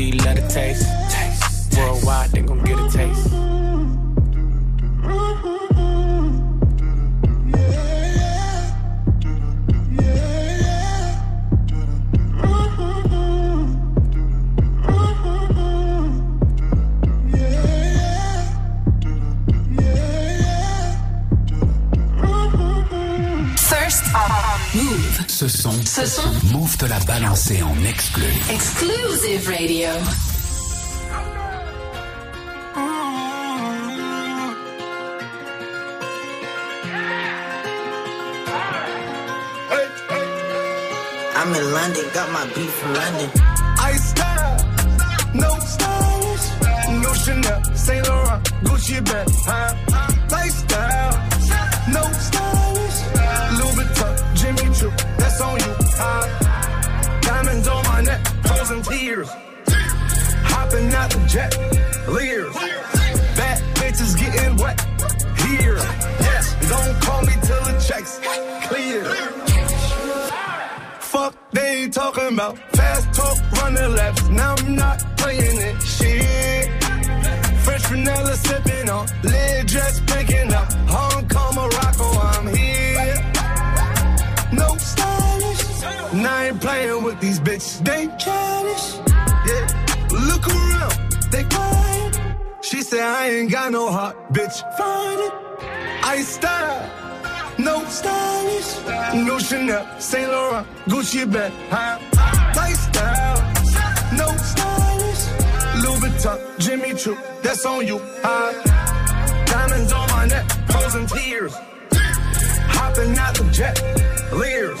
You 0.00 0.12
love 0.24 0.36
the 0.36 0.48
taste? 0.48 0.86
taste. 1.10 1.76
Worldwide, 1.76 2.30
they 2.30 2.40
gon' 2.40 2.62
get 2.64 2.78
a 2.78 2.88
taste. 2.88 3.51
Ce 25.42 25.48
son, 25.48 25.72
Ce 25.84 26.06
son. 26.06 26.22
Move 26.52 26.76
te 26.76 26.84
l'a 26.84 27.00
balancé 27.00 27.64
en 27.64 27.74
exclu. 27.84 28.22
Exclusive 28.48 29.48
Radio. 29.48 29.88
I'm 41.34 41.54
in 41.56 41.72
London, 41.72 42.04
got 42.14 42.30
my 42.30 42.44
beef 42.54 42.70
from 42.70 42.94
London. 42.94 43.30
I 43.80 43.96
style, 43.96 44.56
no 45.34 45.50
stylish, 45.58 46.46
no 47.02 47.12
Chanel, 47.14 47.60
Saint 47.74 48.06
Laurent, 48.06 48.40
Gucci 48.62 49.04
bag, 49.04 49.28
huh? 49.44 49.74
Lifestyle, 50.30 51.18
no 51.88 52.02
stylish, 52.26 52.98
Louis 53.58 53.74
Vuitton, 53.74 54.14
Jimmy 54.36 54.74
Choo, 54.76 54.92
on 55.42 55.58
you? 55.60 55.72
Diamonds 57.20 57.68
on 57.68 57.82
my 57.84 58.00
neck, 58.02 58.26
frozen 58.46 58.82
tears, 58.82 59.28
hopping 60.52 60.92
out 60.94 61.10
the 61.10 61.20
jet, 61.28 61.52
leers, 62.08 62.54
bad 63.36 63.58
bitches 63.76 64.16
getting 64.18 64.56
wet, 64.56 64.80
here, 65.46 65.76
yes, 66.26 66.54
don't 66.68 66.94
call 67.02 67.22
me 67.22 67.34
till 67.42 67.62
the 67.68 67.74
checks 67.86 68.20
clear. 68.68 69.04
Fuck 71.00 71.34
they 71.52 71.88
talking 71.88 72.32
about. 72.32 72.56
Fast 72.74 73.12
talk, 73.12 73.36
running 73.60 73.94
laps. 73.94 74.28
Now 74.28 74.54
I'm 74.56 74.74
not 74.74 74.98
playing 75.18 75.58
it. 75.68 75.82
Shit. 75.82 76.70
Fresh 77.64 77.84
vanilla 77.86 78.34
sipping 78.36 78.88
on. 78.88 79.06
Lid 79.22 79.66
dress 79.66 80.00
picking 80.06 80.52
up. 80.54 80.72
Playing 86.82 87.04
with 87.04 87.20
these 87.20 87.40
bitches. 87.40 87.84
They 87.84 88.06
childish. 88.18 88.86
Yeah. 89.48 89.66
Look 90.28 90.46
around. 90.48 90.94
They 91.30 91.44
quiet. 91.44 92.18
She 92.62 92.82
said 92.82 93.00
I 93.00 93.28
ain't 93.30 93.50
got 93.50 93.72
no 93.72 93.90
heart. 93.90 94.16
Bitch, 94.32 94.56
find 94.76 95.20
it. 95.20 95.32
I 96.04 96.22
style. 96.22 96.98
No 97.58 97.84
stylish, 97.84 98.70
no 99.26 99.38
Chanel, 99.38 99.86
Saint 100.00 100.32
Laurent, 100.32 100.66
Gucci 100.86 101.30
bag, 101.30 101.52
huh? 101.68 101.98
Lifestyle, 102.56 103.36
no 104.16 104.26
stylish, 104.50 105.22
Louis 105.82 106.00
Vuitton, 106.00 106.58
Jimmy 106.58 106.94
Choo, 106.94 107.16
that's 107.42 107.64
on 107.66 107.86
you, 107.86 108.00
huh? 108.22 109.44
Diamonds 109.44 109.92
on 109.92 110.08
my 110.08 110.26
neck, 110.26 110.50
frozen 110.66 111.06
tears, 111.06 111.54
hopping 112.72 113.16
out 113.18 113.34
the 113.34 113.44
jet, 113.52 113.76
leers, 114.32 114.80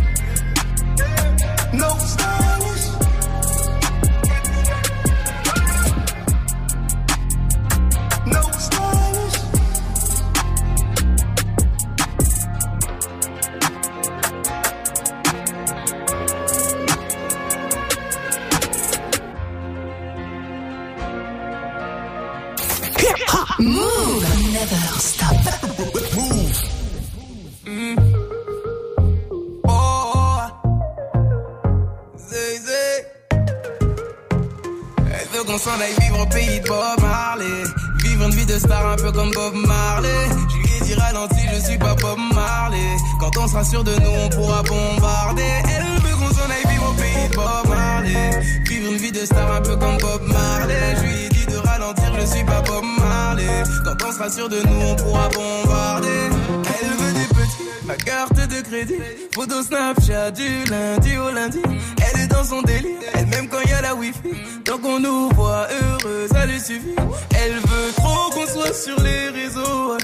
Sûr 54.31 54.47
de 54.47 54.61
nous, 54.61 54.81
on 54.87 54.95
pourra 54.95 55.29
bombarder. 55.29 56.29
Elle 56.65 56.89
veut 56.97 57.13
des 57.13 57.27
petits, 57.27 57.69
ma 57.85 57.95
carte 57.95 58.35
de 58.35 58.61
crédit. 58.61 58.99
Photo 59.35 59.61
Snapchat 59.61 60.31
du 60.31 60.63
lundi 60.69 61.17
au 61.17 61.31
lundi. 61.31 61.61
Elle 61.97 62.21
est 62.21 62.27
dans 62.27 62.43
son 62.43 62.61
délire, 62.61 62.97
elle 63.13 63.27
même 63.27 63.47
quand 63.49 63.61
y 63.67 63.73
a 63.73 63.81
la 63.81 63.93
wifi. 63.93 64.33
Tant 64.63 64.77
qu'on 64.77 64.99
nous 64.99 65.29
voit 65.35 65.67
heureux, 65.69 66.27
ça 66.31 66.45
lui 66.45 66.59
suffit. 66.59 66.95
Elle 67.35 67.53
veut 67.53 67.91
trop 67.97 68.29
qu'on 68.31 68.47
soit 68.47 68.73
sur 68.73 68.99
les 69.01 69.29
réseaux. 69.29 69.97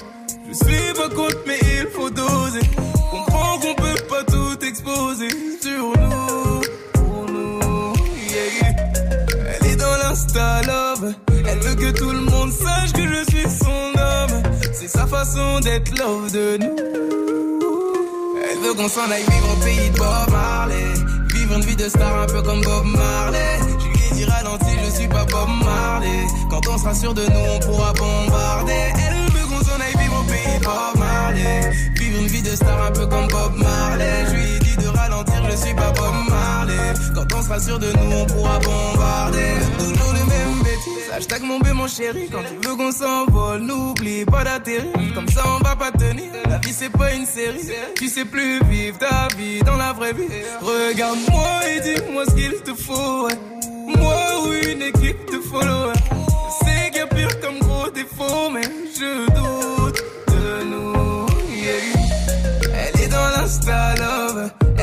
Je 0.48 0.54
suis 0.54 0.92
pas 0.94 1.08
contre, 1.08 1.38
mais 1.46 1.58
il 1.62 1.88
faut 1.88 2.10
doser. 2.10 2.60
Comprends 3.10 3.58
qu'on 3.58 3.74
peut 3.74 4.02
pas 4.08 4.24
tout 4.24 4.64
exposer 4.64 5.28
sur 5.62 5.84
nous. 5.98 6.60
Pour 6.92 7.26
nous. 7.30 7.92
Elle 9.60 9.66
est 9.70 9.76
dans 9.76 9.96
l'insta. 10.02 10.60
Elle 11.46 11.58
veut 11.60 11.74
que 11.74 11.98
tout 11.98 12.10
le 12.10 12.20
monde 12.20 12.52
sache 12.52 12.92
que 12.92 13.06
je 13.06 13.27
façon 15.18 15.58
d'être 15.60 15.90
love 15.98 16.30
de 16.30 16.58
nous. 16.58 16.76
Elle 18.48 18.58
veut 18.58 18.74
qu'on 18.74 18.88
s'en 18.88 19.10
aille 19.10 19.26
vivre 19.28 19.50
au 19.52 19.64
pays 19.64 19.90
de 19.90 19.98
Bob 19.98 20.30
Marley. 20.30 20.90
Vivre 21.34 21.54
une 21.56 21.64
vie 21.64 21.74
de 21.74 21.88
star 21.88 22.22
un 22.22 22.26
peu 22.26 22.40
comme 22.40 22.60
Bob 22.60 22.86
Marley. 22.86 23.58
Je 23.80 23.88
lui 23.88 24.04
ai 24.06 24.14
dit 24.14 24.24
ralenti, 24.30 24.72
je 24.84 24.90
suis 24.96 25.08
pas 25.08 25.24
Bob 25.24 25.48
Marley. 25.64 26.20
Quand 26.50 26.60
on 26.68 26.78
sera 26.78 26.94
sûr 26.94 27.14
de 27.14 27.22
nous, 27.22 27.44
on 27.54 27.58
pourra 27.66 27.92
bombarder. 27.94 28.84
Elle 28.94 29.32
veut 29.34 29.46
qu'on 29.50 29.64
s'en 29.64 29.80
aille 29.80 29.96
vivre 30.02 30.20
au 30.20 30.24
pays 30.30 30.58
de 30.58 30.64
Bob 30.64 30.94
Marley. 30.98 31.70
Vivre 31.98 32.18
une 32.20 32.28
vie 32.28 32.42
de 32.42 32.54
star 32.54 32.80
un 32.80 32.92
peu 32.92 33.06
comme 33.06 33.26
Bob 33.26 33.54
Marley. 33.56 34.24
Je 34.30 34.84
ai 34.84 34.87
je 35.50 35.56
suis 35.56 35.74
pas 35.74 35.90
Bob 35.92 36.14
Marley. 36.28 36.94
Quand 37.14 37.26
on 37.36 37.42
sera 37.42 37.60
sûr 37.60 37.78
de 37.78 37.90
nous, 37.92 38.16
on 38.16 38.26
pourra 38.26 38.58
bombarder. 38.58 39.54
Toujours 39.78 40.12
les 40.12 40.24
mêmes 40.24 40.62
bêtises. 40.62 41.10
Hashtag 41.12 41.42
mon 41.42 41.58
bé, 41.58 41.72
mon 41.72 41.88
chéri. 41.88 42.28
Quand 42.30 42.42
tu 42.42 42.68
veux 42.68 42.76
qu'on 42.76 42.92
s'envole, 42.92 43.60
n'oublie 43.62 44.24
pas 44.24 44.44
d'atterrir. 44.44 44.92
Comme 45.14 45.28
ça, 45.28 45.42
on 45.46 45.62
va 45.64 45.76
pas 45.76 45.90
tenir. 45.90 46.30
La 46.48 46.58
vie, 46.58 46.72
c'est 46.72 46.90
pas 46.90 47.12
une 47.12 47.26
série. 47.26 47.70
Tu 47.96 48.08
sais 48.08 48.24
plus 48.24 48.62
vivre 48.64 48.98
ta 48.98 49.28
vie 49.36 49.60
dans 49.62 49.76
la 49.76 49.92
vraie 49.92 50.12
vie. 50.12 50.28
Regarde-moi 50.60 51.68
et 51.68 51.80
dis-moi 51.80 52.24
ce 52.26 52.34
qu'il 52.34 52.54
te 52.62 52.74
faut. 52.74 53.28
Moi 53.86 54.24
ou 54.44 54.52
une 54.52 54.82
équipe 54.82 55.30
de 55.32 55.40
followers. 55.40 55.94
Sais 56.62 56.90
qu'il 56.92 57.02
a 57.02 57.06
pire 57.06 57.40
comme 57.40 57.58
gros 57.58 57.90
défaut, 57.90 58.50
mais 58.52 58.62
je 58.62 59.26
doute 59.26 60.02
de 60.28 60.64
nous. 60.64 61.26
Elle 62.74 63.00
est 63.00 63.08
dans 63.08 63.28
l'insta 63.36 63.94
love. 63.96 64.67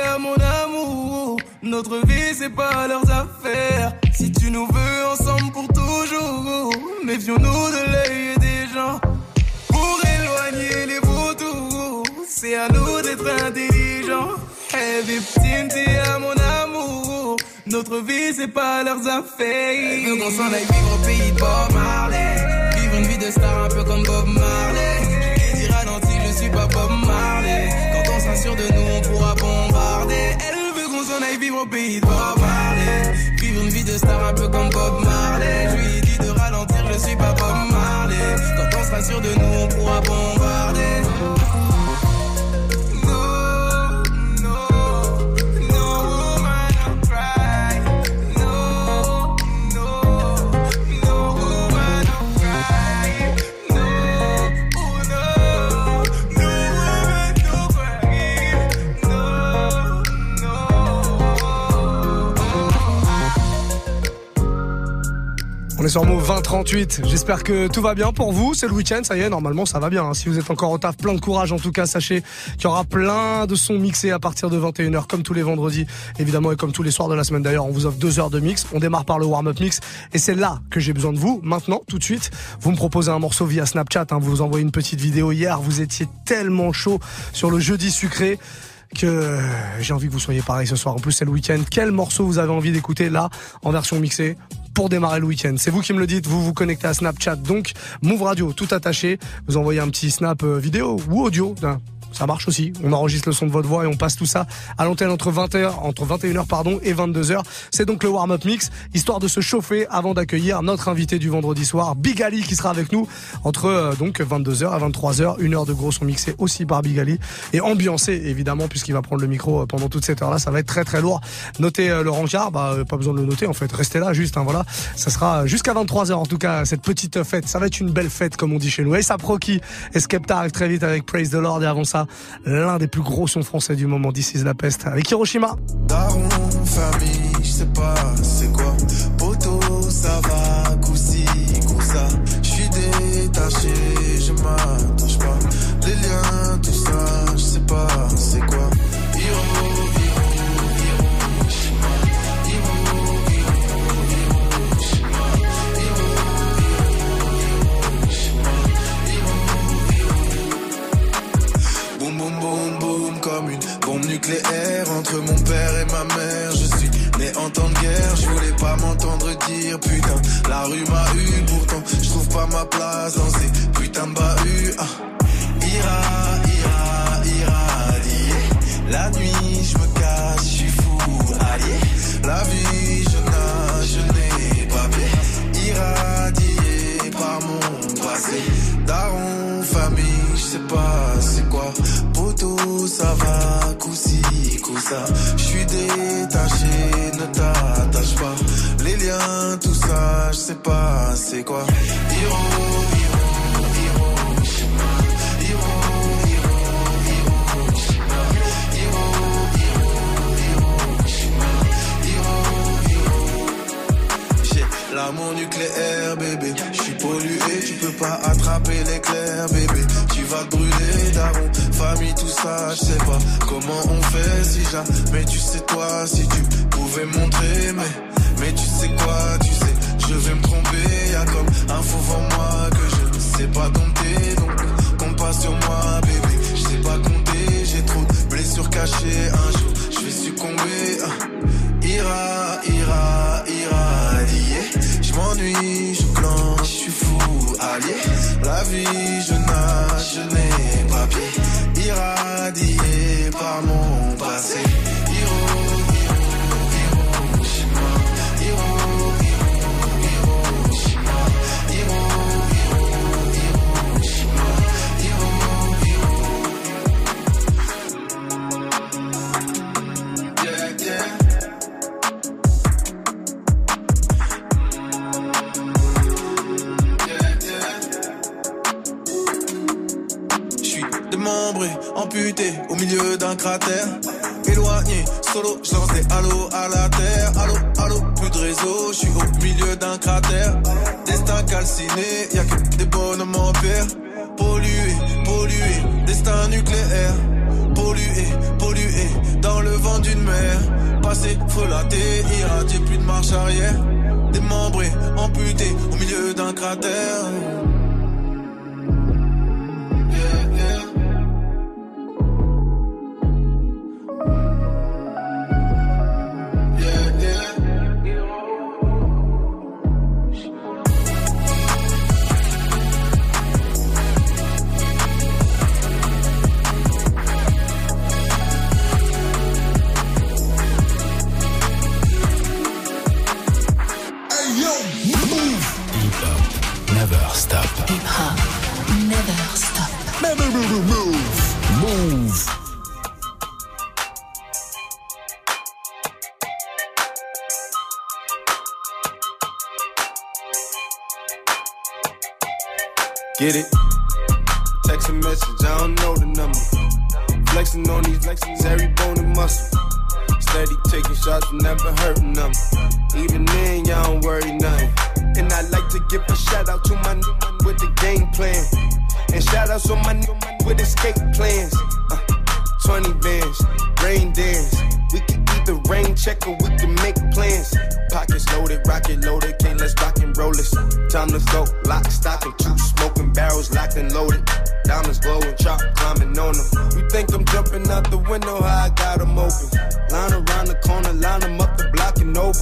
es 0.00 0.18
mon 0.18 0.36
amour. 0.64 1.36
Notre 1.62 1.96
vie, 2.06 2.34
c'est 2.34 2.50
pas 2.50 2.86
leurs 2.88 3.08
affaires. 3.10 3.92
Si 4.12 4.32
tu 4.32 4.50
nous 4.50 4.66
veux 4.66 5.06
ensemble 5.12 5.52
pour 5.52 5.68
toujours, 5.68 6.72
méfions-nous 7.04 7.66
de 7.76 7.82
l'œil 7.92 8.38
des 8.38 8.62
gens. 8.74 9.00
Pour 9.68 9.98
éloigner 10.16 10.86
les 10.86 11.00
vautours, 11.00 12.02
c'est 12.28 12.56
à 12.56 12.68
nous 12.68 13.00
d'être 13.02 13.28
intelligents. 13.46 14.34
Hey, 14.72 15.02
victime, 15.04 15.68
tu 15.68 15.78
es 15.78 16.18
mon 16.20 16.36
amour. 16.62 17.36
Notre 17.66 17.98
vie, 18.00 18.32
c'est 18.34 18.48
pas 18.48 18.82
leurs 18.82 19.06
affaires. 19.06 19.46
Elle 19.48 20.06
veut 20.06 20.16
qu'on 20.16 20.30
s'en 20.30 20.52
aille 20.52 20.64
vivre 20.64 20.94
au 20.94 21.06
pays 21.06 21.32
de 21.32 21.38
Bob 21.38 21.72
Marley. 21.74 22.34
Vivre 22.80 22.96
une 22.96 23.06
vie 23.06 23.18
de 23.18 23.30
star 23.30 23.64
un 23.64 23.68
peu 23.68 23.84
comme 23.84 24.02
Bob 24.02 24.26
Marley. 24.26 24.96
Je 25.04 25.16
lui 25.16 25.60
ai 25.62 25.66
dit 25.66 25.72
ralenti, 25.72 26.14
je 26.26 26.32
suis 26.38 26.50
pas 26.50 26.66
Bob 26.66 26.90
Marley. 27.06 27.68
Quand 27.92 28.12
on 28.12 28.36
sûr 28.36 28.56
de 28.56 28.62
nous, 28.74 28.86
on 28.96 29.00
pourra 29.02 29.34
bombarder. 29.34 29.69
Qu'on 31.20 31.26
aille 31.26 31.38
vivre 31.38 31.62
au 31.62 31.66
pays 31.66 32.00
de 32.00 32.06
Bob 32.06 32.38
Marley. 32.40 33.12
Vivre 33.42 33.62
une 33.62 33.68
vie 33.68 33.84
de 33.84 33.98
star 33.98 34.24
un 34.28 34.32
peu 34.32 34.48
comme 34.48 34.70
Bob 34.70 35.04
Marley. 35.04 35.68
Je 35.70 35.76
lui 35.76 36.00
dit 36.00 36.18
de 36.18 36.30
ralentir, 36.30 36.92
je 36.92 36.98
suis 36.98 37.16
pas 37.16 37.32
Bob 37.32 37.70
Marley. 37.70 38.16
Quand 38.56 38.78
on 38.78 38.84
sera 38.84 39.02
sûr 39.02 39.20
de 39.20 39.28
nous, 39.34 39.60
on 39.60 39.68
pourra 39.68 40.00
bombarder. 40.00 40.39
On 65.82 65.84
est 65.84 65.88
sur 65.88 66.04
Move 66.04 66.26
2038. 66.26 67.00
J'espère 67.06 67.42
que 67.42 67.66
tout 67.66 67.80
va 67.80 67.94
bien 67.94 68.12
pour 68.12 68.32
vous. 68.34 68.52
C'est 68.52 68.66
le 68.66 68.74
week-end, 68.74 69.00
ça 69.02 69.16
y 69.16 69.20
est. 69.20 69.30
Normalement, 69.30 69.64
ça 69.64 69.78
va 69.78 69.88
bien. 69.88 70.04
hein. 70.04 70.12
Si 70.12 70.28
vous 70.28 70.38
êtes 70.38 70.50
encore 70.50 70.70
au 70.72 70.76
taf, 70.76 70.94
plein 70.98 71.14
de 71.14 71.20
courage. 71.20 71.52
En 71.52 71.58
tout 71.58 71.72
cas, 71.72 71.86
sachez 71.86 72.22
qu'il 72.58 72.64
y 72.64 72.66
aura 72.66 72.84
plein 72.84 73.46
de 73.46 73.54
sons 73.54 73.78
mixés 73.78 74.10
à 74.10 74.18
partir 74.18 74.50
de 74.50 74.60
21h, 74.60 75.06
comme 75.06 75.22
tous 75.22 75.32
les 75.32 75.40
vendredis, 75.40 75.86
évidemment, 76.18 76.52
et 76.52 76.56
comme 76.56 76.72
tous 76.72 76.82
les 76.82 76.90
soirs 76.90 77.08
de 77.08 77.14
la 77.14 77.24
semaine. 77.24 77.42
D'ailleurs, 77.42 77.64
on 77.64 77.70
vous 77.70 77.86
offre 77.86 77.96
deux 77.96 78.18
heures 78.20 78.28
de 78.28 78.40
mix. 78.40 78.66
On 78.74 78.78
démarre 78.78 79.06
par 79.06 79.18
le 79.18 79.24
warm-up 79.24 79.58
mix. 79.58 79.80
Et 80.12 80.18
c'est 80.18 80.34
là 80.34 80.60
que 80.68 80.80
j'ai 80.80 80.92
besoin 80.92 81.14
de 81.14 81.18
vous. 81.18 81.40
Maintenant, 81.42 81.80
tout 81.88 81.98
de 81.98 82.04
suite, 82.04 82.30
vous 82.60 82.72
me 82.72 82.76
proposez 82.76 83.10
un 83.10 83.18
morceau 83.18 83.46
via 83.46 83.64
Snapchat. 83.64 84.04
hein. 84.10 84.18
Vous 84.20 84.28
vous 84.28 84.42
envoyez 84.42 84.62
une 84.62 84.72
petite 84.72 85.00
vidéo 85.00 85.32
hier. 85.32 85.62
Vous 85.62 85.80
étiez 85.80 86.06
tellement 86.26 86.74
chaud 86.74 87.00
sur 87.32 87.50
le 87.50 87.58
jeudi 87.58 87.90
sucré 87.90 88.38
que 88.98 89.38
j'ai 89.80 89.94
envie 89.94 90.08
que 90.08 90.12
vous 90.12 90.20
soyez 90.20 90.42
pareil 90.42 90.66
ce 90.66 90.76
soir. 90.76 90.94
En 90.96 90.98
plus, 90.98 91.12
c'est 91.12 91.24
le 91.24 91.30
week-end. 91.30 91.60
Quel 91.70 91.90
morceau 91.90 92.26
vous 92.26 92.38
avez 92.38 92.52
envie 92.52 92.70
d'écouter 92.72 93.08
là, 93.08 93.30
en 93.62 93.70
version 93.70 93.98
mixée? 93.98 94.36
Pour 94.74 94.88
démarrer 94.88 95.20
le 95.20 95.26
week-end. 95.26 95.54
C'est 95.56 95.70
vous 95.70 95.80
qui 95.80 95.92
me 95.92 95.98
le 95.98 96.06
dites, 96.06 96.26
vous 96.26 96.42
vous 96.42 96.52
connectez 96.52 96.86
à 96.86 96.94
Snapchat, 96.94 97.36
donc 97.36 97.72
Move 98.02 98.22
Radio, 98.22 98.52
tout 98.52 98.68
attaché. 98.70 99.18
Vous 99.46 99.56
envoyez 99.56 99.80
un 99.80 99.88
petit 99.88 100.10
snap 100.10 100.42
euh, 100.42 100.58
vidéo 100.58 100.96
ou 101.10 101.22
audio 101.22 101.54
ça 102.12 102.26
marche 102.26 102.48
aussi. 102.48 102.72
On 102.82 102.92
enregistre 102.92 103.28
le 103.28 103.34
son 103.34 103.46
de 103.46 103.52
votre 103.52 103.68
voix 103.68 103.84
et 103.84 103.86
on 103.86 103.96
passe 103.96 104.16
tout 104.16 104.26
ça 104.26 104.46
à 104.78 104.84
l'antenne 104.84 105.10
entre 105.10 105.30
20h, 105.32 105.74
entre 105.82 106.06
21h 106.06 106.46
pardon 106.46 106.78
et 106.82 106.92
22h. 106.92 107.42
C'est 107.70 107.84
donc 107.84 108.02
le 108.02 108.10
warm-up 108.10 108.44
mix, 108.44 108.70
histoire 108.94 109.18
de 109.20 109.28
se 109.28 109.40
chauffer 109.40 109.86
avant 109.88 110.14
d'accueillir 110.14 110.62
notre 110.62 110.88
invité 110.88 111.18
du 111.18 111.28
vendredi 111.28 111.64
soir, 111.64 111.96
Big 111.96 112.22
Ali, 112.22 112.42
qui 112.42 112.56
sera 112.56 112.70
avec 112.70 112.92
nous 112.92 113.08
entre 113.44 113.66
euh, 113.66 113.94
donc 113.94 114.20
22h 114.20 114.70
à 114.70 114.78
23h, 114.78 115.36
une 115.40 115.54
heure 115.54 115.66
de 115.66 115.72
gros 115.72 115.92
son 115.92 116.04
mixé 116.04 116.34
aussi 116.38 116.66
par 116.66 116.82
Big 116.82 116.98
Ali 116.98 117.18
et 117.52 117.60
ambiancé 117.60 118.12
évidemment 118.12 118.68
puisqu'il 118.68 118.92
va 118.92 119.02
prendre 119.02 119.22
le 119.22 119.28
micro 119.28 119.62
euh, 119.62 119.66
pendant 119.66 119.88
toute 119.88 120.04
cette 120.04 120.22
heure-là. 120.22 120.38
Ça 120.38 120.50
va 120.50 120.60
être 120.60 120.66
très 120.66 120.84
très 120.84 121.00
lourd. 121.00 121.20
Notez 121.58 121.90
euh, 121.90 122.02
le 122.02 122.10
rencard, 122.10 122.50
bah 122.50 122.72
euh, 122.74 122.84
pas 122.84 122.96
besoin 122.96 123.14
de 123.14 123.20
le 123.20 123.26
noter 123.26 123.46
en 123.46 123.52
fait. 123.52 123.70
Restez 123.72 123.98
là 123.98 124.12
juste, 124.12 124.36
hein, 124.36 124.42
voilà. 124.44 124.64
Ça 124.96 125.10
sera 125.10 125.46
jusqu'à 125.46 125.74
23h 125.74 126.12
en 126.14 126.26
tout 126.26 126.38
cas 126.38 126.64
cette 126.64 126.82
petite 126.82 127.22
fête. 127.22 127.48
Ça 127.48 127.58
va 127.58 127.66
être 127.66 127.80
une 127.80 127.90
belle 127.90 128.10
fête 128.10 128.36
comme 128.36 128.52
on 128.52 128.58
dit 128.58 128.70
chez 128.70 128.84
nous. 128.84 128.94
Et 128.94 129.02
ça 129.02 129.18
Proki 129.18 129.60
et 129.94 130.00
Skepta 130.00 130.38
arrive 130.38 130.52
très 130.52 130.68
vite 130.68 130.82
avec 130.82 131.06
Praise 131.06 131.30
the 131.30 131.34
Lord 131.34 131.62
et 131.62 131.66
avant 131.66 131.84
ça 131.84 131.99
l'un 132.44 132.78
des 132.78 132.86
plus 132.86 133.02
gros 133.02 133.26
sons 133.26 133.42
français 133.42 133.76
du 133.76 133.86
moment, 133.86 134.12
is 134.34 134.44
la 134.44 134.54
peste 134.54 134.86
avec 134.86 135.10
Hiroshima. 135.10 135.56
pounds 369.80 369.90
on 369.90 370.02
my 370.02 370.56
with 370.66 370.80
escape 370.80 371.16
plans. 371.34 371.74
Uh, 372.10 372.18
20 372.84 373.12
bands, 373.20 373.62
rain 374.02 374.32
dance. 374.32 374.74
We 375.12 375.20
can 375.20 375.42
eat 375.42 375.66
the 375.66 375.80
rain 375.88 376.14
check 376.16 376.46
or 376.46 376.56
we 376.60 376.76
can 376.76 376.94
make 376.96 377.16
plans. 377.32 377.74
Pockets 378.10 378.50
loaded, 378.52 378.80
rocket 378.86 379.24
loaded, 379.24 379.58
can't 379.58 379.78
let's 379.78 379.94
rock 380.02 380.18
and 380.18 380.36
roll 380.36 380.52
this. 380.52 380.70
Time 381.10 381.28
to 381.28 381.40
go, 381.52 381.64
lock, 381.84 382.06
stock, 382.10 382.44
and 382.44 382.58
two 382.58 382.76
smoking 382.78 383.32
barrels 383.32 383.72
locked 383.72 383.96
and 383.96 384.12
loaded. 384.12 384.44
Diamonds 384.84 385.20
glowing, 385.20 385.56
chop 385.56 385.80
climbing 385.94 386.38
on 386.38 386.54
them. 386.54 386.98
You 386.98 387.08
think 387.10 387.32
I'm 387.32 387.44
jumping 387.46 387.88
out 387.90 388.10
the 388.10 388.18
window, 388.18 388.60
how 388.60 388.86
I 388.86 388.88
got 388.90 389.18
them 389.18 389.38
open. 389.38 389.68
Line 390.10 390.32
around 390.32 390.66
the 390.66 390.78
corner, 390.82 391.12
line 391.12 391.40
them 391.40 391.60
up 391.60 391.76
the 391.76 391.88
block 391.92 392.18
and 392.18 392.36
over. 392.36 392.54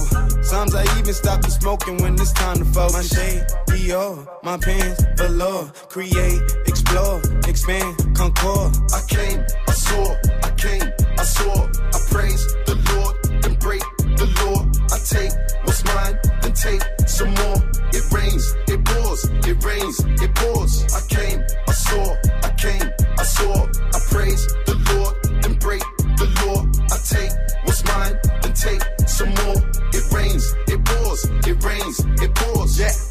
Sometimes 0.43 0.75
I 0.75 0.99
even 0.99 1.13
stop 1.13 1.41
the 1.41 1.49
smoking 1.49 1.97
when 1.97 2.13
it's 2.13 2.31
time 2.33 2.57
to 2.57 2.65
focus. 2.65 2.93
My 2.93 3.01
shade, 3.01 3.43
Dior, 3.67 4.27
my 4.43 4.57
pants, 4.57 5.03
velour, 5.15 5.71
create, 5.89 6.41
explore, 6.89 7.21
expand, 7.47 8.15
concord. 8.15 8.75
I 8.93 9.01
came, 9.07 9.45
I 9.67 9.71
saw, 9.71 10.15
I 10.43 10.49
came, 10.57 10.93
I 11.17 11.23
saw. 11.23 11.67
I 11.67 11.99
praise 12.09 12.45
the 12.65 12.75
Lord, 12.89 13.41
then 13.43 13.55
break 13.55 13.81
the 14.17 14.25
law. 14.41 14.65
I 14.89 14.97
take 15.05 15.31
what's 15.65 15.83
mine, 15.85 16.19
then 16.41 16.53
take 16.53 16.81
some 17.07 17.29
more. 17.29 17.57
It 17.93 18.11
rains, 18.11 18.55
it 18.67 18.83
pours, 18.85 19.23
it 19.25 19.63
rains, 19.63 19.99
it 20.21 20.33
pours. 20.35 20.83
I 20.93 21.01
came, 21.13 21.43
I 21.67 21.73
saw, 21.73 22.15
I 22.43 22.49
came, 22.57 22.89
I 23.17 23.23
saw. 23.23 23.67
I 23.93 23.99
praise 24.09 24.47
the 24.65 24.75
Lord, 24.89 25.43
then 25.43 25.55
break 25.59 25.81
the 26.17 26.27
law. 26.41 26.65
I 26.89 26.97
take 27.05 27.31
what's 27.65 27.83
mine, 27.85 28.17
then 28.41 28.53
take 28.53 28.81
some 29.07 29.29
more. 29.29 29.61
It 29.93 30.11
rains, 30.11 30.55
it 30.67 30.83
pours, 30.85 31.25
it 31.45 31.63
rains, 31.63 31.99
it 32.21 32.33
pours. 32.33 32.79
Yeah. 32.79 33.08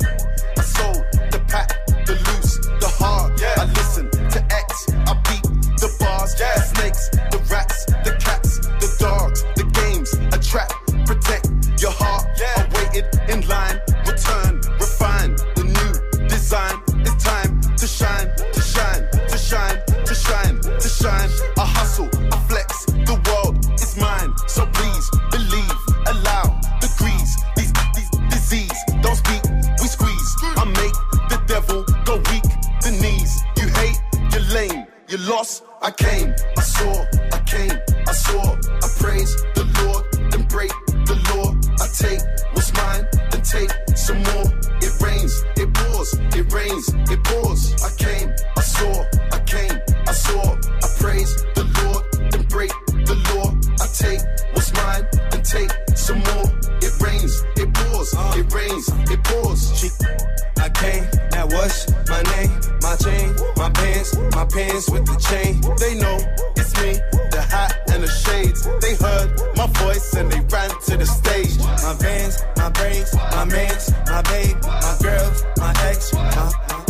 Let's 54.69 54.81
ride 54.85 55.33
and 55.33 55.45
take 55.45 55.71
some 55.97 56.19
more. 56.19 56.45
It 56.83 56.93
rains, 57.01 57.43
it 57.57 57.73
pours, 57.73 58.15
it 58.37 58.53
rains, 58.53 58.89
it 59.11 59.25
pours. 59.25 59.79
She, 59.79 59.89
I 60.61 60.69
came, 60.69 61.05
That 61.31 61.47
was 61.51 61.89
my 62.09 62.23
name? 62.37 62.53
My 62.83 62.97
chain, 62.97 63.35
my 63.57 63.71
pants, 63.71 64.17
my 64.33 64.45
pants 64.45 64.91
with 64.91 65.07
the 65.07 65.17
chain. 65.17 65.61
They 65.79 65.95
know 65.95 66.19
it's 66.57 66.75
me, 66.83 67.01
the 67.31 67.41
hat 67.41 67.81
and 67.91 68.03
the 68.03 68.09
shades. 68.09 68.69
They 68.81 68.95
heard 68.97 69.41
my 69.57 69.67
voice 69.79 70.13
and 70.15 70.31
they 70.31 70.41
ran 70.41 70.71
to 70.71 70.97
the 70.97 71.07
stage. 71.07 71.57
My 71.59 71.95
vans, 71.99 72.43
my 72.57 72.69
braids, 72.71 73.15
my 73.15 73.45
mans, 73.45 73.93
my 74.07 74.23
babe, 74.23 74.57
my 74.63 74.97
girls, 75.01 75.45
my 75.57 75.73
ex, 75.89 76.13
my, 76.13 76.53
my 76.69 76.88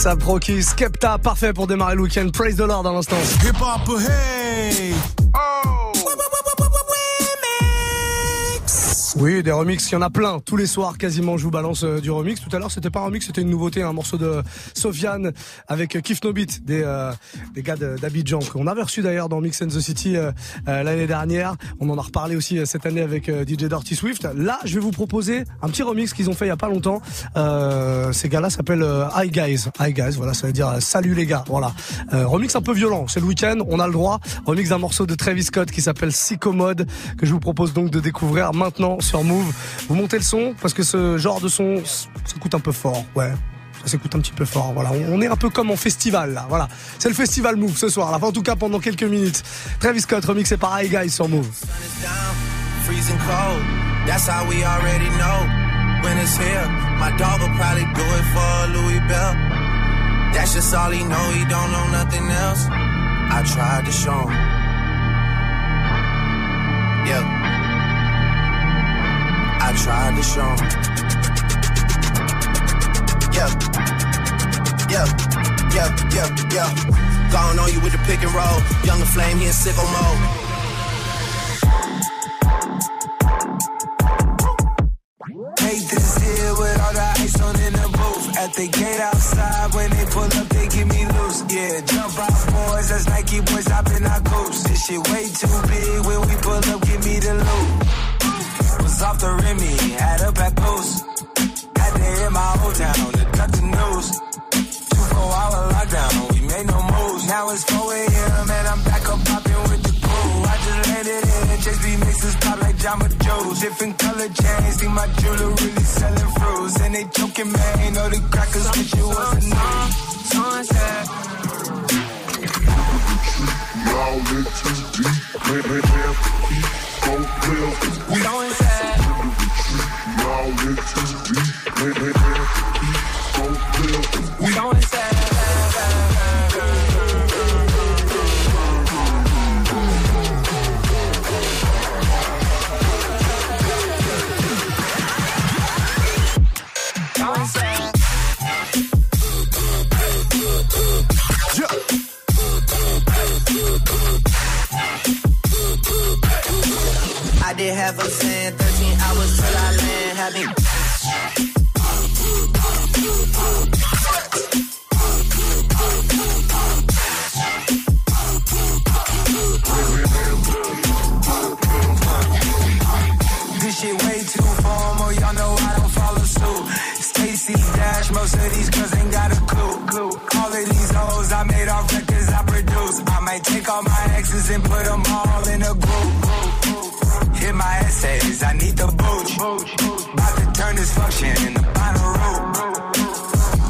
Ça 0.00 0.16
Proki, 0.16 0.62
Skepta, 0.62 1.18
parfait 1.18 1.52
pour 1.52 1.66
démarrer 1.66 1.94
le 1.94 2.00
week-end. 2.00 2.26
Praise 2.32 2.56
the 2.56 2.60
Lord 2.60 2.84
dans 2.84 2.94
l'instant. 2.94 3.18
Oui, 9.20 9.42
des 9.42 9.52
remixes, 9.52 9.90
il 9.90 9.92
y 9.92 9.96
en 9.96 10.00
a 10.00 10.08
plein. 10.08 10.38
Tous 10.40 10.56
les 10.56 10.64
soirs, 10.64 10.96
quasiment, 10.96 11.36
je 11.36 11.44
vous 11.44 11.50
balance 11.50 11.84
euh, 11.84 12.00
du 12.00 12.10
remix. 12.10 12.40
Tout 12.40 12.48
à 12.56 12.58
l'heure, 12.58 12.70
c'était 12.70 12.88
pas 12.88 13.00
un 13.00 13.04
remix, 13.04 13.26
c'était 13.26 13.42
une 13.42 13.50
nouveauté, 13.50 13.82
un 13.82 13.92
morceau 13.92 14.16
de 14.16 14.42
Sofiane 14.72 15.32
avec 15.68 15.94
euh, 15.94 16.00
Kif 16.00 16.24
No 16.24 16.32
Beat, 16.32 16.64
des, 16.64 16.80
euh, 16.82 17.12
des 17.54 17.62
gars 17.62 17.76
d'Abidjan, 17.76 18.38
qu'on 18.38 18.66
avait 18.66 18.80
reçu 18.80 19.02
d'ailleurs 19.02 19.28
dans 19.28 19.42
Mix 19.42 19.60
and 19.60 19.66
the 19.66 19.80
City 19.80 20.16
euh, 20.16 20.32
euh, 20.68 20.82
l'année 20.82 21.06
dernière. 21.06 21.56
On 21.80 21.90
en 21.90 21.98
a 21.98 22.00
reparlé 22.00 22.34
aussi 22.34 22.66
cette 22.66 22.86
année 22.86 23.02
avec 23.02 23.28
DJ 23.28 23.64
Dirty 23.64 23.94
Swift. 23.94 24.26
Là, 24.34 24.58
je 24.64 24.72
vais 24.76 24.80
vous 24.80 24.90
proposer 24.90 25.44
un 25.60 25.68
petit 25.68 25.82
remix 25.82 26.14
qu'ils 26.14 26.30
ont 26.30 26.34
fait 26.34 26.46
il 26.46 26.48
y 26.48 26.52
a 26.52 26.56
pas 26.56 26.70
longtemps. 26.70 27.02
Ces 28.12 28.28
gars-là 28.30 28.48
s'appellent 28.48 28.86
Hi 29.14 29.28
Guys. 29.28 29.66
Hi 29.80 29.92
Guys, 29.92 30.14
voilà, 30.16 30.32
ça 30.32 30.46
veut 30.46 30.54
dire 30.54 30.76
salut 30.80 31.12
les 31.12 31.26
gars. 31.26 31.44
Voilà. 31.46 31.74
Remix 32.10 32.56
un 32.56 32.62
peu 32.62 32.72
violent, 32.72 33.06
c'est 33.06 33.20
le 33.20 33.26
week-end, 33.26 33.58
on 33.68 33.80
a 33.80 33.86
le 33.86 33.92
droit. 33.92 34.18
Remix 34.46 34.70
d'un 34.70 34.78
morceau 34.78 35.04
de 35.04 35.14
Travis 35.14 35.44
Scott 35.44 35.70
qui 35.70 35.82
s'appelle 35.82 36.10
Psychomode, 36.10 36.86
que 37.18 37.26
je 37.26 37.32
vous 37.32 37.40
propose 37.40 37.74
donc 37.74 37.90
de 37.90 38.00
découvrir 38.00 38.54
maintenant 38.54 38.98
sur 39.10 39.24
Move. 39.24 39.52
Vous 39.88 39.96
montez 39.96 40.18
le 40.18 40.22
son 40.22 40.54
parce 40.60 40.72
que 40.72 40.84
ce 40.84 41.18
genre 41.18 41.40
de 41.40 41.48
son, 41.48 41.82
ça 41.84 42.06
coûte 42.40 42.54
un 42.54 42.60
peu 42.60 42.70
fort, 42.70 43.04
ouais. 43.16 43.32
Ça 43.82 43.88
s'écoute 43.88 44.14
un 44.14 44.20
petit 44.20 44.32
peu 44.32 44.44
fort, 44.44 44.72
voilà. 44.72 44.92
On 45.08 45.20
est 45.20 45.26
un 45.26 45.36
peu 45.36 45.50
comme 45.50 45.70
en 45.70 45.76
festival, 45.76 46.34
là, 46.34 46.46
voilà. 46.48 46.68
C'est 46.98 47.08
le 47.08 47.14
festival 47.14 47.56
Move 47.56 47.76
ce 47.76 47.88
soir, 47.88 48.10
là. 48.10 48.18
Enfin, 48.18 48.28
en 48.28 48.32
tout 48.32 48.42
cas, 48.42 48.54
pendant 48.54 48.78
quelques 48.78 49.02
minutes. 49.02 49.42
Travis 49.80 50.02
Scott, 50.02 50.24
remixé 50.24 50.56
par 50.56 50.80
Hi 50.80 50.88
Guys 50.88 51.10
sur 51.10 51.28
Move. 51.28 51.48
That's 60.32 60.54
just 60.54 60.72
all 60.72 60.92
he. 60.92 60.98
He 60.98 61.44
don't 61.48 61.72
know 61.72 61.86
nothing 61.90 62.30
else. 62.30 62.64
I 62.70 63.42
to 63.84 63.90
show. 63.90 64.30
I 69.70 69.72
tried 69.72 70.16
to 70.16 70.22
show 70.24 70.42
him. 70.42 70.66
Yeah. 73.30 73.50
Yeah. 74.90 75.06
Yeah. 75.70 75.88
Yeah. 76.10 76.26
Yeah. 76.50 77.30
Gone 77.30 77.56
on 77.56 77.70
you 77.72 77.78
with 77.78 77.92
the 77.92 78.02
pick 78.02 78.20
and 78.20 78.34
roll. 78.34 78.58
Younger 78.82 79.06
flame, 79.06 79.38
he 79.38 79.46
in 79.46 79.52
sicko 79.52 79.86
mode. 79.94 80.18
Hate 85.60 85.86
this 85.86 86.18
here 86.18 86.54
with 86.58 86.80
all 86.82 86.92
the 86.92 87.06
ice 87.22 87.40
on 87.40 87.54
in 87.60 87.72
the 87.72 87.86
booth. 87.94 88.38
At 88.38 88.52
the 88.54 88.66
gate 88.66 89.00
outside, 89.00 89.72
when 89.72 89.90
they 89.90 90.04
pull 90.06 90.24
up, 90.24 90.48
they 90.48 90.66
give 90.66 90.88
me 90.88 91.06
loose. 91.14 91.44
Yeah, 91.48 91.80
jump 91.82 92.18
out, 92.18 92.42
boys. 92.50 92.88
That's 92.88 93.06
Nike 93.06 93.38
boys 93.38 93.68
hopping 93.68 94.04
our 94.04 94.20
goose. 94.20 94.64
This 94.64 94.86
shit 94.86 94.98
way 95.10 95.28
too 95.30 95.46
big. 95.70 96.06
When 96.06 96.26
we 96.26 96.34
pull 96.42 96.58
up, 96.58 96.82
give 96.82 97.04
me 97.04 97.20
the 97.20 97.34
loot. 97.34 98.09
Was 99.00 99.08
off 99.08 99.20
the 99.20 99.32
Remy, 99.32 99.96
had 99.96 100.20
a 100.20 100.32
back 100.32 100.54
post. 100.56 101.06
Had 101.72 101.92
to 101.96 102.04
hit 102.04 102.32
my 102.32 102.60
old 102.60 102.74
town 102.74 103.12
to 103.16 103.24
cut 103.32 103.48
the 103.48 103.64
news. 103.64 104.06
Two 104.92 105.04
four 105.08 105.32
hour 105.40 105.72
lockdown, 105.72 106.12
we 106.36 106.40
made 106.44 106.66
no 106.68 106.76
moves. 106.84 107.24
Now 107.26 107.48
it's 107.48 107.64
4 107.64 107.80
a.m. 107.80 108.50
and 108.50 108.66
I'm 108.68 108.82
back 108.84 109.08
up 109.08 109.24
popping 109.24 109.62
with 109.72 109.82
the 109.88 109.94
crew. 110.04 110.44
I 110.44 110.54
just 110.60 110.80
landed 110.84 111.24
in, 111.32 111.60
Chase 111.64 111.80
B 111.80 111.96
mixes 111.96 112.36
pop 112.44 112.60
like 112.60 112.76
Jamba 112.76 113.08
Joe's. 113.24 113.60
Different 113.60 113.98
color 113.98 114.28
chains, 114.28 114.76
think 114.76 114.92
my 114.92 115.08
jeweler 115.16 115.48
really 115.48 115.86
selling 115.96 116.30
fruits. 116.36 116.80
And 116.84 116.94
they 116.94 117.04
joking, 117.16 117.52
man, 117.52 117.94
know 117.94 118.08
the 118.10 118.20
crackers 118.28 118.68
wish 118.76 118.92
it 118.92 119.00
was 119.00 119.32
a 119.32 119.48
name. 119.48 119.90
Sunset. 120.28 121.08
Y'all 123.88 124.20
in 124.28 124.44
too 124.60 124.76
deep. 124.92 125.16
Man, 125.48 125.62
man, 125.72 125.82
man, 125.88 126.12
keep 126.52 126.68
going 127.00 127.24
real. 127.48 127.72
We 128.12 128.20
going 128.20 128.52
sad. 128.60 128.79
Did 157.60 157.74
have 157.74 157.98
a 157.98 158.04
saying 158.08 158.54
13 158.56 159.00
hours 159.00 159.36
till 159.36 159.56
I 159.58 159.76
land. 159.76 159.89
Having 160.20 160.48
This 173.60 173.80
shit 173.80 174.02
way 174.02 174.20
too 174.20 174.42
formal, 174.60 175.12
y'all 175.12 175.32
know 175.32 175.56
I 175.56 175.76
don't 175.78 175.88
follow 175.88 176.18
suit. 176.20 176.68
Stacy 177.00 177.54
Dash, 177.54 178.10
most 178.10 178.34
of 178.34 178.54
these 178.54 178.68
girls 178.68 178.94
ain't 178.96 179.10
got 179.10 179.32
a 179.32 179.40
clue. 179.46 179.86
clue. 179.86 180.10
All 180.36 180.52
of 180.52 180.64
these 180.68 180.90
hoes 180.90 181.32
I 181.32 181.44
made 181.44 181.68
off 181.68 181.90
records 181.94 182.28
I 182.28 182.42
produce. 182.44 183.00
I 183.06 183.20
might 183.20 183.42
take 183.42 183.66
all 183.70 183.82
my 183.82 184.06
exes 184.18 184.50
and 184.50 184.62
put 184.64 184.84
them 184.84 185.02
all 185.08 185.48
in 185.48 185.62
a 185.62 185.72
group. 185.72 186.30
Hit 187.36 187.54
my 187.54 187.78
essays, 187.86 188.42
I 188.42 188.52
need 188.52 188.76
the 188.76 188.86
booch. 188.86 189.79
About 190.96 191.10
to 191.12 191.18
turn 191.20 191.30
this 191.30 191.30
function 191.30 191.46
into 191.46 191.60
Bonnaroo. 191.60 192.52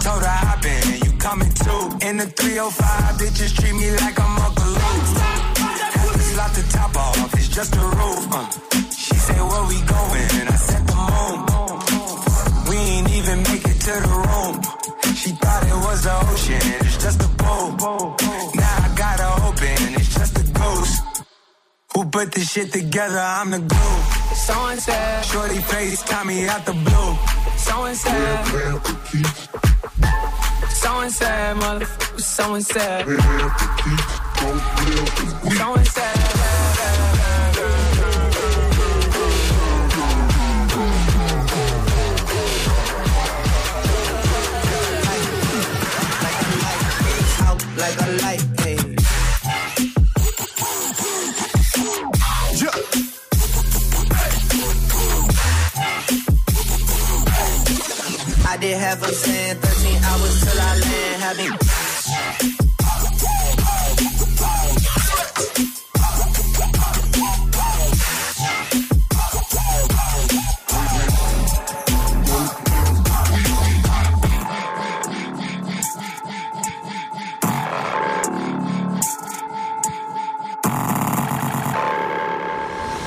Told 0.05 0.23
her 0.23 0.39
hop 0.45 0.65
in, 0.65 1.05
you 1.05 1.13
coming 1.19 1.53
too. 1.53 2.07
In 2.07 2.17
the 2.17 2.27
305, 2.27 3.19
bitches 3.19 3.53
treat 3.59 3.75
me 3.75 3.91
like 3.91 4.19
I'm 4.21 4.39
Uncle 4.39 4.67
Luke. 4.67 5.07
Had 5.97 6.13
to 6.13 6.19
slot 6.19 6.53
the 6.55 6.63
top 6.71 6.97
off, 6.97 7.35
it's 7.35 7.49
just 7.49 7.75
a 7.77 7.81
roof. 7.81 8.29
Uh. 8.33 8.47
She 8.91 9.15
said, 9.15 9.41
where 9.41 9.65
we 9.69 9.79
going? 9.83 10.29
And 10.41 10.49
I 10.49 10.57
said 10.57 10.87
the 10.87 10.97
moon. 11.11 11.39
We 12.69 12.77
ain't 12.77 13.11
even 13.11 13.43
make 13.43 13.65
it 13.65 13.79
to 13.87 13.95
the 14.07 14.15
room. 14.27 14.55
She 15.15 15.31
thought 15.33 15.63
it 15.67 15.79
was 15.87 16.03
the 16.05 16.15
ocean, 16.31 16.80
put 22.11 22.33
this 22.33 22.51
shit 22.51 22.73
together? 22.73 23.19
I'm 23.19 23.51
the 23.51 23.59
glue. 23.59 24.03
So 24.35 24.55
and 24.67 24.81
said, 24.81 25.25
Shorty 25.25 25.59
face, 25.59 26.03
Tommy 26.03 26.49
out 26.49 26.65
the 26.67 26.73
blue. 26.73 27.17
So 27.57 27.85
and 27.85 27.97
said, 27.97 28.45
so 30.69 31.01
and 31.01 31.13
said, 31.13 31.57
motherfucker, 31.57 32.21
so 32.21 32.55
and 32.55 32.67
said. 32.67 33.07
So 35.57 35.75
and 35.75 35.87
said. 35.87 36.17
out 47.47 47.61
like 47.77 48.01
a 48.01 48.23
light. 48.23 48.50
Did 58.61 58.77
have 58.77 59.03
a 59.03 59.09
saying 59.09 59.57
13 59.57 60.05
hours 60.05 60.41
till 60.45 60.61
I 60.61 60.79
land. 60.79 61.23
Having 61.23 61.53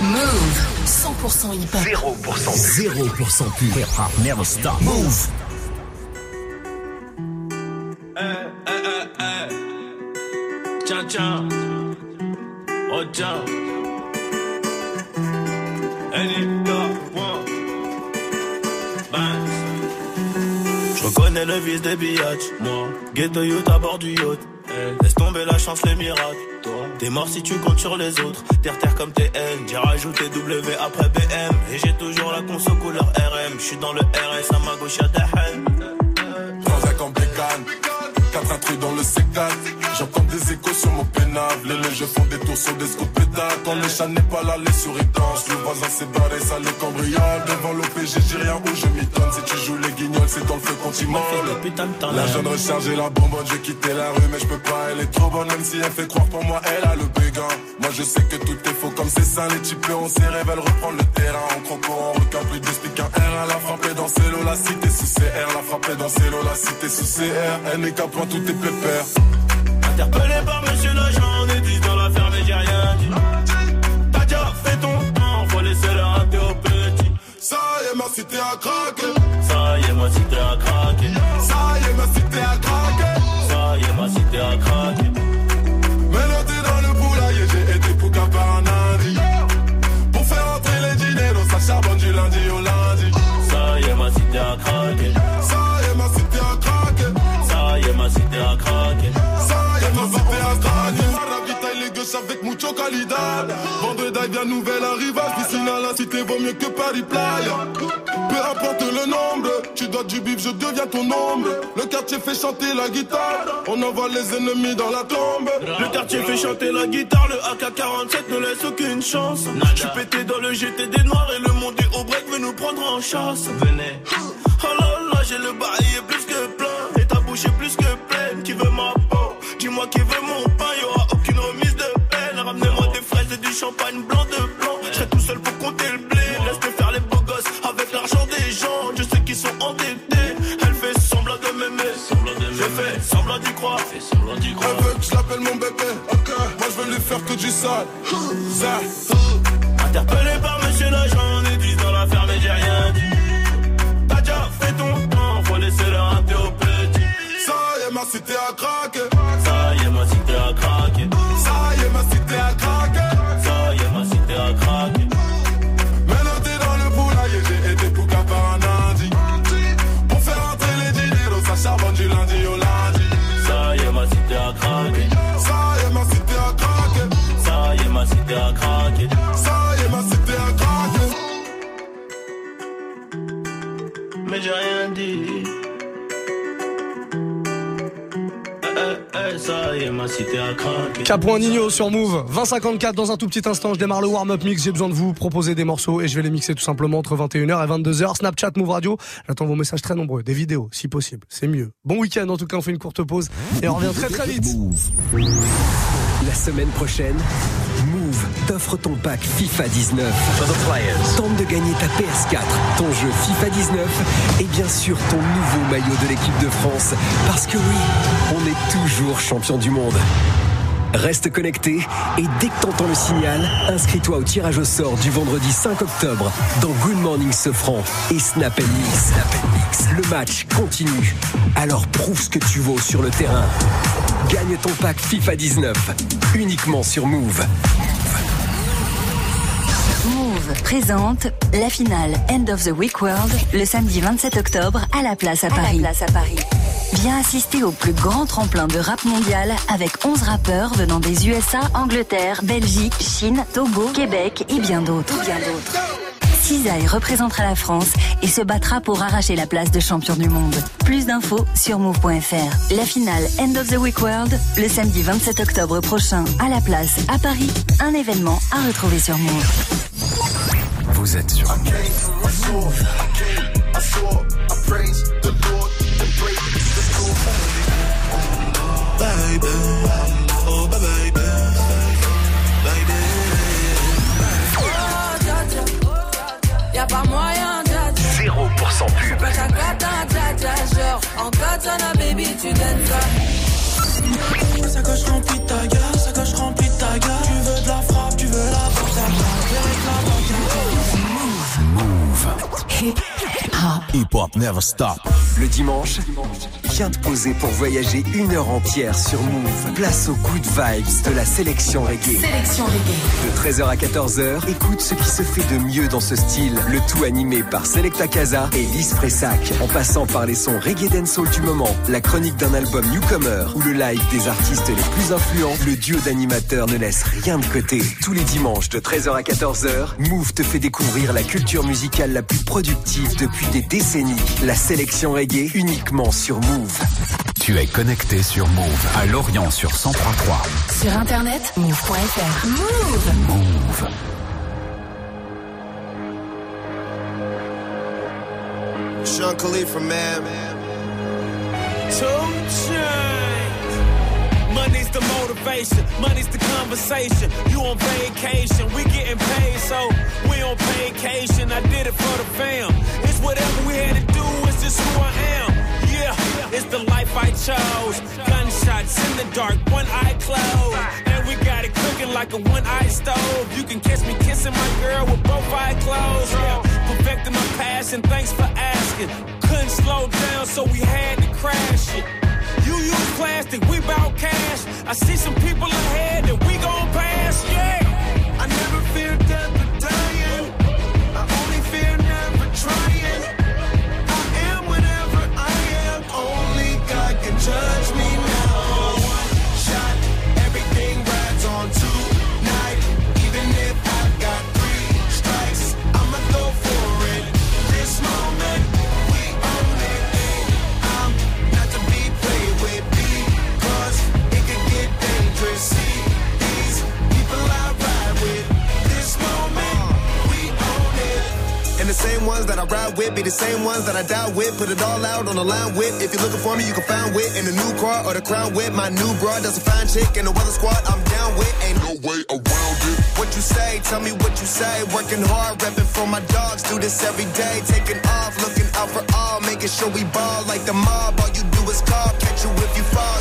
Move 0.02 0.74
100% 0.84 1.54
hip 1.54 1.98
hop. 2.00 2.16
0% 2.18 2.96
0% 3.06 3.58
pur. 3.58 3.80
Hip 3.80 3.88
hop 3.90 4.12
never 4.26 4.44
stop. 4.44 4.82
Move. 4.82 5.43
Des 21.82 21.96
biatchs. 21.96 22.52
Moi, 22.62 22.88
ghetto 23.16 23.42
youth 23.42 23.68
à 23.68 23.80
bord 23.80 23.98
du 23.98 24.12
yacht. 24.12 24.40
Eh, 24.70 25.04
Laisse 25.04 25.16
tomber 25.16 25.44
la 25.44 25.58
chance, 25.58 25.82
les 25.86 25.96
miracles. 25.96 26.38
Toi, 26.62 26.72
t'es 27.00 27.10
mort 27.10 27.28
si 27.28 27.42
tu 27.42 27.56
comptes 27.56 27.80
sur 27.80 27.98
les 27.98 28.20
autres. 28.22 28.44
Terre 28.62 28.78
terre 28.78 28.94
comme 28.96 29.12
TN, 29.12 29.68
j'ai 29.68 29.78
rajouté 29.78 30.30
W 30.30 30.76
après 30.80 31.10
BM. 31.10 31.56
Et 31.74 31.80
j'ai 31.80 31.94
toujours 31.94 32.32
la 32.32 32.42
conso 32.44 32.72
couleur 32.76 33.06
RM. 33.06 33.60
J'suis 33.60 33.78
dans 33.78 33.92
le 33.92 34.02
RS 34.02 34.54
à 34.56 34.60
ma 34.60 34.76
gauche 34.80 34.98
y'a 34.98 35.08
Dahan. 35.08 36.62
Transac 36.64 37.02
en 37.02 37.10
bécane, 37.10 37.66
quatre 38.32 38.52
intrus 38.52 38.80
dans 38.80 38.92
le 38.92 39.02
C4. 39.02 39.83
J'entends 40.04 40.24
des 40.24 40.52
échos 40.52 40.74
sur 40.74 40.92
mon 40.92 41.06
pénal. 41.06 41.56
Les 41.64 41.78
légers 41.78 42.06
font 42.06 42.26
des 42.26 42.38
tours 42.40 42.58
sur 42.58 42.76
des 42.76 42.88
scouts. 42.88 43.08
Quand 43.64 43.76
le 43.76 43.88
chat 43.88 44.08
n'est 44.08 44.28
pas 44.34 44.44
là, 44.44 44.58
les 44.58 44.74
souris 44.74 45.08
dansent. 45.14 45.48
Le 45.48 45.56
voisin 45.64 45.88
s'est 45.88 46.06
barré, 46.14 46.40
ça 46.42 46.60
les 46.60 46.74
cambriole. 46.74 47.42
Devant 47.48 47.72
l'OPG, 47.72 48.20
j'ai 48.28 48.38
rien 48.38 48.56
où 48.56 48.76
je 48.76 48.86
m'y 48.88 49.06
donne. 49.08 49.32
Si 49.32 49.42
tu 49.46 49.58
joues 49.66 49.78
les 49.78 49.92
guignols, 49.94 50.28
c'est 50.28 50.46
dans 50.46 50.56
le 50.56 50.60
feu 50.60 50.74
molle. 51.08 51.22
La 52.14 52.28
jeune 52.28 52.48
rechargée, 52.48 52.96
la 52.98 53.10
bonbonne, 53.10 53.46
j'ai 53.50 53.60
quitté 53.60 53.94
la 53.94 54.10
rue, 54.12 54.28
mais 54.30 54.40
je 54.40 54.46
peux 54.46 54.60
pas, 54.60 54.92
elle 54.92 55.00
est 55.00 55.12
trop 55.12 55.30
bonne, 55.30 55.48
même 55.48 55.64
si 55.64 55.78
elle 55.78 55.92
fait 55.92 56.08
croire 56.08 56.26
pour 56.26 56.44
moi, 56.44 56.62
elle 56.66 56.84
a 56.84 56.96
le 56.96 57.06
béguin. 57.06 57.48
Moi 57.82 57.90
je 57.94 58.04
sais 58.04 58.24
que 58.24 58.36
tout 58.36 58.58
est 58.66 58.74
faux 58.74 58.92
comme 58.96 59.10
c'est 59.10 59.24
ça, 59.24 59.48
les 59.48 59.60
types 59.60 59.88
on 59.90 60.08
s'est 60.08 60.28
rêve, 60.28 60.50
elle 60.52 60.60
reprend 60.60 60.92
le 60.92 61.04
terrain. 61.16 61.40
En 61.56 61.62
croco, 61.62 61.92
en 61.92 62.14
requin, 62.14 62.40
plus 62.50 62.60
d'explique 62.60 63.00
un 63.00 63.06
R, 63.06 63.46
elle 63.46 63.52
a 63.52 63.60
frappé 63.60 63.94
dans 63.96 64.08
ses 64.08 64.30
lots, 64.32 64.44
la 64.46 64.56
cité 64.56 64.90
sous 64.90 65.20
CR, 65.20 65.48
la 65.56 65.64
frappé 65.64 65.96
dans 65.96 66.10
ses 66.10 66.30
lots, 66.30 66.44
la 66.44 66.56
cité 66.56 66.90
sous 66.90 67.06
CR. 67.06 67.60
Elle 67.74 67.82
n'est 67.82 67.92
qu'à 67.92 68.08
point, 68.08 68.26
tout 68.26 68.38
est 68.38 68.54
pépère. 68.54 69.06
Interpellé 69.94 70.42
par 70.44 70.64
monsieur 70.64 70.92
l'agent, 70.92 71.43
Bien 104.44 104.56
nouvelle 104.56 104.84
arrivage. 104.84 105.36
Piscine 105.38 105.68
à 105.68 105.80
la 105.80 105.96
cité 105.96 106.22
vaut 106.24 106.40
mieux 106.40 106.54
que 106.54 106.66
Paris 106.66 107.04
Playa. 107.04 107.68
Peu 107.76 108.36
importe 108.36 108.82
le 108.82 109.10
nombre, 109.10 109.50
tu 109.76 109.88
dois 109.88 110.04
du 110.04 110.20
bif, 110.20 110.40
je 110.40 110.50
deviens 110.50 110.88
ton 110.88 111.04
ombre. 111.04 111.50
Le 111.78 111.86
quartier 111.86 112.20
fait 112.20 112.36
chanter 112.36 112.74
la 112.76 112.90
guitare. 112.90 113.64
On 113.68 113.82
envoie 113.82 114.10
les 114.10 114.36
ennemis 114.36 114.76
dans 114.76 114.90
la 114.90 115.04
tombe. 115.04 115.50
Le 115.80 115.88
quartier 115.92 116.22
fait 116.24 116.36
chanter 116.36 116.72
la 116.72 116.88
guitare, 116.88 117.28
le 117.30 117.36
AK-47 117.36 118.32
ne 118.32 118.38
laisse 118.40 118.66
aucune 118.66 119.02
chance. 119.02 119.46
Je 119.76 119.80
suis 119.80 119.90
pété 119.96 120.24
dans 120.26 120.40
le 120.40 120.52
GT 120.52 120.88
des 120.88 121.04
noirs 121.04 121.30
et 121.36 121.40
le 121.40 121.54
monde 121.54 121.76
est 121.80 121.98
au 121.98 122.04
break 122.04 122.26
veut 122.30 122.40
nous 122.40 122.54
prendre 122.54 122.82
en 122.86 123.00
chasse. 123.00 123.46
Venez. 123.60 124.02
Oh 124.12 124.68
là 124.80 124.88
là, 125.14 125.22
j'ai 125.28 125.38
le 125.38 125.54
bail 125.54 125.86
est 125.98 126.06
plus 126.08 126.26
que 126.26 126.48
plein 126.58 127.02
et 127.02 127.06
ta 127.06 127.20
bouche 127.22 127.46
est 127.46 127.58
plus 127.58 127.76
que 127.78 127.84
pleine. 128.10 128.44
Qui 128.44 128.54
veut 128.54 128.72
ma 128.72 128.94
peau? 129.10 129.36
Dis-moi 129.60 129.88
qui 129.88 130.00
veut 130.00 130.22
mon 130.22 130.44
pain, 130.58 130.74
y'aura 130.82 131.08
aucune 131.14 131.40
remise 131.40 131.76
de 131.76 131.94
peine. 132.10 132.40
Ramenez-moi 132.44 132.88
des 132.94 133.02
fraises 133.02 133.32
et 133.32 133.38
du 133.38 133.54
champagne 133.54 134.02
blanc. 134.02 134.23
Croire. 143.64 143.80
Elle 143.94 144.84
veut 144.84 144.94
que 145.00 145.06
je 145.06 145.12
l'appelle 145.16 145.40
mon 145.40 145.56
bébé. 145.56 145.90
Ok, 146.12 146.30
moi 146.60 146.68
je 146.70 146.82
veux 146.82 146.94
lui 146.94 147.02
faire 147.02 147.24
que 147.26 147.34
du 147.34 147.50
sale. 147.50 147.88
Interpellé 149.86 150.40
par 150.42 150.60
monsieur 150.66 150.90
l'agent, 150.90 151.44
est 151.54 151.58
10 151.58 151.78
dans 151.78 151.92
l'affaire, 151.92 152.26
mais 152.28 152.40
j'ai 152.42 152.52
rien 152.52 152.92
dit. 152.94 153.16
T'as 154.08 154.22
déjà 154.22 154.50
fait 154.60 154.74
ton 154.74 155.08
temps, 155.08 155.44
faut 155.44 155.58
laisser 155.58 155.90
le 155.90 155.98
rater 155.98 156.36
au 156.36 156.52
petit. 156.52 157.08
Ça 157.46 157.54
y 157.80 157.90
est, 157.90 157.94
ma 157.94 158.06
cité 158.06 158.34
a 158.34 158.54
craqué. 158.54 159.13
K. 191.18 191.40
Nino 191.40 191.70
sur 191.70 191.92
Move, 191.92 192.26
2054 192.28 192.96
dans 192.96 193.12
un 193.12 193.18
tout 193.18 193.28
petit 193.28 193.48
instant, 193.48 193.74
je 193.76 193.80
démarre 193.80 194.02
le 194.02 194.08
warm-up 194.08 194.44
mix, 194.44 194.64
j'ai 194.64 194.72
besoin 194.72 194.90
de 194.90 194.94
vous 194.94 195.14
proposer 195.14 195.54
des 195.54 195.64
morceaux 195.64 196.02
et 196.02 196.08
je 196.08 196.16
vais 196.16 196.24
les 196.24 196.32
mixer 196.32 196.56
tout 196.56 196.64
simplement 196.64 196.98
entre 196.98 197.16
21h 197.16 197.64
et 197.64 197.68
22h. 197.68 198.16
Snapchat, 198.18 198.52
Move 198.58 198.70
Radio, 198.70 198.98
j'attends 199.28 199.46
vos 199.46 199.56
messages 199.56 199.84
très 199.84 199.94
nombreux, 199.94 200.24
des 200.24 200.34
vidéos 200.34 200.70
si 200.72 200.88
possible, 200.88 201.26
c'est 201.30 201.48
mieux. 201.48 201.72
Bon 201.86 202.00
week-end 202.00 202.28
en 202.30 202.38
tout 202.38 202.48
cas, 202.48 202.58
on 202.58 202.62
fait 202.62 202.72
une 202.72 202.80
courte 202.80 203.04
pause 203.04 203.30
et 203.62 203.68
on 203.68 203.76
revient 203.76 203.94
très 203.94 204.08
très 204.08 204.28
vite. 204.28 204.46
La 206.26 206.34
semaine 206.34 206.70
prochaine, 206.70 207.16
Move 207.92 208.26
t'offre 208.48 208.78
ton 208.78 208.96
pack 208.96 209.20
FIFA 209.20 209.68
19. 209.68 211.16
Tente 211.18 211.36
de 211.36 211.44
gagner 211.44 211.74
ta 211.74 211.88
PS4, 211.88 212.42
ton 212.78 212.92
jeu 212.92 213.10
FIFA 213.28 213.50
19 213.50 214.40
et 214.42 214.46
bien 214.46 214.68
sûr 214.68 214.98
ton 215.12 215.18
nouveau 215.18 215.70
maillot 215.70 215.96
de 216.02 216.10
l'équipe 216.10 216.40
de 216.42 216.50
France. 216.50 216.96
Parce 217.28 217.46
que 217.46 217.58
oui, 217.58 218.36
on 218.36 218.48
est 218.48 218.72
toujours 218.72 219.20
champion 219.20 219.58
du 219.58 219.70
monde. 219.70 219.94
Reste 220.94 221.32
connecté 221.32 221.80
et 222.18 222.24
dès 222.40 222.48
que 222.48 222.62
t'entends 222.62 222.88
le 222.88 222.94
signal, 222.94 223.42
inscris-toi 223.68 224.18
au 224.18 224.24
tirage 224.24 224.58
au 224.60 224.64
sort 224.64 224.96
du 224.98 225.10
vendredi 225.10 225.52
5 225.52 225.82
octobre 225.82 226.32
dans 226.62 226.70
Good 226.70 226.98
Morning 226.98 227.32
Sofran 227.32 227.84
et 228.12 228.20
Snap 228.20 228.56
Mix. 228.60 229.12
Mix. 229.54 229.86
Le 229.98 230.08
match 230.10 230.46
continue. 230.56 231.16
Alors 231.56 231.88
prouve 231.88 232.22
ce 232.22 232.30
que 232.30 232.40
tu 232.40 232.60
vaux 232.60 232.80
sur 232.80 233.02
le 233.02 233.10
terrain. 233.10 233.46
Gagne 234.30 234.56
ton 234.62 234.72
pack 234.82 235.00
FIFA 235.00 235.36
19 235.36 235.76
uniquement 236.36 236.84
sur 236.84 237.08
Move. 237.08 237.44
Move 240.06 240.62
présente 240.64 241.28
la 241.54 241.70
finale 241.70 242.14
End 242.30 242.52
of 242.52 242.64
the 242.66 242.72
Week 242.72 243.02
World 243.02 243.32
le 243.54 243.64
samedi 243.64 244.02
27 244.02 244.36
octobre 244.36 244.82
à 244.98 245.02
la 245.02 245.16
place 245.16 245.46
à 245.46 245.50
Paris. 245.50 245.82
Viens 246.94 247.18
assister 247.20 247.64
au 247.64 247.72
plus 247.72 247.94
grand 247.94 248.26
tremplin 248.26 248.68
de 248.68 248.80
rap 248.80 249.06
mondial 249.06 249.54
avec 249.70 250.06
11 250.06 250.24
rappeurs 250.24 250.74
venant 250.74 251.00
des 251.00 251.30
USA, 251.30 251.62
Angleterre, 251.74 252.42
Belgique, 252.44 252.96
Chine, 253.00 253.46
Togo, 253.54 253.90
Québec 253.94 254.46
et 254.50 254.60
bien 254.60 254.82
d'autres. 254.82 255.16
Cisaille 256.44 256.88
représentera 256.88 257.44
la 257.46 257.56
France 257.56 257.94
et 258.22 258.28
se 258.28 258.42
battra 258.42 258.82
pour 258.82 259.02
arracher 259.02 259.34
la 259.38 259.48
place 259.48 259.72
de 259.72 259.80
champion 259.80 260.14
du 260.16 260.28
monde. 260.28 260.54
Plus 260.84 261.06
d'infos 261.06 261.46
sur 261.56 261.80
move.fr. 261.80 262.76
La 262.76 262.84
finale 262.84 263.24
End 263.40 263.56
of 263.56 263.68
the 263.68 263.78
Week 263.78 263.98
World 264.02 264.38
le 264.58 264.68
samedi 264.68 265.02
27 265.04 265.40
octobre 265.40 265.80
prochain 265.80 266.26
à 266.40 266.50
la 266.50 266.60
place 266.60 267.00
à 267.08 267.18
Paris. 267.18 267.50
Un 267.80 267.94
événement 267.94 268.38
à 268.52 268.68
retrouver 268.68 269.00
sur 269.00 269.18
Move. 269.18 269.52
Vous 270.96 271.16
êtes 271.16 271.32
sur 271.32 271.48
Move. 271.48 272.84
Baby, 279.00 279.48
oh 280.48 280.68
baby. 280.68 281.13
Y'a 286.84 286.88
pas 286.88 287.04
moyen, 287.08 287.64
dja, 287.64 287.92
dja. 287.96 288.04
0% 288.24 288.86
pub. 288.88 289.18
Pas 289.18 289.32
ta 289.32 289.48
cata, 289.48 290.06
dja, 290.10 290.34
dja. 290.36 290.56
Genre, 290.76 291.02
en 291.18 291.30
katana, 291.30 291.94
baby, 291.96 292.28
tu 292.42 292.52
donnes 292.52 292.86
ça. 292.86 293.00
Sacoche 294.68 295.06
remplie 295.06 295.40
de 295.40 295.46
ta 295.46 295.68
gueule, 295.68 295.98
sacoche 295.98 296.34
remplie 296.34 296.68
de 296.68 296.74
ta 296.74 297.00
gueule. 297.00 297.24
Tu 297.26 297.34
veux 297.46 297.62
de 297.62 297.68
la 297.70 297.82
frappe, 297.84 298.18
tu 298.18 298.26
veux 298.26 298.52
la 298.52 298.70
frappe, 298.74 298.96
ta 298.96 299.08
Move. 301.74 302.28
Hip 303.94 304.14
hop 304.14 304.36
never 304.36 304.62
stop. 304.62 305.00
Le 305.40 305.48
dimanche, 305.48 306.00
viens 306.74 306.90
te 306.90 306.98
poser 306.98 307.36
pour 307.36 307.50
voyager 307.52 308.04
une 308.16 308.32
heure 308.32 308.50
entière 308.50 308.98
sur 308.98 309.22
Move. 309.22 309.74
Place 309.76 310.10
au 310.10 310.16
coup 310.16 310.40
de 310.40 310.48
vibes 310.48 311.06
de 311.06 311.16
la 311.16 311.24
sélection 311.24 311.84
reggae. 311.84 312.20
Sélection 312.20 312.66
reggae. 312.66 313.26
De 313.26 313.52
13h 313.52 313.68
à 313.68 313.76
14h, 313.76 314.50
écoute 314.50 314.82
ce 314.82 314.96
qui 314.96 315.08
se 315.08 315.22
fait 315.22 315.54
de 315.54 315.60
mieux 315.62 315.88
dans 315.88 316.00
ce 316.00 316.16
style. 316.16 316.56
Le 316.72 316.80
tout 316.92 317.04
animé 317.04 317.44
par 317.44 317.68
Selecta 317.68 318.08
Casa 318.08 318.50
et 318.56 318.64
Lise 318.76 318.96
Fressac. 318.96 319.54
En 319.62 319.68
passant 319.68 320.08
par 320.08 320.26
les 320.26 320.34
sons 320.34 320.58
reggae 320.60 320.90
dancehall 320.90 321.30
du 321.30 321.42
moment, 321.42 321.70
la 321.90 322.02
chronique 322.02 322.38
d'un 322.38 322.56
album 322.56 322.84
newcomer 322.92 323.46
ou 323.56 323.62
le 323.62 323.74
live 323.74 324.02
des 324.10 324.28
artistes 324.28 324.68
les 324.68 324.74
plus 324.74 325.14
influents, 325.14 325.56
le 325.68 325.76
duo 325.76 326.00
d'animateurs 326.04 326.66
ne 326.66 326.78
laisse 326.78 327.04
rien 327.04 327.38
de 327.38 327.46
côté. 327.46 327.84
Tous 328.02 328.14
les 328.14 328.24
dimanches 328.24 328.70
de 328.70 328.80
13h 328.80 329.14
à 329.14 329.22
14h, 329.22 330.10
Move 330.10 330.34
te 330.34 330.42
fait 330.42 330.60
découvrir 330.60 331.14
la 331.14 331.22
culture 331.22 331.68
musicale 331.68 332.14
la 332.14 332.24
plus 332.24 332.44
productive 332.44 333.16
depuis 333.20 333.46
des 333.48 333.62
décennies. 333.62 334.16
La 334.44 334.56
sélection 334.56 335.14
reggae 335.14 335.52
uniquement 335.54 336.12
sur 336.12 336.40
Move. 336.42 336.63
Tu 337.40 337.58
es 337.58 337.66
connecté 337.66 338.24
sur 338.24 338.48
Move 338.48 338.88
à 338.96 339.06
Lorient 339.06 339.52
sur 339.52 339.72
103.3. 339.72 340.82
Sur 340.82 340.98
internet, 340.98 341.54
move.fr. 341.58 342.48
Move. 342.48 343.12
Move. 343.28 343.88
Sean 349.06 349.36
Khalifa, 349.36 349.80
man. 349.80 350.24
Two 351.92 352.06
chains. 352.50 353.34
Money's 354.54 354.90
the 354.90 355.02
motivation, 355.02 355.86
money's 356.02 356.28
the 356.28 356.38
conversation. 356.38 357.30
You 357.50 357.60
on 357.62 357.78
vacation, 357.78 358.72
we 358.74 358.84
getting 358.86 359.18
paid, 359.18 359.60
so 359.60 359.90
we 360.30 360.42
on 360.42 360.56
vacation. 360.56 361.52
I 361.52 361.62
did 361.62 361.88
it 361.88 361.94
for 361.94 362.18
the 362.18 362.26
fam. 362.38 362.72
It's 363.04 363.20
whatever 363.20 363.68
we 363.68 363.74
had 363.74 363.96
to 363.96 364.14
do, 364.14 364.24
it's 364.48 364.62
just 364.64 364.80
who 364.80 365.00
I 365.02 365.12
am. 365.12 365.63
It's 366.56 366.66
the 366.66 366.84
life 366.84 367.18
I 367.18 367.32
chose. 367.32 367.98
Gunshots 368.30 368.94
in 369.10 369.18
the 369.18 369.28
dark, 369.34 369.58
one 369.72 369.88
eye 369.88 370.16
closed. 370.20 370.78
And 371.08 371.28
we 371.28 371.34
got 371.44 371.66
it 371.66 371.74
cooking 371.74 372.14
like 372.14 372.32
a 372.34 372.38
one 372.38 372.64
eye 372.68 372.90
stove. 372.90 373.58
You 373.58 373.64
can 373.64 373.80
catch 373.80 374.06
me 374.06 374.14
kissing 374.20 374.54
my 374.54 374.70
girl 374.84 375.04
with 375.08 375.24
both 375.24 375.52
eyes 375.52 375.84
closed. 375.84 376.32
Yeah, 376.32 376.62
perfecting 376.86 377.34
my 377.34 377.48
passion, 377.58 378.04
thanks 378.04 378.32
for 378.32 378.44
asking. 378.44 379.10
Couldn't 379.50 379.72
slow 379.72 380.08
down, 380.08 380.46
so 380.46 380.64
we 380.66 380.78
had 380.78 381.18
to 381.24 381.30
crash 381.34 381.90
it. 381.98 382.06
You 382.68 382.76
use 382.76 383.10
plastic, 383.18 383.62
we 383.68 383.80
bout 383.80 384.16
cash. 384.16 384.62
I 384.86 384.94
see 384.94 385.16
some 385.16 385.34
people 385.36 385.68
ahead 385.68 386.26
that 386.26 386.40
we 386.46 386.54
gon' 386.62 386.88
pass, 386.94 387.44
yeah. 387.50 387.82
I 388.40 388.46
never 388.46 388.82
fear 388.94 389.18
death 389.28 389.54
or 389.58 389.70
dying. 389.80 390.54
I 391.18 391.22
only 391.42 391.62
fear 391.72 391.98
never 391.98 392.56
trying. 392.56 393.03
Ones 422.34 422.46
that 422.50 422.58
I 422.58 422.66
ride 422.66 422.98
with 422.98 423.14
be 423.14 423.22
the 423.22 423.36
same 423.44 423.64
ones 423.64 423.86
that 423.86 423.96
I 423.96 424.02
die 424.02 424.32
with. 424.34 424.58
Put 424.58 424.70
it 424.74 424.82
all 424.82 425.06
out 425.06 425.28
on 425.30 425.36
the 425.36 425.46
line 425.46 425.78
with. 425.78 425.94
If 426.02 426.10
you're 426.14 426.24
looking 426.26 426.42
for 426.42 426.58
me, 426.58 426.66
you 426.66 426.74
can 426.74 426.86
find 426.90 427.14
wit 427.14 427.30
in 427.38 427.46
the 427.46 427.54
new 427.54 427.72
car 427.78 428.02
or 428.06 428.14
the 428.18 428.26
crown 428.26 428.58
with. 428.58 428.74
My 428.74 428.90
new 428.90 429.12
broad 429.22 429.46
does 429.46 429.58
a 429.62 429.64
fine 429.70 429.86
chick 429.86 430.10
in 430.18 430.26
the 430.26 430.34
weather 430.34 430.56
squad. 430.58 430.82
I'm 430.90 431.02
down 431.14 431.32
with. 431.38 431.54
Ain't 431.66 431.78
no 431.86 431.94
way 432.02 432.20
around 432.34 432.78
it. 432.90 432.98
What 433.22 433.30
you 433.38 433.44
say? 433.56 433.80
Tell 433.86 434.02
me 434.02 434.12
what 434.24 434.34
you 434.42 434.50
say. 434.50 434.76
Working 434.98 435.22
hard, 435.22 435.62
repping 435.62 435.90
for 435.96 436.08
my 436.10 436.22
dogs. 436.34 436.64
Do 436.66 436.80
this 436.82 436.98
every 437.06 437.30
day. 437.38 437.62
Taking 437.70 438.02
off, 438.18 438.34
looking 438.42 438.70
out 438.82 438.90
for 438.90 439.06
all. 439.14 439.40
Making 439.46 439.70
sure 439.70 439.90
we 439.94 440.04
ball 440.10 440.42
like 440.50 440.66
the 440.66 440.74
mob. 440.74 441.22
All 441.22 441.30
you 441.38 441.46
do 441.54 441.62
is 441.70 441.82
call. 441.86 442.10
Catch 442.18 442.42
you 442.46 442.52
if 442.66 442.74
you 442.78 442.86
fall. 442.96 443.13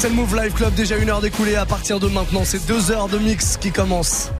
C'est 0.00 0.08
le 0.08 0.14
Move 0.14 0.34
Live 0.34 0.54
Club. 0.54 0.74
Déjà 0.74 0.96
une 0.96 1.10
heure 1.10 1.20
d'écoulée. 1.20 1.56
À 1.56 1.66
partir 1.66 2.00
de 2.00 2.08
maintenant, 2.08 2.42
c'est 2.44 2.66
deux 2.66 2.90
heures 2.90 3.08
de 3.08 3.18
mix 3.18 3.58
qui 3.58 3.70
commencent. 3.70 4.28